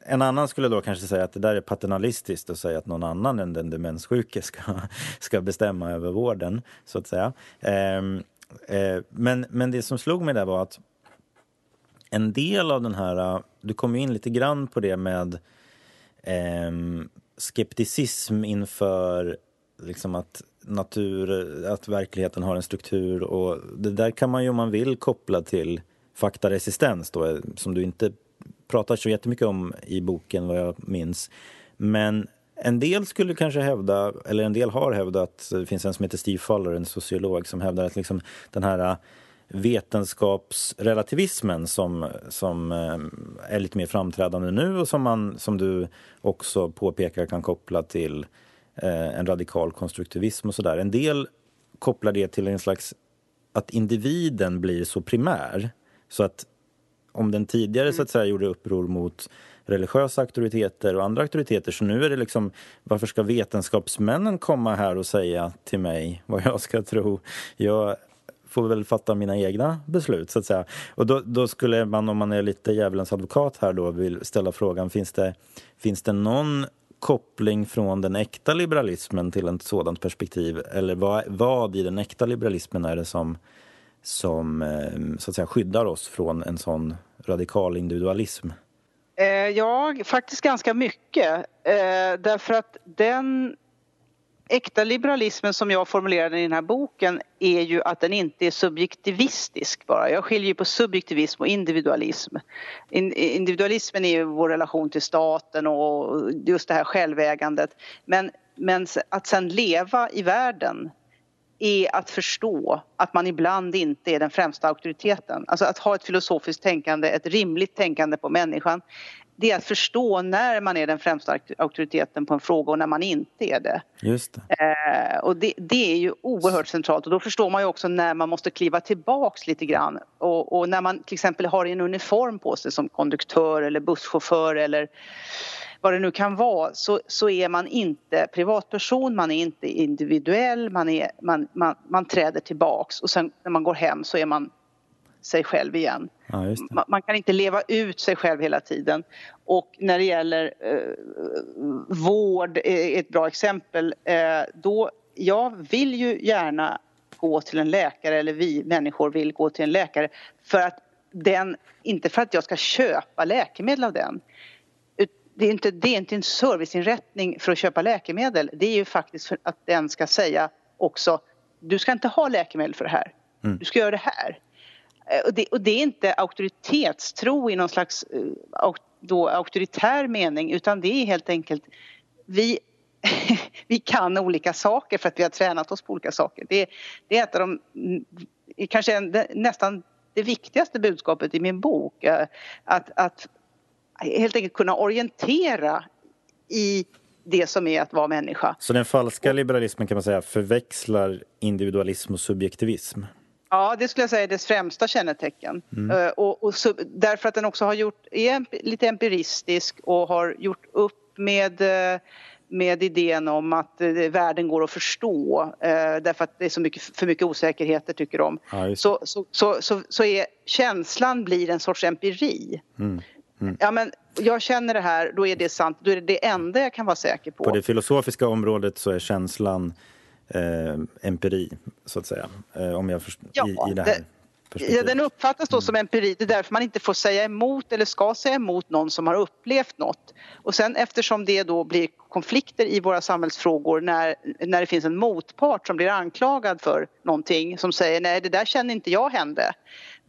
en 0.05 0.21
annan 0.21 0.47
skulle 0.47 0.67
då 0.67 0.81
kanske 0.81 1.07
säga 1.07 1.23
att 1.23 1.33
det 1.33 1.39
där 1.39 1.55
är 1.55 1.61
paternalistiskt 1.61 2.49
att 2.49 2.59
säga 2.59 2.77
att 2.77 2.85
någon 2.85 3.03
annan 3.03 3.39
än 3.39 3.53
den 3.53 3.69
demenssjuke 3.69 4.41
ska, 4.41 4.61
ska 5.19 5.41
bestämma 5.41 5.91
över 5.91 6.11
vården, 6.11 6.61
så 6.85 6.97
att 6.97 7.07
säga. 7.07 7.33
Ehm, 7.59 8.23
eh, 8.67 8.97
men, 9.09 9.45
men 9.49 9.71
det 9.71 9.81
som 9.81 9.97
slog 9.97 10.21
mig 10.21 10.33
där 10.33 10.45
var 10.45 10.61
att 10.61 10.79
en 12.09 12.33
del 12.33 12.71
av 12.71 12.81
den 12.81 12.95
här, 12.95 13.43
du 13.61 13.73
kom 13.73 13.95
in 13.95 14.13
lite 14.13 14.29
grann 14.29 14.67
på 14.67 14.79
det 14.79 14.97
med 14.97 15.39
ehm, 16.23 17.09
skepticism 17.37 18.45
inför 18.45 19.37
liksom 19.83 20.15
att 20.15 20.41
natur, 20.61 21.65
att 21.65 21.87
verkligheten 21.87 22.43
har 22.43 22.55
en 22.55 22.63
struktur 22.63 23.23
och 23.23 23.57
det 23.77 23.91
där 23.91 24.11
kan 24.11 24.29
man 24.29 24.43
ju 24.43 24.49
om 24.49 24.55
man 24.55 24.71
vill 24.71 24.97
koppla 24.97 25.41
till 25.41 25.81
faktaresistens 26.13 27.11
då, 27.11 27.25
eh, 27.25 27.37
som 27.55 27.73
du 27.73 27.83
inte 27.83 28.11
pratar 28.69 28.95
så 28.95 29.09
jättemycket 29.09 29.47
om 29.47 29.73
i 29.87 30.01
boken 30.01 30.47
vad 30.47 30.59
jag 30.59 30.75
minns. 30.77 31.29
Men 31.77 32.27
en 32.55 32.79
del 32.79 33.05
skulle 33.05 33.35
kanske 33.35 33.59
hävda, 33.59 34.13
eller 34.25 34.43
en 34.43 34.53
del 34.53 34.69
har 34.69 34.91
hävdat, 34.91 35.49
det 35.51 35.65
finns 35.65 35.85
en 35.85 35.93
som 35.93 36.03
heter 36.03 36.17
Steve 36.17 36.37
Faller, 36.37 36.71
en 36.71 36.85
sociolog, 36.85 37.47
som 37.47 37.61
hävdar 37.61 37.85
att 37.85 37.95
liksom 37.95 38.21
den 38.51 38.63
här 38.63 38.79
äh, 38.79 38.95
vetenskapsrelativismen 39.47 41.67
som, 41.67 42.07
som 42.29 42.71
äh, 42.71 42.97
är 43.55 43.59
lite 43.59 43.77
mer 43.77 43.85
framträdande 43.85 44.51
nu 44.51 44.77
och 44.77 44.87
som 44.87 45.01
man, 45.01 45.39
som 45.39 45.57
du 45.57 45.87
också 46.21 46.69
påpekar, 46.69 47.25
kan 47.25 47.41
koppla 47.41 47.83
till 47.83 48.25
äh, 48.75 49.19
en 49.19 49.25
radikal 49.25 49.71
konstruktivism 49.71 50.47
och 50.47 50.55
sådär. 50.55 50.77
En 50.77 50.91
del 50.91 51.27
kopplar 51.79 52.11
det 52.11 52.27
till 52.27 52.47
en 52.47 52.59
slags 52.59 52.93
att 53.53 53.69
individen 53.69 54.61
blir 54.61 54.83
så 54.83 55.01
primär 55.01 55.69
så 56.09 56.23
att 56.23 56.45
om 57.11 57.31
den 57.31 57.45
tidigare 57.45 57.93
så 57.93 58.01
att 58.01 58.09
säga 58.09 58.25
gjorde 58.25 58.47
uppror 58.47 58.87
mot 58.87 59.29
religiösa 59.65 60.21
auktoriteter 60.21 60.95
och 60.95 61.03
andra 61.03 61.21
auktoriteter. 61.21 61.71
Så 61.71 61.83
nu 61.83 62.05
är 62.05 62.09
det 62.09 62.15
liksom, 62.15 62.51
varför 62.83 63.07
ska 63.07 63.23
vetenskapsmännen 63.23 64.37
komma 64.37 64.75
här 64.75 64.97
och 64.97 65.05
säga 65.05 65.53
till 65.63 65.79
mig 65.79 66.23
vad 66.25 66.45
jag 66.45 66.61
ska 66.61 66.81
tro? 66.81 67.19
Jag 67.57 67.95
får 68.47 68.67
väl 68.67 68.85
fatta 68.85 69.15
mina 69.15 69.37
egna 69.37 69.79
beslut 69.85 70.31
så 70.31 70.39
att 70.39 70.45
säga. 70.45 70.65
Och 70.89 71.05
då, 71.05 71.21
då 71.25 71.47
skulle 71.47 71.85
man, 71.85 72.09
om 72.09 72.17
man 72.17 72.31
är 72.31 72.41
lite 72.41 72.71
djävulens 72.71 73.13
advokat 73.13 73.57
här 73.57 73.73
då, 73.73 73.91
vill 73.91 74.25
ställa 74.25 74.51
frågan, 74.51 74.89
finns 74.89 75.11
det, 75.11 75.33
finns 75.77 76.01
det 76.01 76.13
någon 76.13 76.65
koppling 76.99 77.65
från 77.65 78.01
den 78.01 78.15
äkta 78.15 78.53
liberalismen 78.53 79.31
till 79.31 79.47
ett 79.47 79.61
sådant 79.61 80.01
perspektiv? 80.01 80.61
Eller 80.71 80.95
vad, 80.95 81.23
vad 81.27 81.75
i 81.75 81.83
den 81.83 81.97
äkta 81.97 82.25
liberalismen 82.25 82.85
är 82.85 82.95
det 82.95 83.05
som, 83.05 83.37
som 84.03 84.61
eh, 84.61 85.17
så 85.19 85.31
att 85.31 85.35
säga, 85.35 85.47
skyddar 85.47 85.85
oss 85.85 86.07
från 86.07 86.43
en 86.43 86.57
sån 86.57 86.95
radikal 87.25 87.77
individualism? 87.77 88.49
Eh, 89.15 89.25
ja, 89.27 89.95
faktiskt 90.03 90.41
ganska 90.41 90.73
mycket. 90.73 91.35
Eh, 91.63 92.19
därför 92.19 92.53
att 92.53 92.77
den 92.83 93.55
äkta 94.49 94.83
liberalismen 94.83 95.53
som 95.53 95.71
jag 95.71 95.87
formulerade 95.87 96.39
i 96.39 96.41
den 96.41 96.53
här 96.53 96.61
boken 96.61 97.21
är 97.39 97.61
ju 97.61 97.81
att 97.81 97.99
den 97.99 98.13
inte 98.13 98.45
är 98.45 98.51
subjektivistisk 98.51 99.85
bara. 99.85 100.09
Jag 100.09 100.23
skiljer 100.23 100.53
på 100.53 100.65
subjektivism 100.65 101.41
och 101.41 101.47
individualism. 101.47 102.35
individualismen 102.89 104.05
är 104.05 104.09
ju 104.09 104.23
vår 104.23 104.49
relation 104.49 104.89
till 104.89 105.01
staten 105.01 105.67
och 105.67 106.31
just 106.45 106.67
det 106.67 106.73
här 106.73 106.83
självägandet. 106.83 107.69
Men, 108.05 108.31
men 108.55 108.87
att 109.09 109.27
sen 109.27 109.49
leva 109.49 110.09
i 110.09 110.21
världen 110.21 110.89
är 111.59 111.95
att 111.95 112.09
förstå 112.09 112.81
att 112.95 113.13
man 113.13 113.27
ibland 113.27 113.75
inte 113.75 114.11
är 114.11 114.19
den 114.19 114.29
främsta 114.29 114.67
auktoriteten. 114.67 115.45
Alltså 115.47 115.65
att 115.65 115.77
ha 115.77 115.95
ett 115.95 116.03
filosofiskt 116.03 116.63
tänkande, 116.63 117.09
ett 117.09 117.25
rimligt 117.27 117.75
tänkande 117.75 118.17
på 118.17 118.29
människan 118.29 118.81
det 119.41 119.51
är 119.51 119.57
att 119.57 119.63
förstå 119.63 120.21
när 120.21 120.61
man 120.61 120.77
är 120.77 120.87
den 120.87 120.99
främsta 120.99 121.37
auktoriteten 121.57 122.25
på 122.25 122.33
en 122.33 122.39
fråga 122.39 122.71
och 122.71 122.79
när 122.79 122.87
man 122.87 123.03
inte 123.03 123.45
är 123.45 123.59
det. 123.59 123.81
Just 124.01 124.33
det. 124.33 124.55
Eh, 124.63 125.19
och 125.19 125.35
det, 125.35 125.53
det, 125.57 125.91
är 125.91 125.97
ju 125.97 126.13
oerhört 126.21 126.67
centralt 126.67 127.05
och 127.05 127.11
då 127.11 127.19
förstår 127.19 127.49
man 127.49 127.61
ju 127.61 127.65
också 127.65 127.87
när 127.87 128.13
man 128.13 128.29
måste 128.29 128.51
kliva 128.51 128.81
tillbaks 128.81 129.47
lite 129.47 129.65
grann 129.65 129.99
och, 130.17 130.59
och 130.59 130.69
när 130.69 130.81
man 130.81 131.03
till 131.03 131.13
exempel 131.13 131.45
har 131.45 131.65
en 131.65 131.81
uniform 131.81 132.39
på 132.39 132.55
sig 132.55 132.71
som 132.71 132.89
konduktör 132.89 133.61
eller 133.61 133.79
busschaufför 133.79 134.55
eller 134.55 134.87
vad 135.81 135.93
det 135.93 135.99
nu 135.99 136.11
kan 136.11 136.35
vara 136.35 136.73
så, 136.73 136.99
så 137.07 137.29
är 137.29 137.49
man 137.49 137.67
inte 137.67 138.27
privatperson, 138.33 139.15
man 139.15 139.31
är 139.31 139.41
inte 139.41 139.67
individuell, 139.67 140.69
man, 140.69 140.89
är, 140.89 141.11
man, 141.21 141.47
man, 141.53 141.75
man 141.87 142.05
träder 142.05 142.39
tillbaks 142.39 143.01
och 143.01 143.09
sen 143.09 143.31
när 143.43 143.51
man 143.51 143.63
går 143.63 143.73
hem 143.73 144.03
så 144.03 144.17
är 144.17 144.25
man 144.25 144.49
sig 145.21 145.43
själv 145.43 145.75
igen. 145.75 146.09
Ja, 146.27 146.55
man, 146.71 146.85
man, 146.87 147.01
kan 147.01 147.15
inte 147.15 147.33
leva 147.33 147.61
ut 147.67 147.99
sig 147.99 148.15
själv 148.15 148.41
hela 148.41 148.59
tiden. 148.59 149.03
Och 149.45 149.75
när 149.79 149.97
det 149.97 150.03
gäller 150.03 150.53
eh, 150.59 150.79
vård 151.87 152.57
är 152.57 152.99
ett 152.99 153.09
bra 153.09 153.27
exempel. 153.27 153.95
Eh, 154.03 154.15
då, 154.53 154.91
jag 155.15 155.67
vill 155.69 155.93
ju 155.93 156.25
gärna 156.25 156.79
gå 157.17 157.41
till 157.41 157.59
en 157.59 157.69
läkare 157.69 158.19
eller 158.19 158.33
vi 158.33 158.63
människor 158.63 159.11
vill 159.11 159.33
gå 159.33 159.49
till 159.49 159.63
en 159.63 159.71
läkare 159.71 160.07
för 160.43 160.59
att 160.59 160.79
den, 161.11 161.55
inte 161.83 162.09
för 162.09 162.21
att 162.21 162.33
jag 162.33 162.43
ska 162.43 162.55
köpa 162.55 163.25
läkemedel 163.25 163.83
av 163.83 163.93
den. 163.93 164.21
Det 165.39 165.45
är, 165.45 165.51
inte, 165.51 165.71
det 165.71 165.87
är 165.87 165.97
inte 165.97 166.15
en 166.15 166.23
serviceinrättning 166.23 167.39
för 167.39 167.51
att 167.51 167.57
köpa 167.57 167.81
läkemedel. 167.81 168.49
Det 168.53 168.65
är 168.65 168.75
ju 168.75 168.85
faktiskt 168.85 169.27
för 169.27 169.37
att 169.43 169.57
den 169.65 169.89
ska 169.89 170.07
säga 170.07 170.49
också 170.77 171.19
du 171.59 171.79
ska 171.79 171.91
inte 171.91 172.07
ha 172.07 172.27
läkemedel 172.27 172.75
för 172.75 172.85
det 172.85 172.91
här. 172.91 173.13
Mm. 173.43 173.57
Du 173.57 173.65
ska 173.65 173.79
göra 173.79 173.91
det 173.91 174.01
här. 174.03 174.39
Eh, 175.05 175.25
och 175.25 175.33
det, 175.33 175.45
och 175.45 175.61
det, 175.61 175.71
är 175.71 175.83
inte 175.83 176.13
auktoritetstro 176.13 177.49
i 177.49 177.55
någon 177.55 177.69
slags 177.69 178.03
eh, 178.03 178.73
då, 178.99 179.29
auktoritär 179.29 180.07
mening 180.07 180.51
utan 180.51 180.81
det 180.81 180.87
är 180.87 181.05
helt 181.05 181.29
enkelt 181.29 181.63
vi, 182.25 182.59
vi 183.67 183.79
kan 183.79 184.17
olika 184.17 184.53
saker 184.53 184.97
för 184.97 185.07
att 185.07 185.19
vi 185.19 185.23
har 185.23 185.29
tränat 185.29 185.71
oss 185.71 185.81
på 185.81 185.93
olika 185.93 186.11
saker. 186.11 186.45
Det, 186.49 186.69
det 187.07 187.17
är 187.17 187.23
ett 187.23 187.35
av 187.35 187.39
de, 187.39 187.59
mm, 187.75 188.05
kanske 188.69 188.97
en, 188.97 189.15
nästan 189.29 189.83
det 190.13 190.23
viktigaste 190.23 190.79
budskapet 190.79 191.33
i 191.33 191.39
min 191.39 191.59
bok. 191.59 192.03
Eh, 192.03 192.27
att, 192.63 192.89
att 192.95 193.27
helt 194.01 194.35
enkelt 194.35 194.53
kunna 194.53 194.75
orientera 194.75 195.83
i 196.49 196.85
det 197.23 197.47
som 197.47 197.67
är 197.67 197.81
att 197.81 197.93
vara 197.93 198.07
människa. 198.07 198.55
Så 198.59 198.73
den 198.73 198.85
falska 198.85 199.33
liberalismen 199.33 199.87
kan 199.87 199.95
man 199.95 200.03
säga 200.03 200.21
förväxlar 200.21 201.23
individualism 201.39 202.13
och 202.13 202.19
subjektivism? 202.19 203.01
Ja, 203.49 203.75
det 203.79 203.87
skulle 203.87 204.03
jag 204.03 204.09
säga 204.09 204.23
är 204.23 204.27
dess 204.27 204.45
främsta 204.45 204.87
kännetecken. 204.87 205.61
Mm. 205.77 205.97
Uh, 205.97 206.07
och, 206.09 206.43
och 206.43 206.55
så, 206.55 206.73
därför 206.85 207.29
att 207.29 207.35
den 207.35 207.45
också 207.45 207.65
har 207.65 207.73
gjort, 207.73 208.07
är 208.11 208.45
lite 208.65 208.87
empiristisk 208.87 209.79
och 209.83 210.07
har 210.07 210.35
gjort 210.39 210.65
upp 210.73 211.17
med, 211.17 211.61
uh, 211.61 211.99
med 212.47 212.83
idén 212.83 213.27
om 213.27 213.53
att 213.53 213.77
uh, 213.81 214.09
världen 214.09 214.47
går 214.47 214.63
att 214.63 214.71
förstå 214.71 215.53
därför 216.01 216.23
att 216.23 216.39
det 216.39 216.45
är 216.45 216.49
så 216.49 216.61
mycket, 216.61 216.81
för 216.81 217.07
mycket 217.07 217.23
osäkerheter 217.23 217.93
tycker 217.93 218.17
de. 218.17 218.39
Ja, 218.51 218.75
så, 218.75 218.99
så, 219.03 219.25
så, 219.31 219.61
så, 219.61 219.81
så 219.89 220.03
är 220.03 220.25
känslan 220.45 221.23
blir 221.23 221.49
en 221.49 221.59
sorts 221.59 221.83
empiri. 221.83 222.61
Mm. 222.79 223.01
Mm. 223.41 223.57
Ja, 223.59 223.71
men 223.71 223.91
jag 224.19 224.41
känner 224.41 224.73
det 224.73 224.81
här, 224.81 225.11
då 225.15 225.27
är 225.27 225.35
det 225.35 225.49
sant. 225.49 225.77
Då 225.81 225.91
är 225.91 225.95
det 225.95 226.01
det 226.01 226.25
enda 226.25 226.59
jag 226.59 226.73
kan 226.73 226.85
vara 226.85 226.95
säker 226.95 227.31
på. 227.31 227.43
På 227.43 227.55
det 227.55 227.61
filosofiska 227.61 228.27
området 228.27 228.77
så 228.77 228.91
är 228.91 228.99
känslan 228.99 229.73
eh, 230.27 230.75
empiri, 231.01 231.49
så 231.85 231.99
att 231.99 232.05
säga. 232.05 232.29
Eh, 232.53 232.73
om 232.73 232.89
jag 232.89 233.01
först, 233.01 233.19
ja, 233.33 233.47
i, 233.47 233.71
i 233.71 233.73
det 233.73 233.83
här. 233.83 234.03
Ja, 234.55 234.83
den 234.83 234.99
uppfattas 234.99 235.49
då 235.49 235.57
mm. 235.57 235.61
som 235.61 235.75
empiri. 235.75 236.15
Det 236.17 236.23
är 236.23 236.27
därför 236.27 236.53
man 236.53 236.61
inte 236.61 236.79
får 236.79 236.93
säga 236.93 237.23
emot 237.23 237.71
eller 237.71 237.85
ska 237.85 238.13
säga 238.13 238.35
emot 238.35 238.69
någon 238.69 238.91
som 238.91 239.07
har 239.07 239.15
upplevt 239.15 239.77
något. 239.77 240.13
Och 240.35 240.55
sen 240.55 240.75
eftersom 240.75 241.25
det 241.25 241.43
då 241.43 241.63
blir 241.63 241.87
konflikter 242.09 242.65
i 242.65 242.79
våra 242.79 243.01
samhällsfrågor 243.01 243.81
när, 243.81 244.15
när 244.39 244.59
det 244.59 244.65
finns 244.65 244.85
en 244.85 244.95
motpart 244.95 245.67
som 245.67 245.77
blir 245.77 245.87
anklagad 245.87 246.61
för 246.61 246.87
någonting 247.03 247.57
som 247.57 247.71
säger 247.71 248.01
nej 248.01 248.21
det 248.21 248.29
där 248.29 248.45
känner 248.45 248.73
inte 248.73 248.91
jag 248.91 249.09
hände. 249.09 249.53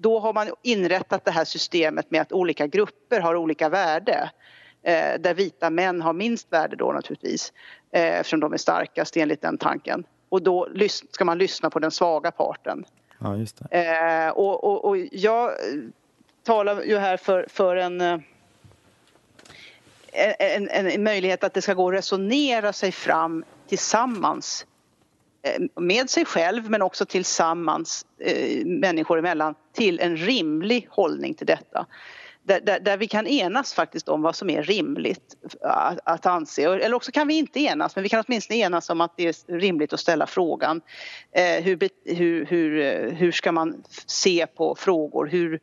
Då 0.02 0.18
har 0.18 0.32
man 0.32 0.48
inrättat 0.62 1.24
det 1.24 1.30
här 1.30 1.44
systemet 1.44 2.10
med 2.10 2.20
att 2.20 2.32
olika 2.32 2.66
grupper 2.66 3.20
har 3.20 3.36
olika 3.36 3.68
värde. 3.68 4.30
Eh, 4.82 5.20
där 5.20 5.34
vita 5.34 5.70
män 5.70 6.02
har 6.02 6.12
minst 6.12 6.52
värde 6.52 6.76
då 6.76 6.92
naturligtvis 6.92 7.52
eh, 7.92 8.20
eftersom 8.20 8.40
de 8.40 8.52
är 8.52 8.56
starkast 8.56 9.16
enligt 9.16 9.42
den 9.42 9.58
tanken. 9.58 10.04
Och 10.28 10.42
då 10.42 10.68
ska 11.10 11.24
man 11.24 11.38
lyssna 11.38 11.70
på 11.70 11.78
den 11.78 11.90
svaga 11.90 12.30
parten. 12.30 12.84
Ja, 13.18 13.36
just 13.36 13.60
det. 13.70 13.78
Eh, 13.78 14.30
och, 14.30 14.64
och, 14.64 14.84
och, 14.84 14.96
jag 15.12 15.52
talar 16.42 16.82
ju 16.82 16.98
här 16.98 17.16
för, 17.16 17.46
för 17.48 17.76
en, 17.76 18.00
en, 18.00 18.22
en, 20.38 20.68
en, 20.68 21.02
möjlighet 21.02 21.44
att 21.44 21.54
det 21.54 21.62
ska 21.62 21.74
gå 21.74 21.88
att 21.88 21.94
resonera 21.94 22.72
sig 22.72 22.92
fram 22.92 23.44
tillsammans 23.68 24.66
Eh, 25.42 25.82
med 25.82 26.10
sig 26.10 26.24
själv 26.24 26.70
men 26.70 26.82
också 26.82 27.06
tillsammans 27.06 28.06
eh, 28.20 28.66
människor 28.66 29.18
emellan 29.18 29.54
till 29.74 30.00
en 30.00 30.16
rimlig 30.16 30.88
hållning 30.90 31.34
till 31.34 31.46
detta 31.46 31.86
där, 32.42 32.60
där, 32.60 32.80
där, 32.80 32.96
vi 32.96 33.06
kan 33.06 33.26
enas 33.26 33.74
faktiskt 33.74 34.08
om 34.08 34.22
vad 34.22 34.36
som 34.36 34.50
är 34.50 34.62
rimligt 34.62 35.36
att, 35.60 35.98
att 36.04 36.26
anse. 36.26 36.62
Eller 36.62 36.94
också 36.94 37.12
kan 37.12 37.28
vi 37.28 37.34
inte 37.34 37.60
enas, 37.60 37.96
men 37.96 38.02
vi 38.02 38.08
kan 38.08 38.24
åtminstone 38.26 38.58
enas 38.58 38.90
om 38.90 39.00
att 39.00 39.16
det 39.16 39.28
är 39.28 39.58
rimligt 39.58 39.92
att 39.92 40.00
ställa 40.00 40.26
frågan. 40.26 40.80
Eh, 41.32 41.64
hur, 41.64 41.78
hur, 42.04 42.46
hur, 42.46 42.80
eh, 42.80 43.12
hur 43.12 43.32
ska 43.32 43.52
man 43.52 43.82
se 44.06 44.46
på 44.46 44.74
frågor? 44.74 45.26
Hur 45.26 45.60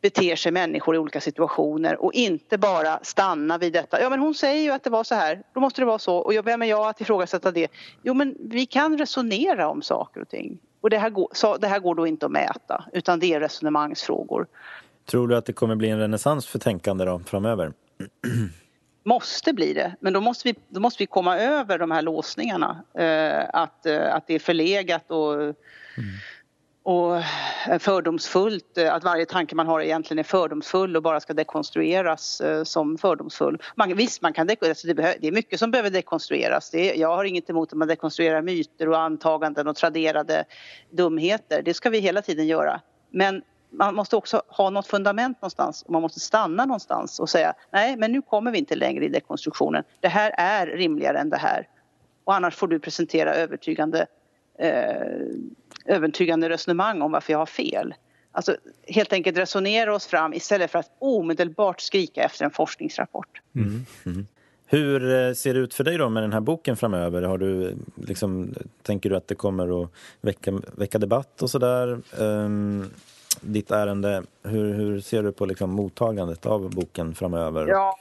beter 0.00 0.36
sig 0.36 0.52
människor 0.52 0.94
i 0.94 0.98
olika 0.98 1.20
situationer 1.20 2.02
och 2.02 2.12
inte 2.12 2.58
bara 2.58 2.98
stanna 3.02 3.58
vid 3.58 3.72
detta. 3.72 4.00
Ja 4.00 4.10
men 4.10 4.20
hon 4.20 4.34
säger 4.34 4.62
ju 4.62 4.70
att 4.70 4.84
det 4.84 4.90
var 4.90 5.04
så 5.04 5.14
här, 5.14 5.42
då 5.54 5.60
måste 5.60 5.80
det 5.80 5.84
vara 5.84 5.98
så. 5.98 6.16
Och 6.16 6.32
vem 6.46 6.62
är 6.62 6.66
jag 6.66 6.88
att 6.88 7.00
ifrågasätta 7.00 7.50
det? 7.50 7.68
Jo 8.02 8.14
men 8.14 8.36
vi 8.40 8.66
kan 8.66 8.98
resonera 8.98 9.68
om 9.68 9.82
saker 9.82 10.20
och 10.20 10.28
ting. 10.28 10.58
Och 10.80 10.90
det 10.90 10.98
här 10.98 11.10
går, 11.10 11.58
det 11.58 11.66
här 11.66 11.78
går 11.78 11.94
då 11.94 12.06
inte 12.06 12.26
att 12.26 12.32
mäta 12.32 12.84
utan 12.92 13.18
det 13.18 13.34
är 13.34 13.40
resonemangsfrågor. 13.40 14.46
Tror 15.06 15.28
du 15.28 15.36
att 15.36 15.46
det 15.46 15.52
kommer 15.52 15.76
bli 15.76 15.88
en 15.88 15.98
renässans 15.98 16.46
för 16.46 16.58
tänkande 16.58 17.04
då, 17.04 17.18
framöver? 17.26 17.72
Måste 19.04 19.52
bli 19.52 19.72
det, 19.72 19.96
men 20.00 20.12
då 20.12 20.20
måste 20.20 20.48
vi, 20.48 20.54
då 20.68 20.80
måste 20.80 21.02
vi 21.02 21.06
komma 21.06 21.38
över 21.38 21.78
de 21.78 21.90
här 21.90 22.02
låsningarna. 22.02 22.84
Eh, 22.94 23.48
att, 23.52 23.86
eh, 23.86 24.14
att 24.14 24.26
det 24.26 24.34
är 24.34 24.38
förlegat 24.38 25.10
och, 25.10 25.34
mm 25.34 25.54
och 26.88 27.16
eh, 27.16 27.78
fördomsfullt. 27.78 28.78
Eh, 28.78 28.94
att 28.94 29.04
varje 29.04 29.26
tanke 29.26 29.54
man 29.54 29.66
har 29.66 29.80
egentligen 29.80 30.18
är 30.18 30.22
fördomsfull 30.22 30.96
och 30.96 31.02
bara 31.02 31.20
ska 31.20 31.34
dekonstrueras 31.34 32.40
eh, 32.40 32.64
som 32.64 32.98
fördomsfull. 32.98 33.62
Man, 33.74 33.96
visst, 33.96 34.22
man 34.22 34.32
kan 34.32 34.50
alltså 34.50 34.86
det, 34.86 34.94
det, 34.94 35.28
är 35.28 35.32
mycket 35.32 35.58
som 35.58 35.70
behöver 35.70 35.90
dekonstrueras. 35.90 36.70
Det, 36.70 36.94
jag 36.94 37.16
har 37.16 37.24
inget 37.24 37.50
emot 37.50 37.72
att 37.72 37.78
man 37.78 37.88
dekonstruerar 37.88 38.42
myter 38.42 38.88
och 38.88 38.98
antaganden 39.00 39.68
och 39.68 39.76
traderade 39.76 40.44
dumheter. 40.90 41.62
Det 41.62 41.74
ska 41.74 41.90
vi 41.90 41.98
hela 41.98 42.22
tiden 42.22 42.46
göra. 42.46 42.80
Men 43.10 43.42
man 43.70 43.94
måste 43.94 44.16
också 44.16 44.42
ha 44.48 44.70
något 44.70 44.86
fundament 44.86 45.42
någonstans 45.42 45.82
och 45.82 45.90
man 45.90 46.02
måste 46.02 46.20
stanna 46.20 46.64
någonstans 46.64 47.20
och 47.20 47.30
säga 47.30 47.54
nej 47.70 47.96
men 47.96 48.12
nu 48.12 48.22
kommer 48.22 48.50
vi 48.50 48.58
inte 48.58 48.76
längre 48.76 49.04
i 49.04 49.08
dekonstruktionen. 49.08 49.84
Det 50.00 50.08
här 50.08 50.34
är 50.36 50.66
rimligare 50.66 51.18
än 51.18 51.30
det 51.30 51.36
här. 51.36 51.68
Och 52.24 52.34
annars 52.34 52.56
får 52.56 52.68
du 52.68 52.78
presentera 52.78 53.34
övertygande, 53.34 54.06
eh, 54.58 55.28
övertygande 55.88 56.48
resonemang 56.48 57.02
om 57.02 57.12
varför 57.12 57.32
jag 57.32 57.38
har 57.38 57.46
fel. 57.46 57.94
Alltså 58.32 58.56
helt 58.86 59.12
enkelt 59.12 59.38
resonera 59.38 59.94
oss 59.94 60.06
fram 60.06 60.34
istället 60.34 60.70
för 60.70 60.78
att 60.78 60.90
omedelbart 60.98 61.80
skrika 61.80 62.22
efter 62.22 62.44
en 62.44 62.50
forskningsrapport. 62.50 63.40
Mm. 63.54 63.86
Mm. 64.06 64.26
Hur 64.66 65.14
eh, 65.14 65.32
ser 65.32 65.54
det 65.54 65.60
ut 65.60 65.74
för 65.74 65.84
dig 65.84 65.98
då 65.98 66.08
med 66.08 66.22
den 66.22 66.32
här 66.32 66.40
boken 66.40 66.76
framöver? 66.76 67.22
Har 67.22 67.38
du, 67.38 67.76
liksom, 68.06 68.54
tänker 68.82 69.10
du 69.10 69.16
att 69.16 69.28
det 69.28 69.34
kommer 69.34 69.82
att 69.82 69.90
väcka, 70.20 70.60
väcka 70.76 70.98
debatt 70.98 71.42
och 71.42 71.50
sådär? 71.50 71.98
Um, 72.18 72.90
ditt 73.40 73.70
ärende, 73.70 74.22
hur, 74.42 74.74
hur 74.74 75.00
ser 75.00 75.22
du 75.22 75.32
på 75.32 75.46
liksom 75.46 75.70
mottagandet 75.70 76.46
av 76.46 76.70
boken 76.70 77.14
framöver? 77.14 77.66
Ja, 77.66 77.96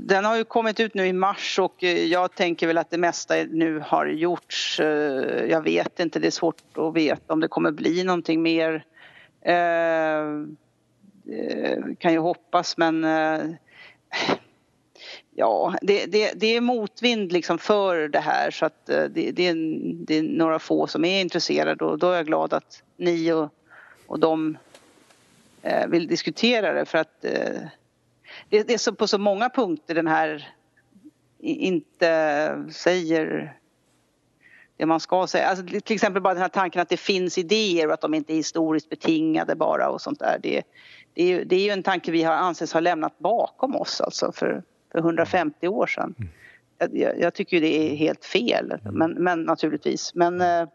den 0.00 0.24
har 0.24 0.36
ju 0.36 0.44
kommit 0.44 0.80
ut 0.80 0.94
nu 0.94 1.06
i 1.06 1.12
mars 1.12 1.58
och 1.58 1.84
eh, 1.84 2.04
jag 2.04 2.34
tänker 2.34 2.66
väl 2.66 2.78
att 2.78 2.90
det 2.90 2.98
mesta 2.98 3.34
nu 3.34 3.82
har 3.86 4.06
gjorts. 4.06 4.80
Eh, 4.80 5.44
jag 5.44 5.62
vet 5.62 6.00
inte, 6.00 6.18
det 6.18 6.26
är 6.26 6.30
svårt 6.30 6.62
att 6.74 6.94
veta 6.94 7.32
om 7.32 7.40
det 7.40 7.48
kommer 7.48 7.70
bli 7.70 8.04
någonting 8.04 8.42
mer. 8.42 8.84
Eh, 9.40 9.54
eh 11.36 11.78
kan 11.98 12.12
ju 12.12 12.18
hoppas 12.18 12.76
men 12.76 13.06
ja, 15.34 15.74
det, 15.82 16.06
det, 16.06 16.32
det, 16.36 16.56
är 16.56 16.60
motvind 16.60 17.32
liksom 17.32 17.58
för 17.58 18.08
det 18.08 18.20
här 18.20 18.50
så 18.50 18.66
att 18.66 18.86
det, 18.86 19.08
det, 19.08 19.48
är, 19.48 19.54
det 20.06 20.18
är 20.18 20.22
några 20.22 20.58
få 20.58 20.86
som 20.86 21.04
är 21.04 21.20
intresserade 21.20 21.84
och 21.84 21.98
då 21.98 22.10
är 22.10 22.16
jag 22.16 22.26
glad 22.26 22.52
att 22.52 22.82
ni 22.96 23.32
och, 23.32 23.48
och 24.06 24.20
de 24.20 24.58
vill 25.88 26.06
diskutera 26.06 26.72
det 26.72 26.84
för 26.84 26.98
att 26.98 27.24
eh, 27.24 27.60
det, 28.48 28.70
är 28.70 28.78
så 28.78 28.94
på 28.94 29.06
så 29.06 29.18
många 29.18 29.48
punkter 29.48 29.94
den 29.94 30.06
här 30.06 30.48
inte 31.38 32.64
säger 32.70 33.56
det 34.76 34.86
man 34.86 35.00
ska 35.00 35.26
säga. 35.26 35.46
Alltså, 35.46 35.64
till 35.66 35.94
exempel 35.94 36.22
bara 36.22 36.34
den 36.34 36.42
här 36.42 36.48
tanken 36.48 36.82
att 36.82 36.88
det 36.88 36.96
finns 36.96 37.38
idéer 37.38 37.86
och 37.86 37.94
att 37.94 38.00
de 38.00 38.14
inte 38.14 38.32
är 38.32 38.36
historiskt 38.36 38.88
betingade 38.88 39.54
bara 39.54 39.88
och 39.88 40.00
sånt 40.00 40.18
där. 40.18 40.38
Det, 40.42 40.62
det, 41.14 41.22
är, 41.22 41.26
ju, 41.26 41.44
det 41.44 41.56
är 41.56 41.60
ju 41.60 41.70
en 41.70 41.82
tanke 41.82 42.12
vi 42.12 42.22
har 42.22 42.34
anses 42.34 42.72
ha 42.72 42.80
lämnat 42.80 43.18
bakom 43.18 43.76
oss 43.76 44.00
alltså 44.00 44.32
för, 44.32 44.62
för 44.92 44.98
150 44.98 45.68
år 45.68 45.86
sedan. 45.86 46.14
Mm. 46.18 46.30
Jag, 46.78 47.20
jag 47.20 47.34
tycker 47.34 47.60
det 47.60 47.92
är 47.92 47.96
helt 47.96 48.24
fel, 48.24 48.80
men, 48.92 49.10
men 49.10 49.42
naturligtvis. 49.42 50.14
Men, 50.14 50.40
eh, 50.40 50.68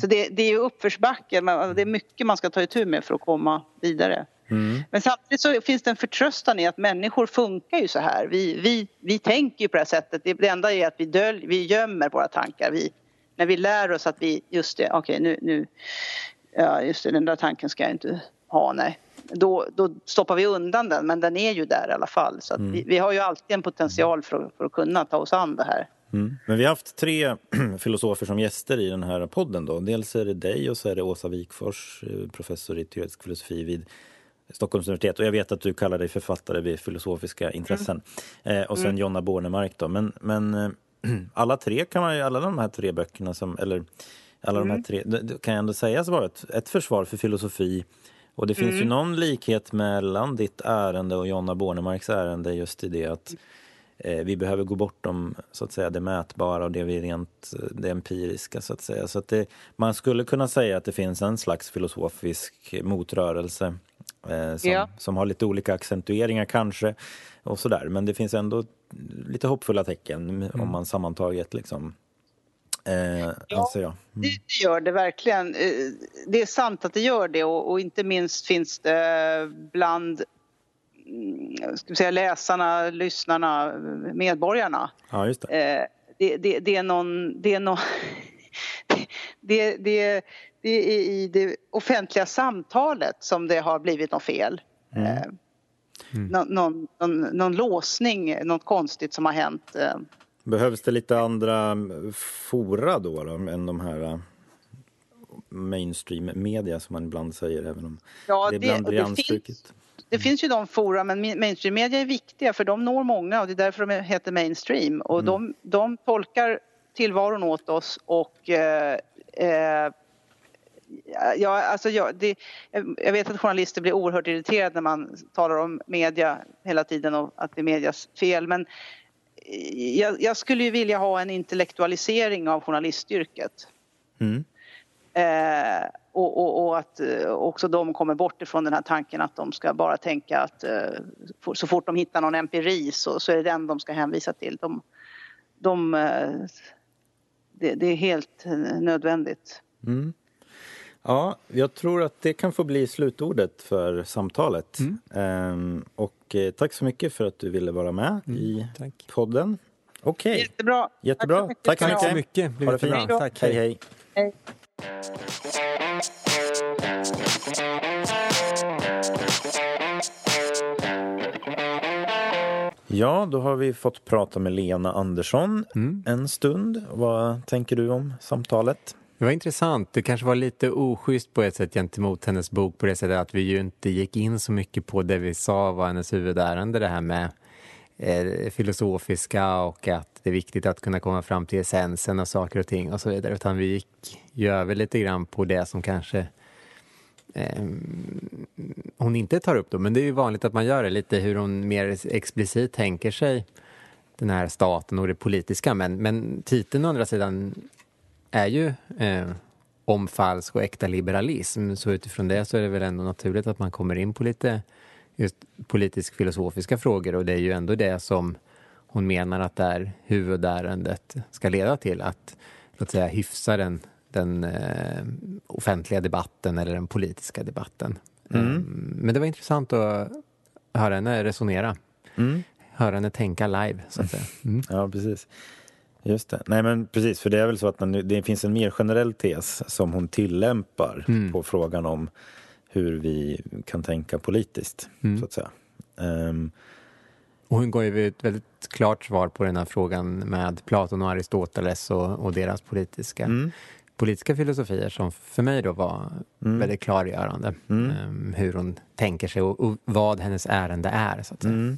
så 0.00 0.06
det, 0.06 0.28
det 0.28 0.42
är 0.42 0.50
ju 0.50 0.58
uppförsbacke, 0.58 1.40
det 1.40 1.82
är 1.82 1.86
mycket 1.86 2.26
man 2.26 2.36
ska 2.36 2.50
ta 2.50 2.62
itu 2.62 2.86
med 2.86 3.04
för 3.04 3.14
att 3.14 3.20
komma 3.20 3.62
vidare. 3.80 4.26
Mm. 4.50 4.82
Men 4.90 5.00
samtidigt 5.00 5.40
så 5.40 5.60
finns 5.60 5.82
det 5.82 5.90
en 5.90 5.96
förtröstan 5.96 6.58
i 6.58 6.66
att 6.66 6.78
människor 6.78 7.26
funkar 7.26 7.78
ju 7.78 7.88
så 7.88 7.98
här. 7.98 8.26
Vi, 8.26 8.60
vi, 8.60 8.88
vi 9.00 9.18
tänker 9.18 9.64
ju 9.64 9.68
på 9.68 9.76
det 9.76 9.80
här 9.80 9.84
sättet. 9.84 10.22
Det 10.24 10.48
enda 10.48 10.72
är 10.72 10.86
att 10.86 10.94
vi, 10.96 11.04
dölj, 11.04 11.46
vi 11.46 11.66
gömmer 11.66 12.08
våra 12.08 12.28
tankar. 12.28 12.70
Vi, 12.70 12.90
när 13.36 13.46
vi 13.46 13.56
lär 13.56 13.92
oss 13.92 14.06
att 14.06 14.16
vi, 14.18 14.42
just 14.50 14.76
det, 14.76 14.90
okej 14.92 14.98
okay, 14.98 15.20
nu, 15.20 15.38
nu, 15.42 15.66
ja 16.56 16.82
just 16.82 17.04
det, 17.04 17.10
den 17.10 17.24
där 17.24 17.36
tanken 17.36 17.68
ska 17.68 17.82
jag 17.82 17.92
inte 17.92 18.20
ha, 18.48 18.72
nej. 18.72 18.98
Då, 19.22 19.66
då 19.74 19.90
stoppar 20.04 20.36
vi 20.36 20.46
undan 20.46 20.88
den, 20.88 21.06
men 21.06 21.20
den 21.20 21.36
är 21.36 21.52
ju 21.52 21.64
där 21.64 21.86
i 21.90 21.92
alla 21.92 22.06
fall. 22.06 22.40
Så 22.40 22.54
mm. 22.54 22.72
vi, 22.72 22.82
vi, 22.82 22.98
har 22.98 23.12
ju 23.12 23.18
alltid 23.18 23.54
en 23.54 23.62
potential 23.62 24.22
för, 24.22 24.50
för 24.56 24.64
att 24.64 24.72
kunna 24.72 25.04
ta 25.04 25.16
oss 25.16 25.32
an 25.32 25.56
det 25.56 25.64
här. 25.64 25.88
Mm. 26.12 26.36
Men 26.46 26.58
vi 26.58 26.64
har 26.64 26.70
haft 26.70 26.96
tre 26.96 27.36
filosofer 27.78 28.26
som 28.26 28.38
gäster 28.38 28.80
i 28.80 28.90
den 28.90 29.02
här 29.02 29.26
podden. 29.26 29.66
Då. 29.66 29.80
Dels 29.80 30.16
är 30.16 30.24
det 30.24 30.34
dig 30.34 30.70
och 30.70 30.76
så 30.76 30.88
är 30.88 30.96
det 30.96 31.02
Åsa 31.02 31.28
Wikfors, 31.28 32.04
eh, 32.06 32.30
professor 32.30 32.78
i 32.78 32.84
teoretisk 32.84 33.22
filosofi 33.22 33.64
vid 33.64 33.86
Stockholms 34.52 34.88
universitet. 34.88 35.18
Och 35.18 35.24
jag 35.24 35.32
vet 35.32 35.52
att 35.52 35.60
du 35.60 35.74
kallar 35.74 35.98
dig 35.98 36.08
författare 36.08 36.60
vid 36.60 36.80
filosofiska 36.80 37.50
intressen. 37.50 38.00
Mm. 38.42 38.62
Eh, 38.62 38.70
och 38.70 38.78
sen 38.78 38.86
mm. 38.86 38.98
Jonna 38.98 39.22
Bornemark 39.22 39.72
då. 39.76 39.88
Men, 39.88 40.12
men 40.20 40.54
eh, 40.54 40.70
alla 41.34 41.56
tre 41.56 41.84
kan 41.84 42.02
man 42.02 42.22
alla 42.22 42.40
de 42.40 42.58
här 42.58 42.68
tre 42.68 42.92
böckerna 42.92 43.34
som, 43.34 43.58
eller 43.58 43.84
alla 44.40 44.60
mm. 44.60 44.68
de 44.68 44.70
här 44.70 44.74
mm. 44.74 44.82
tre, 44.82 45.02
det, 45.22 45.42
kan 45.42 45.54
jag 45.54 45.58
ändå 45.58 45.72
sägas 45.72 46.08
vara 46.08 46.26
ett, 46.26 46.44
ett 46.50 46.68
försvar 46.68 47.04
för 47.04 47.16
filosofi. 47.16 47.84
Och 48.34 48.46
det 48.46 48.54
finns 48.54 48.72
ju 48.72 48.76
mm. 48.76 48.88
någon 48.88 49.16
likhet 49.16 49.72
mellan 49.72 50.36
ditt 50.36 50.60
ärende 50.64 51.16
och 51.16 51.28
Jonna 51.28 51.54
Bornemarks 51.54 52.08
ärende 52.08 52.54
just 52.54 52.84
i 52.84 52.88
det 52.88 53.06
att 53.06 53.34
eh, 53.98 54.24
vi 54.24 54.36
behöver 54.36 54.64
gå 54.64 54.74
bortom 54.74 55.34
så 55.52 55.64
att 55.64 55.72
säga 55.72 55.90
det 55.90 56.00
mätbara 56.00 56.64
och 56.64 56.72
det 56.72 56.84
vi 56.84 57.00
rent 57.00 57.52
det 57.70 57.90
empiriska 57.90 58.60
så 58.60 58.72
att 58.72 58.80
säga. 58.80 59.08
Så 59.08 59.18
att 59.18 59.28
det, 59.28 59.46
man 59.76 59.94
skulle 59.94 60.24
kunna 60.24 60.48
säga 60.48 60.76
att 60.76 60.84
det 60.84 60.92
finns 60.92 61.22
en 61.22 61.38
slags 61.38 61.70
filosofisk 61.70 62.74
motrörelse 62.82 63.66
eh, 63.66 63.74
som, 64.58 64.70
ja. 64.70 64.88
som 64.98 65.16
har 65.16 65.26
lite 65.26 65.46
olika 65.46 65.74
accentueringar 65.74 66.44
kanske. 66.44 66.94
och 67.42 67.58
sådär. 67.58 67.88
Men 67.88 68.04
det 68.04 68.14
finns 68.14 68.34
ändå 68.34 68.64
lite 69.28 69.46
hoppfulla 69.46 69.84
tecken 69.84 70.28
mm. 70.28 70.60
om 70.60 70.68
man 70.68 70.86
sammantaget 70.86 71.54
liksom 71.54 71.94
Eh, 72.86 73.32
ja, 73.48 73.70
jag. 73.74 73.82
Mm. 73.82 73.96
Det, 74.14 74.28
det, 74.28 74.64
gör 74.64 74.80
det 74.80 74.92
verkligen. 74.92 75.54
Eh, 75.54 75.70
det 76.26 76.42
är 76.42 76.46
sant 76.46 76.84
att 76.84 76.92
det 76.94 77.00
gör 77.00 77.28
det 77.28 77.44
och, 77.44 77.70
och 77.70 77.80
inte 77.80 78.04
minst 78.04 78.46
finns 78.46 78.78
det 78.78 79.50
bland 79.72 80.22
mm, 81.06 81.76
ska 81.76 81.94
säga, 81.94 82.10
läsarna, 82.10 82.90
lyssnarna, 82.90 83.72
medborgarna. 84.14 84.90
Ja, 85.10 85.26
just 85.26 85.40
det. 85.40 85.78
Eh, 85.78 85.86
det, 86.18 86.36
det, 86.36 86.58
det, 86.58 86.76
är 86.76 86.82
någon... 86.82 87.42
Det 87.42 87.54
är 87.54 87.60
någon 87.60 87.78
det, 89.40 89.76
det, 89.76 90.24
det 90.64 90.94
är 90.96 91.00
i 91.00 91.28
det 91.28 91.56
offentliga 91.70 92.26
samtalet 92.26 93.16
som 93.20 93.48
det 93.48 93.58
har 93.58 93.78
blivit 93.78 94.12
något 94.12 94.22
fel. 94.22 94.60
Mm. 94.96 95.06
Eh, 95.06 95.22
mm. 96.14 96.26
Någon, 96.26 96.48
någon, 96.48 96.88
någon, 97.00 97.20
någon, 97.20 97.56
låsning, 97.56 98.38
något 98.46 98.64
konstigt 98.64 99.14
som 99.14 99.26
har 99.26 99.32
hänt. 99.32 99.76
Eh. 99.76 99.96
Behövs 100.44 100.82
det 100.82 100.90
lite 100.90 101.18
andra 101.18 101.76
fora 102.50 102.98
då, 102.98 103.24
då 103.24 103.32
än 103.32 103.66
de 103.66 103.80
här 103.80 104.02
eh, 104.02 104.18
mainstream 105.48 106.30
media 106.34 106.80
som 106.80 106.92
man 106.92 107.04
ibland 107.04 107.34
säger 107.34 107.62
även 107.62 107.84
om 107.84 107.98
ja, 108.28 108.50
det 108.50 108.56
ibland 108.56 108.86
blir 108.86 109.00
anstruket? 109.00 109.74
Det 110.08 110.18
finns 110.18 110.44
ju 110.44 110.48
de 110.48 110.66
fora, 110.66 111.04
men 111.04 111.20
mainstream 111.20 111.74
media 111.74 112.00
är 112.00 112.06
viktiga 112.06 112.52
för 112.52 112.64
de 112.64 112.84
når 112.84 113.04
många 113.04 113.40
och 113.40 113.46
det 113.46 113.52
är 113.52 113.56
därför 113.56 113.86
de 113.86 113.94
heter 113.94 114.32
mainstream. 114.32 115.00
Och 115.00 115.18
mm. 115.18 115.26
de, 115.26 115.54
de 115.62 115.96
tolkar 115.96 116.60
tillvaron 116.94 117.42
åt 117.42 117.68
oss 117.68 117.98
och 118.06 118.50
eh, 118.50 119.90
Ja, 121.36 121.62
alltså 121.62 121.90
jag, 121.90 122.14
det, 122.14 122.34
jag 122.96 123.12
vet 123.12 123.30
att 123.30 123.40
journalister 123.40 123.80
blir 123.82 123.92
oerhört 123.92 124.26
irriterade 124.26 124.74
när 124.74 124.80
man 124.80 125.16
talar 125.32 125.56
om 125.56 125.80
media 125.86 126.38
hela 126.64 126.84
tiden 126.84 127.14
och 127.14 127.32
att 127.36 127.54
det 127.54 127.60
är 127.60 127.62
medias 127.62 128.08
fel. 128.20 128.46
Men 128.46 128.66
jag, 129.96 130.22
jag 130.22 130.36
skulle 130.36 130.64
ju 130.64 130.70
vilja 130.70 130.98
ha 130.98 131.20
en 131.20 131.30
intellektualisering 131.30 132.48
av 132.48 132.60
journalistyrket. 132.60 133.68
Mm. 134.20 134.44
Eh, 135.14 135.88
och, 136.12 136.38
och, 136.38 136.66
och, 136.66 136.78
att 136.78 137.00
eh, 137.00 137.26
också 137.26 137.68
de 137.68 137.92
kommer 137.92 138.14
bort 138.14 138.42
ifrån 138.42 138.64
den 138.64 138.72
här 138.72 138.82
tanken 138.82 139.20
att 139.20 139.36
de 139.36 139.52
ska 139.52 139.74
bara 139.74 139.96
tänka 139.96 140.40
att 140.40 140.64
eh, 140.64 141.00
så 141.54 141.66
fort 141.66 141.86
de 141.86 141.96
hittar 141.96 142.20
någon 142.20 142.34
empiri 142.34 142.92
så, 142.92 143.20
så 143.20 143.32
är 143.32 143.36
det 143.36 143.42
den 143.42 143.66
de 143.66 143.80
ska 143.80 143.92
hänvisa 143.92 144.32
till. 144.32 144.58
De, 144.60 144.82
de, 145.58 145.94
eh, 145.94 146.30
det, 147.52 147.74
det, 147.74 147.86
är 147.86 147.96
helt 147.96 148.44
nödvändigt. 148.80 149.62
Mm. 149.86 150.12
Ja, 151.06 151.36
jag 151.48 151.74
tror 151.74 152.02
att 152.02 152.22
det 152.22 152.32
kan 152.32 152.52
få 152.52 152.64
bli 152.64 152.86
slutordet 152.86 153.62
för 153.62 154.02
samtalet. 154.02 154.78
Mm. 154.78 154.98
Ehm, 155.14 155.84
och 155.94 156.34
eh, 156.34 156.50
tack 156.50 156.72
så 156.72 156.84
mycket 156.84 157.12
för 157.12 157.24
att 157.24 157.38
du 157.38 157.50
ville 157.50 157.72
vara 157.72 157.92
med 157.92 158.20
mm, 158.26 158.38
i 158.38 158.66
tack. 158.78 159.06
podden. 159.14 159.58
Okej. 160.02 160.32
Okay. 160.32 160.42
Jättebra. 160.42 160.88
Jättebra. 161.02 161.48
Tack 161.62 161.78
så 161.78 161.84
mycket. 161.84 162.00
Tack 162.00 162.10
så 162.10 162.14
mycket. 162.14 162.52
Ha 162.64 162.72
det 162.72 162.78
fint. 162.78 163.08
Tack. 163.08 163.42
Hej, 163.42 163.52
hej. 163.52 163.78
hej. 164.14 164.32
Ja, 172.86 173.28
då 173.30 173.40
har 173.40 173.56
vi 173.56 173.74
fått 173.74 174.04
prata 174.04 174.38
med 174.38 174.52
Lena 174.52 174.92
Andersson 174.92 175.64
mm. 175.74 176.02
en 176.06 176.28
stund. 176.28 176.84
Vad 176.92 177.46
tänker 177.46 177.76
du 177.76 177.88
om 177.88 178.14
samtalet? 178.20 178.96
Det 179.18 179.24
var 179.24 179.32
intressant. 179.32 179.92
Det 179.92 180.02
kanske 180.02 180.26
var 180.26 180.34
lite 180.34 180.70
oschysst 180.70 181.34
på 181.34 181.42
ett 181.42 181.54
sätt 181.54 181.74
gentemot 181.74 182.24
hennes 182.24 182.50
bok 182.50 182.78
på 182.78 182.86
det 182.86 182.96
sättet 182.96 183.18
att 183.18 183.34
vi 183.34 183.40
ju 183.40 183.60
inte 183.60 183.90
gick 183.90 184.16
in 184.16 184.40
så 184.40 184.52
mycket 184.52 184.86
på 184.86 185.02
det 185.02 185.18
vi 185.18 185.34
sa 185.34 185.72
var 185.72 185.86
hennes 185.86 186.12
huvudärende, 186.12 186.78
det 186.78 186.88
här 186.88 187.00
med 187.00 187.30
eh, 187.98 188.50
filosofiska 188.50 189.56
och 189.56 189.88
att 189.88 190.20
det 190.22 190.30
är 190.30 190.34
viktigt 190.34 190.66
att 190.66 190.80
kunna 190.80 191.00
komma 191.00 191.22
fram 191.22 191.46
till 191.46 191.58
essensen 191.58 192.20
av 192.20 192.24
saker 192.24 192.60
och 192.60 192.66
ting 192.66 192.92
och 192.92 193.00
så 193.00 193.10
vidare. 193.10 193.34
Utan 193.34 193.56
vi 193.56 193.66
gick 193.66 194.20
ju 194.32 194.48
över 194.48 194.74
lite 194.74 195.00
grann 195.00 195.26
på 195.26 195.44
det 195.44 195.66
som 195.66 195.82
kanske 195.82 196.26
eh, 197.34 197.64
hon 198.96 199.16
inte 199.16 199.40
tar 199.40 199.56
upp 199.56 199.70
då, 199.70 199.78
men 199.78 199.92
det 199.94 200.00
är 200.00 200.04
ju 200.04 200.10
vanligt 200.10 200.44
att 200.44 200.52
man 200.52 200.66
gör 200.66 200.82
det 200.82 200.90
lite 200.90 201.16
hur 201.16 201.34
hon 201.34 201.68
mer 201.68 201.98
explicit 202.06 202.72
tänker 202.72 203.10
sig 203.10 203.46
den 204.18 204.30
här 204.30 204.48
staten 204.48 204.98
och 204.98 205.08
det 205.08 205.14
politiska. 205.14 205.74
Men, 205.74 205.96
men 205.96 206.42
titeln 206.42 206.84
å 206.84 206.88
andra 206.88 207.06
sidan 207.06 207.54
är 208.34 208.46
ju 208.46 208.72
eh, 208.98 209.30
om 209.84 210.08
falsk 210.08 210.56
och 210.56 210.62
äkta 210.62 210.86
liberalism. 210.86 211.74
Så 211.74 211.90
utifrån 211.90 212.28
det 212.28 212.44
så 212.44 212.56
är 212.56 212.62
det 212.62 212.68
väl 212.68 212.82
ändå 212.82 213.04
naturligt 213.04 213.46
att 213.46 213.58
man 213.58 213.70
kommer 213.70 213.94
in 213.94 214.14
på 214.14 214.24
lite 214.24 214.62
just 215.16 215.36
politisk 215.66 216.14
filosofiska 216.14 216.78
frågor 216.78 217.14
och 217.14 217.24
det 217.24 217.32
är 217.32 217.38
ju 217.38 217.52
ändå 217.52 217.74
det 217.74 218.00
som 218.00 218.36
hon 218.86 219.06
menar 219.06 219.40
att 219.40 219.56
det 219.56 219.64
är 219.64 219.92
huvudärendet 220.04 221.16
ska 221.30 221.48
leda 221.48 221.76
till. 221.76 222.00
Att 222.00 222.36
låt 222.76 222.90
säga 222.90 223.06
hyfsa 223.06 223.56
den, 223.56 223.80
den 224.10 224.44
eh, 224.44 225.04
offentliga 225.46 226.00
debatten 226.00 226.58
eller 226.58 226.74
den 226.74 226.86
politiska 226.86 227.42
debatten. 227.42 227.98
Mm. 228.30 228.46
Um, 228.46 228.94
men 228.96 229.14
det 229.14 229.20
var 229.20 229.26
intressant 229.26 229.72
att 229.72 230.12
höra 230.74 230.94
henne 230.94 231.24
resonera. 231.24 231.76
Mm. 232.16 232.42
höra 232.70 232.94
henne 232.94 233.10
tänka 233.10 233.46
live, 233.46 233.82
så 233.88 234.02
att 234.02 234.10
säga. 234.10 234.22
Mm. 234.44 234.62
Ja, 234.70 234.88
precis. 234.88 235.26
Just 236.04 236.28
det. 236.28 236.42
Nej, 236.46 236.62
men 236.62 236.86
precis, 236.86 237.20
för 237.20 237.30
det 237.30 237.38
är 237.38 237.46
väl 237.46 237.58
så 237.58 237.66
att 237.66 237.82
det 238.04 238.22
finns 238.22 238.44
en 238.44 238.52
mer 238.52 238.70
generell 238.70 239.12
tes 239.12 239.70
som 239.70 239.92
hon 239.92 240.08
tillämpar 240.08 241.04
mm. 241.08 241.32
på 241.32 241.42
frågan 241.42 241.86
om 241.86 242.10
hur 242.68 242.98
vi 242.98 243.42
kan 243.64 243.82
tänka 243.82 244.18
politiskt, 244.18 244.88
mm. 245.00 245.18
så 245.18 245.24
att 245.24 245.32
säga. 245.32 245.50
Um, 245.96 246.50
och 247.48 247.58
hon 247.58 247.70
gav 247.70 247.84
ju 247.84 248.08
ett 248.08 248.24
väldigt 248.24 248.68
klart 248.70 249.04
svar 249.04 249.28
på 249.28 249.44
den 249.44 249.56
här 249.56 249.64
frågan 249.64 250.18
med 250.18 250.64
Platon 250.64 251.02
och 251.02 251.10
Aristoteles 251.10 251.90
och, 251.90 252.18
och 252.18 252.32
deras 252.32 252.60
politiska, 252.60 253.24
mm. 253.24 253.50
politiska 253.96 254.36
filosofier 254.36 254.88
som 254.88 255.12
för 255.12 255.42
mig 255.42 255.62
då 255.62 255.72
var 255.72 256.12
mm. 256.44 256.58
väldigt 256.58 256.80
klargörande. 256.80 257.54
Um, 257.66 258.34
hur 258.36 258.52
hon 258.52 258.78
tänker 258.94 259.28
sig 259.28 259.42
och, 259.42 259.60
och, 259.60 259.76
vad 259.84 260.20
hennes 260.20 260.46
ärende 260.46 260.88
är. 260.88 261.22
Så 261.22 261.34
att 261.34 261.42
säga. 261.42 261.76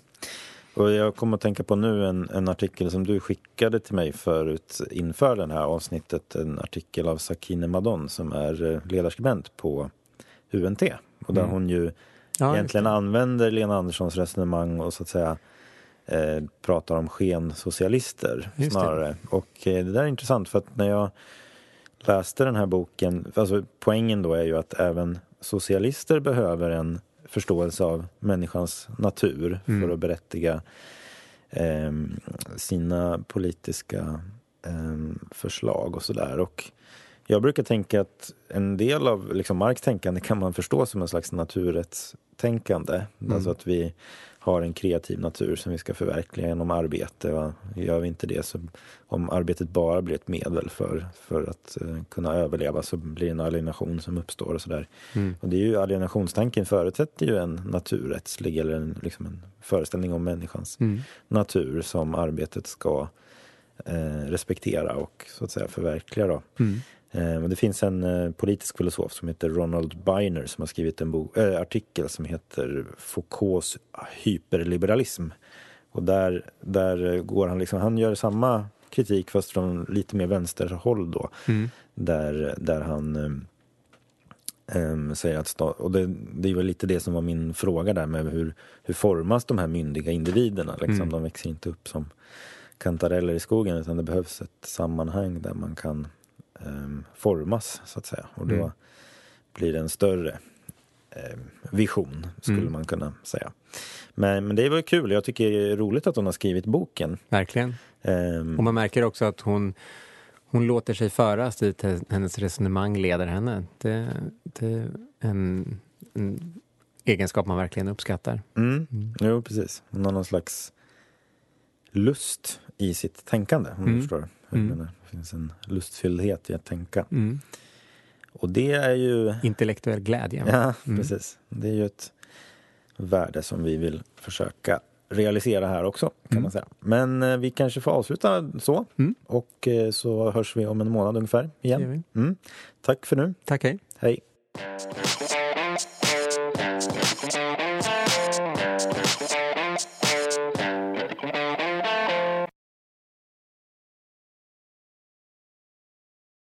Och 0.77 0.91
jag 0.91 1.17
kommer 1.17 1.37
att 1.37 1.41
tänka 1.41 1.63
på 1.63 1.77
nu 1.77 2.07
en, 2.07 2.31
en, 2.31 2.49
artikel 2.49 2.91
som 2.91 3.07
du 3.07 3.21
skickade 3.21 3.81
till 3.81 3.95
mig 3.95 4.13
förut 4.13 4.81
inför 4.91 5.37
det 5.37 5.55
här 5.55 5.63
avsnittet. 5.63 6.35
En 6.35 6.59
artikel 6.59 7.09
av 7.09 7.17
Sakine 7.17 7.67
Madon 7.67 8.09
som 8.09 8.33
är 8.33 8.73
eh, 8.73 8.81
ledarskribent 8.85 9.57
på 9.57 9.91
UNT. 10.51 10.83
Och 11.27 11.35
där 11.35 11.43
mm. 11.43 11.53
hon 11.53 11.69
ju 11.69 11.91
ja, 12.39 12.55
egentligen 12.55 12.87
använder 12.87 13.51
Lena 13.51 13.77
Anderssons 13.77 14.17
resonemang 14.17 14.81
och 14.81 14.95
så 14.95 15.03
att 15.03 15.09
säga 15.09 15.39
eh, 16.07 16.45
pratar 16.63 16.97
om 16.97 17.09
skensocialister 17.09 18.51
snarare. 18.71 19.07
Det. 19.07 19.17
Och 19.31 19.67
eh, 19.67 19.85
det 19.85 19.93
där 19.93 20.03
är 20.03 20.07
intressant 20.07 20.49
för 20.49 20.59
att 20.59 20.77
när 20.77 20.89
jag 20.89 21.11
läste 21.99 22.45
den 22.45 22.57
här 22.57 22.67
boken, 22.67 23.33
alltså 23.35 23.63
poängen 23.81 24.23
då 24.23 24.35
är 24.35 24.45
ju 24.45 24.57
att 24.57 24.75
även 24.75 25.19
socialister 25.41 26.21
behöver 26.21 26.71
en 26.71 27.01
förståelse 27.29 27.85
av 27.85 28.07
människans 28.19 28.89
natur 28.99 29.61
mm. 29.67 29.81
för 29.81 29.95
att 29.95 29.99
berättiga 29.99 30.63
eh, 31.51 31.93
sina 32.57 33.25
politiska 33.29 34.21
eh, 34.67 35.17
förslag 35.31 35.97
och 35.97 36.03
sådär. 36.03 36.39
Och 36.41 36.71
jag 37.27 37.43
brukar 37.43 37.63
tänka 37.63 38.01
att 38.01 38.35
en 38.49 38.77
del 38.77 39.09
av 39.09 39.35
liksom 39.35 39.57
Marx 39.57 39.81
tänkande 39.81 40.21
kan 40.21 40.39
man 40.39 40.55
förstå 40.55 40.87
som 40.87 41.03
en 41.03 41.09
slags 41.09 41.33
naturrättstänkande. 41.33 43.05
Mm. 43.19 43.33
Alltså 43.33 43.51
att 43.51 43.67
vi 43.67 43.95
har 44.47 44.63
en 44.63 44.73
kreativ 44.73 45.21
natur 45.21 45.57
som 45.57 45.73
vi 45.73 45.79
ska 45.79 45.95
förverkliga 45.95 46.49
genom 46.49 46.71
arbete. 46.71 47.33
Va? 47.33 47.55
Gör 47.77 48.01
vi 48.01 48.09
inte 48.09 48.27
det, 48.27 48.47
så 48.47 48.59
om 49.07 49.31
arbetet 49.31 49.69
bara 49.69 50.03
blir 50.03 50.15
ett 50.15 50.29
medel 50.29 50.71
för, 50.71 51.07
för 51.15 51.43
att 51.51 51.79
uh, 51.83 52.03
kunna 52.09 52.35
överleva 52.35 52.83
så 52.83 52.97
blir 52.97 53.27
det 53.27 53.31
en 53.31 53.41
alienation 53.41 54.01
som 54.01 54.19
uppstår 54.19 54.55
och 54.55 54.61
sådär. 54.61 54.89
Mm. 55.15 55.35
Och 55.41 55.49
det 55.49 55.57
är 55.57 55.61
ju 55.61 55.77
alienationstanken 55.77 56.67
förutsätter 56.67 57.27
ju 57.27 57.37
en 57.37 57.61
naturrättslig 57.71 58.59
eller 58.59 58.73
en, 58.73 58.99
liksom 59.03 59.27
en 59.27 59.43
föreställning 59.61 60.13
om 60.13 60.25
människans 60.25 60.81
mm. 60.81 61.01
natur 61.29 61.83
som 61.83 62.15
arbetet 62.15 62.67
ska 62.67 63.09
uh, 63.89 64.27
respektera 64.27 64.97
och 64.97 65.27
så 65.29 65.45
att 65.45 65.51
säga 65.51 65.69
förverkliga. 65.69 66.27
Då. 66.27 66.43
Mm. 66.59 66.81
Eh, 67.17 67.41
det 67.41 67.57
finns 67.57 67.83
en 67.83 68.05
eh, 68.05 68.31
politisk 68.31 68.79
filosof 68.79 69.13
som 69.13 69.29
heter 69.29 69.49
Ronald 69.49 69.97
Beiner 70.05 70.47
som 70.47 70.63
har 70.63 70.67
skrivit 70.67 71.01
en 71.01 71.11
bok, 71.11 71.37
äh, 71.37 71.61
artikel 71.61 72.09
som 72.09 72.25
heter 72.25 72.87
Foucaults 72.99 73.79
hyperliberalism. 74.23 75.29
Och 75.93 76.03
där, 76.03 76.51
där 76.61 77.19
går 77.19 77.49
han 77.49 77.59
liksom, 77.59 77.81
han 77.81 77.99
gör 77.99 78.15
samma 78.15 78.67
kritik 78.91 79.31
fast 79.31 79.51
från 79.51 79.85
lite 79.85 80.17
mer 80.17 80.27
vänsterhåll 80.27 81.11
då. 81.11 81.31
Mm. 81.49 81.71
Där, 81.95 82.55
där 82.59 82.81
han 82.81 83.17
ähm, 84.67 85.15
säger 85.15 85.39
att, 85.39 85.61
och 85.61 85.91
det, 85.91 86.07
det 86.33 86.55
var 86.55 86.63
lite 86.63 86.87
det 86.87 87.01
som 87.01 87.15
var 87.15 87.21
min 87.21 87.55
fråga 87.55 87.93
där 87.93 88.07
med 88.07 88.27
hur, 88.33 88.55
hur 88.83 88.95
formas 88.95 89.45
de 89.45 89.59
här 89.59 89.67
myndiga 89.67 90.13
individerna? 90.13 90.73
Liksom, 90.73 90.95
mm. 90.95 91.11
De 91.11 91.23
växer 91.23 91.51
inte 91.51 91.69
upp 91.69 91.89
som 91.89 92.11
kantareller 92.79 93.35
i 93.35 93.41
skogen 93.41 93.77
utan 93.77 93.97
det 93.97 94.03
behövs 94.03 94.41
ett 94.41 94.65
sammanhang 94.65 95.43
där 95.43 95.55
man 95.55 95.75
kan 95.75 96.07
formas 97.15 97.81
så 97.85 97.99
att 97.99 98.07
säga. 98.07 98.27
Och 98.35 98.47
då 98.47 98.55
mm. 98.55 98.71
blir 99.53 99.73
det 99.73 99.79
en 99.79 99.89
större 99.89 100.39
um, 101.33 101.51
vision 101.73 102.27
skulle 102.43 102.59
mm. 102.59 102.73
man 102.73 102.85
kunna 102.85 103.13
säga. 103.23 103.53
Men, 104.15 104.47
men 104.47 104.57
det 104.57 104.69
var 104.69 104.83
kul. 104.83 105.11
Jag 105.11 105.25
tycker 105.25 105.51
det 105.51 105.73
är 105.73 105.77
roligt 105.77 106.07
att 106.07 106.17
hon 106.17 106.25
har 106.25 106.33
skrivit 106.33 106.67
boken. 106.67 107.19
Verkligen. 107.29 107.75
Um, 108.03 108.59
och 108.59 108.65
man 108.65 108.75
märker 108.75 109.03
också 109.03 109.25
att 109.25 109.41
hon 109.41 109.75
hon 110.49 110.67
låter 110.67 110.95
sig 110.95 111.11
föras 111.11 111.57
dit 111.57 111.83
hennes 112.09 112.39
resonemang 112.39 112.97
leder 112.97 113.27
henne. 113.27 113.65
Det, 113.79 114.09
det 114.43 114.67
är 114.67 114.91
en, 115.21 115.81
en 116.15 116.55
egenskap 117.05 117.47
man 117.47 117.57
verkligen 117.57 117.89
uppskattar. 117.89 118.43
Mm. 118.57 118.87
Mm. 118.91 119.15
Jo, 119.21 119.43
precis. 119.43 119.83
Hon 119.91 120.05
har 120.05 120.13
någon 120.13 120.25
slags 120.25 120.73
lust 121.91 122.61
i 122.79 122.95
sitt 122.95 123.25
tänkande, 123.25 123.71
om 123.71 123.83
mm. 123.83 123.95
du 123.95 124.01
förstår. 124.01 124.29
Mm. 124.53 124.87
Det 125.07 125.17
finns 125.17 125.33
en 125.33 125.53
lustfylldhet 125.65 126.51
i 126.51 126.55
att 126.55 126.65
tänka. 126.65 127.07
Mm. 127.11 127.41
Och 128.33 128.49
det 128.51 128.73
är 128.73 128.95
ju... 128.95 129.35
Intellektuell 129.43 130.01
glädje. 130.01 130.45
Ja, 130.47 130.75
mm. 130.87 130.99
precis. 130.99 131.39
Det 131.49 131.69
är 131.69 131.73
ju 131.73 131.87
ett 131.87 132.13
värde 132.97 133.43
som 133.43 133.63
vi 133.63 133.77
vill 133.77 134.03
försöka 134.15 134.81
realisera 135.09 135.67
här 135.67 135.85
också, 135.85 136.07
kan 136.07 136.33
mm. 136.33 136.43
man 136.43 136.51
säga. 136.53 136.67
Men 136.81 137.23
eh, 137.23 137.37
vi 137.37 137.51
kanske 137.51 137.81
får 137.81 137.91
avsluta 137.91 138.51
så. 138.61 138.85
Mm. 138.99 139.15
Och 139.27 139.69
eh, 139.69 139.91
så 139.91 140.31
hörs 140.31 140.57
vi 140.57 140.67
om 140.67 140.81
en 140.81 140.91
månad 140.91 141.17
ungefär 141.17 141.51
igen. 141.63 142.05
Mm. 142.15 142.37
Tack 142.81 143.07
för 143.07 143.17
nu. 143.17 143.35
Tack, 143.45 143.65
hej. 143.65 143.79
Hej. 143.99 144.21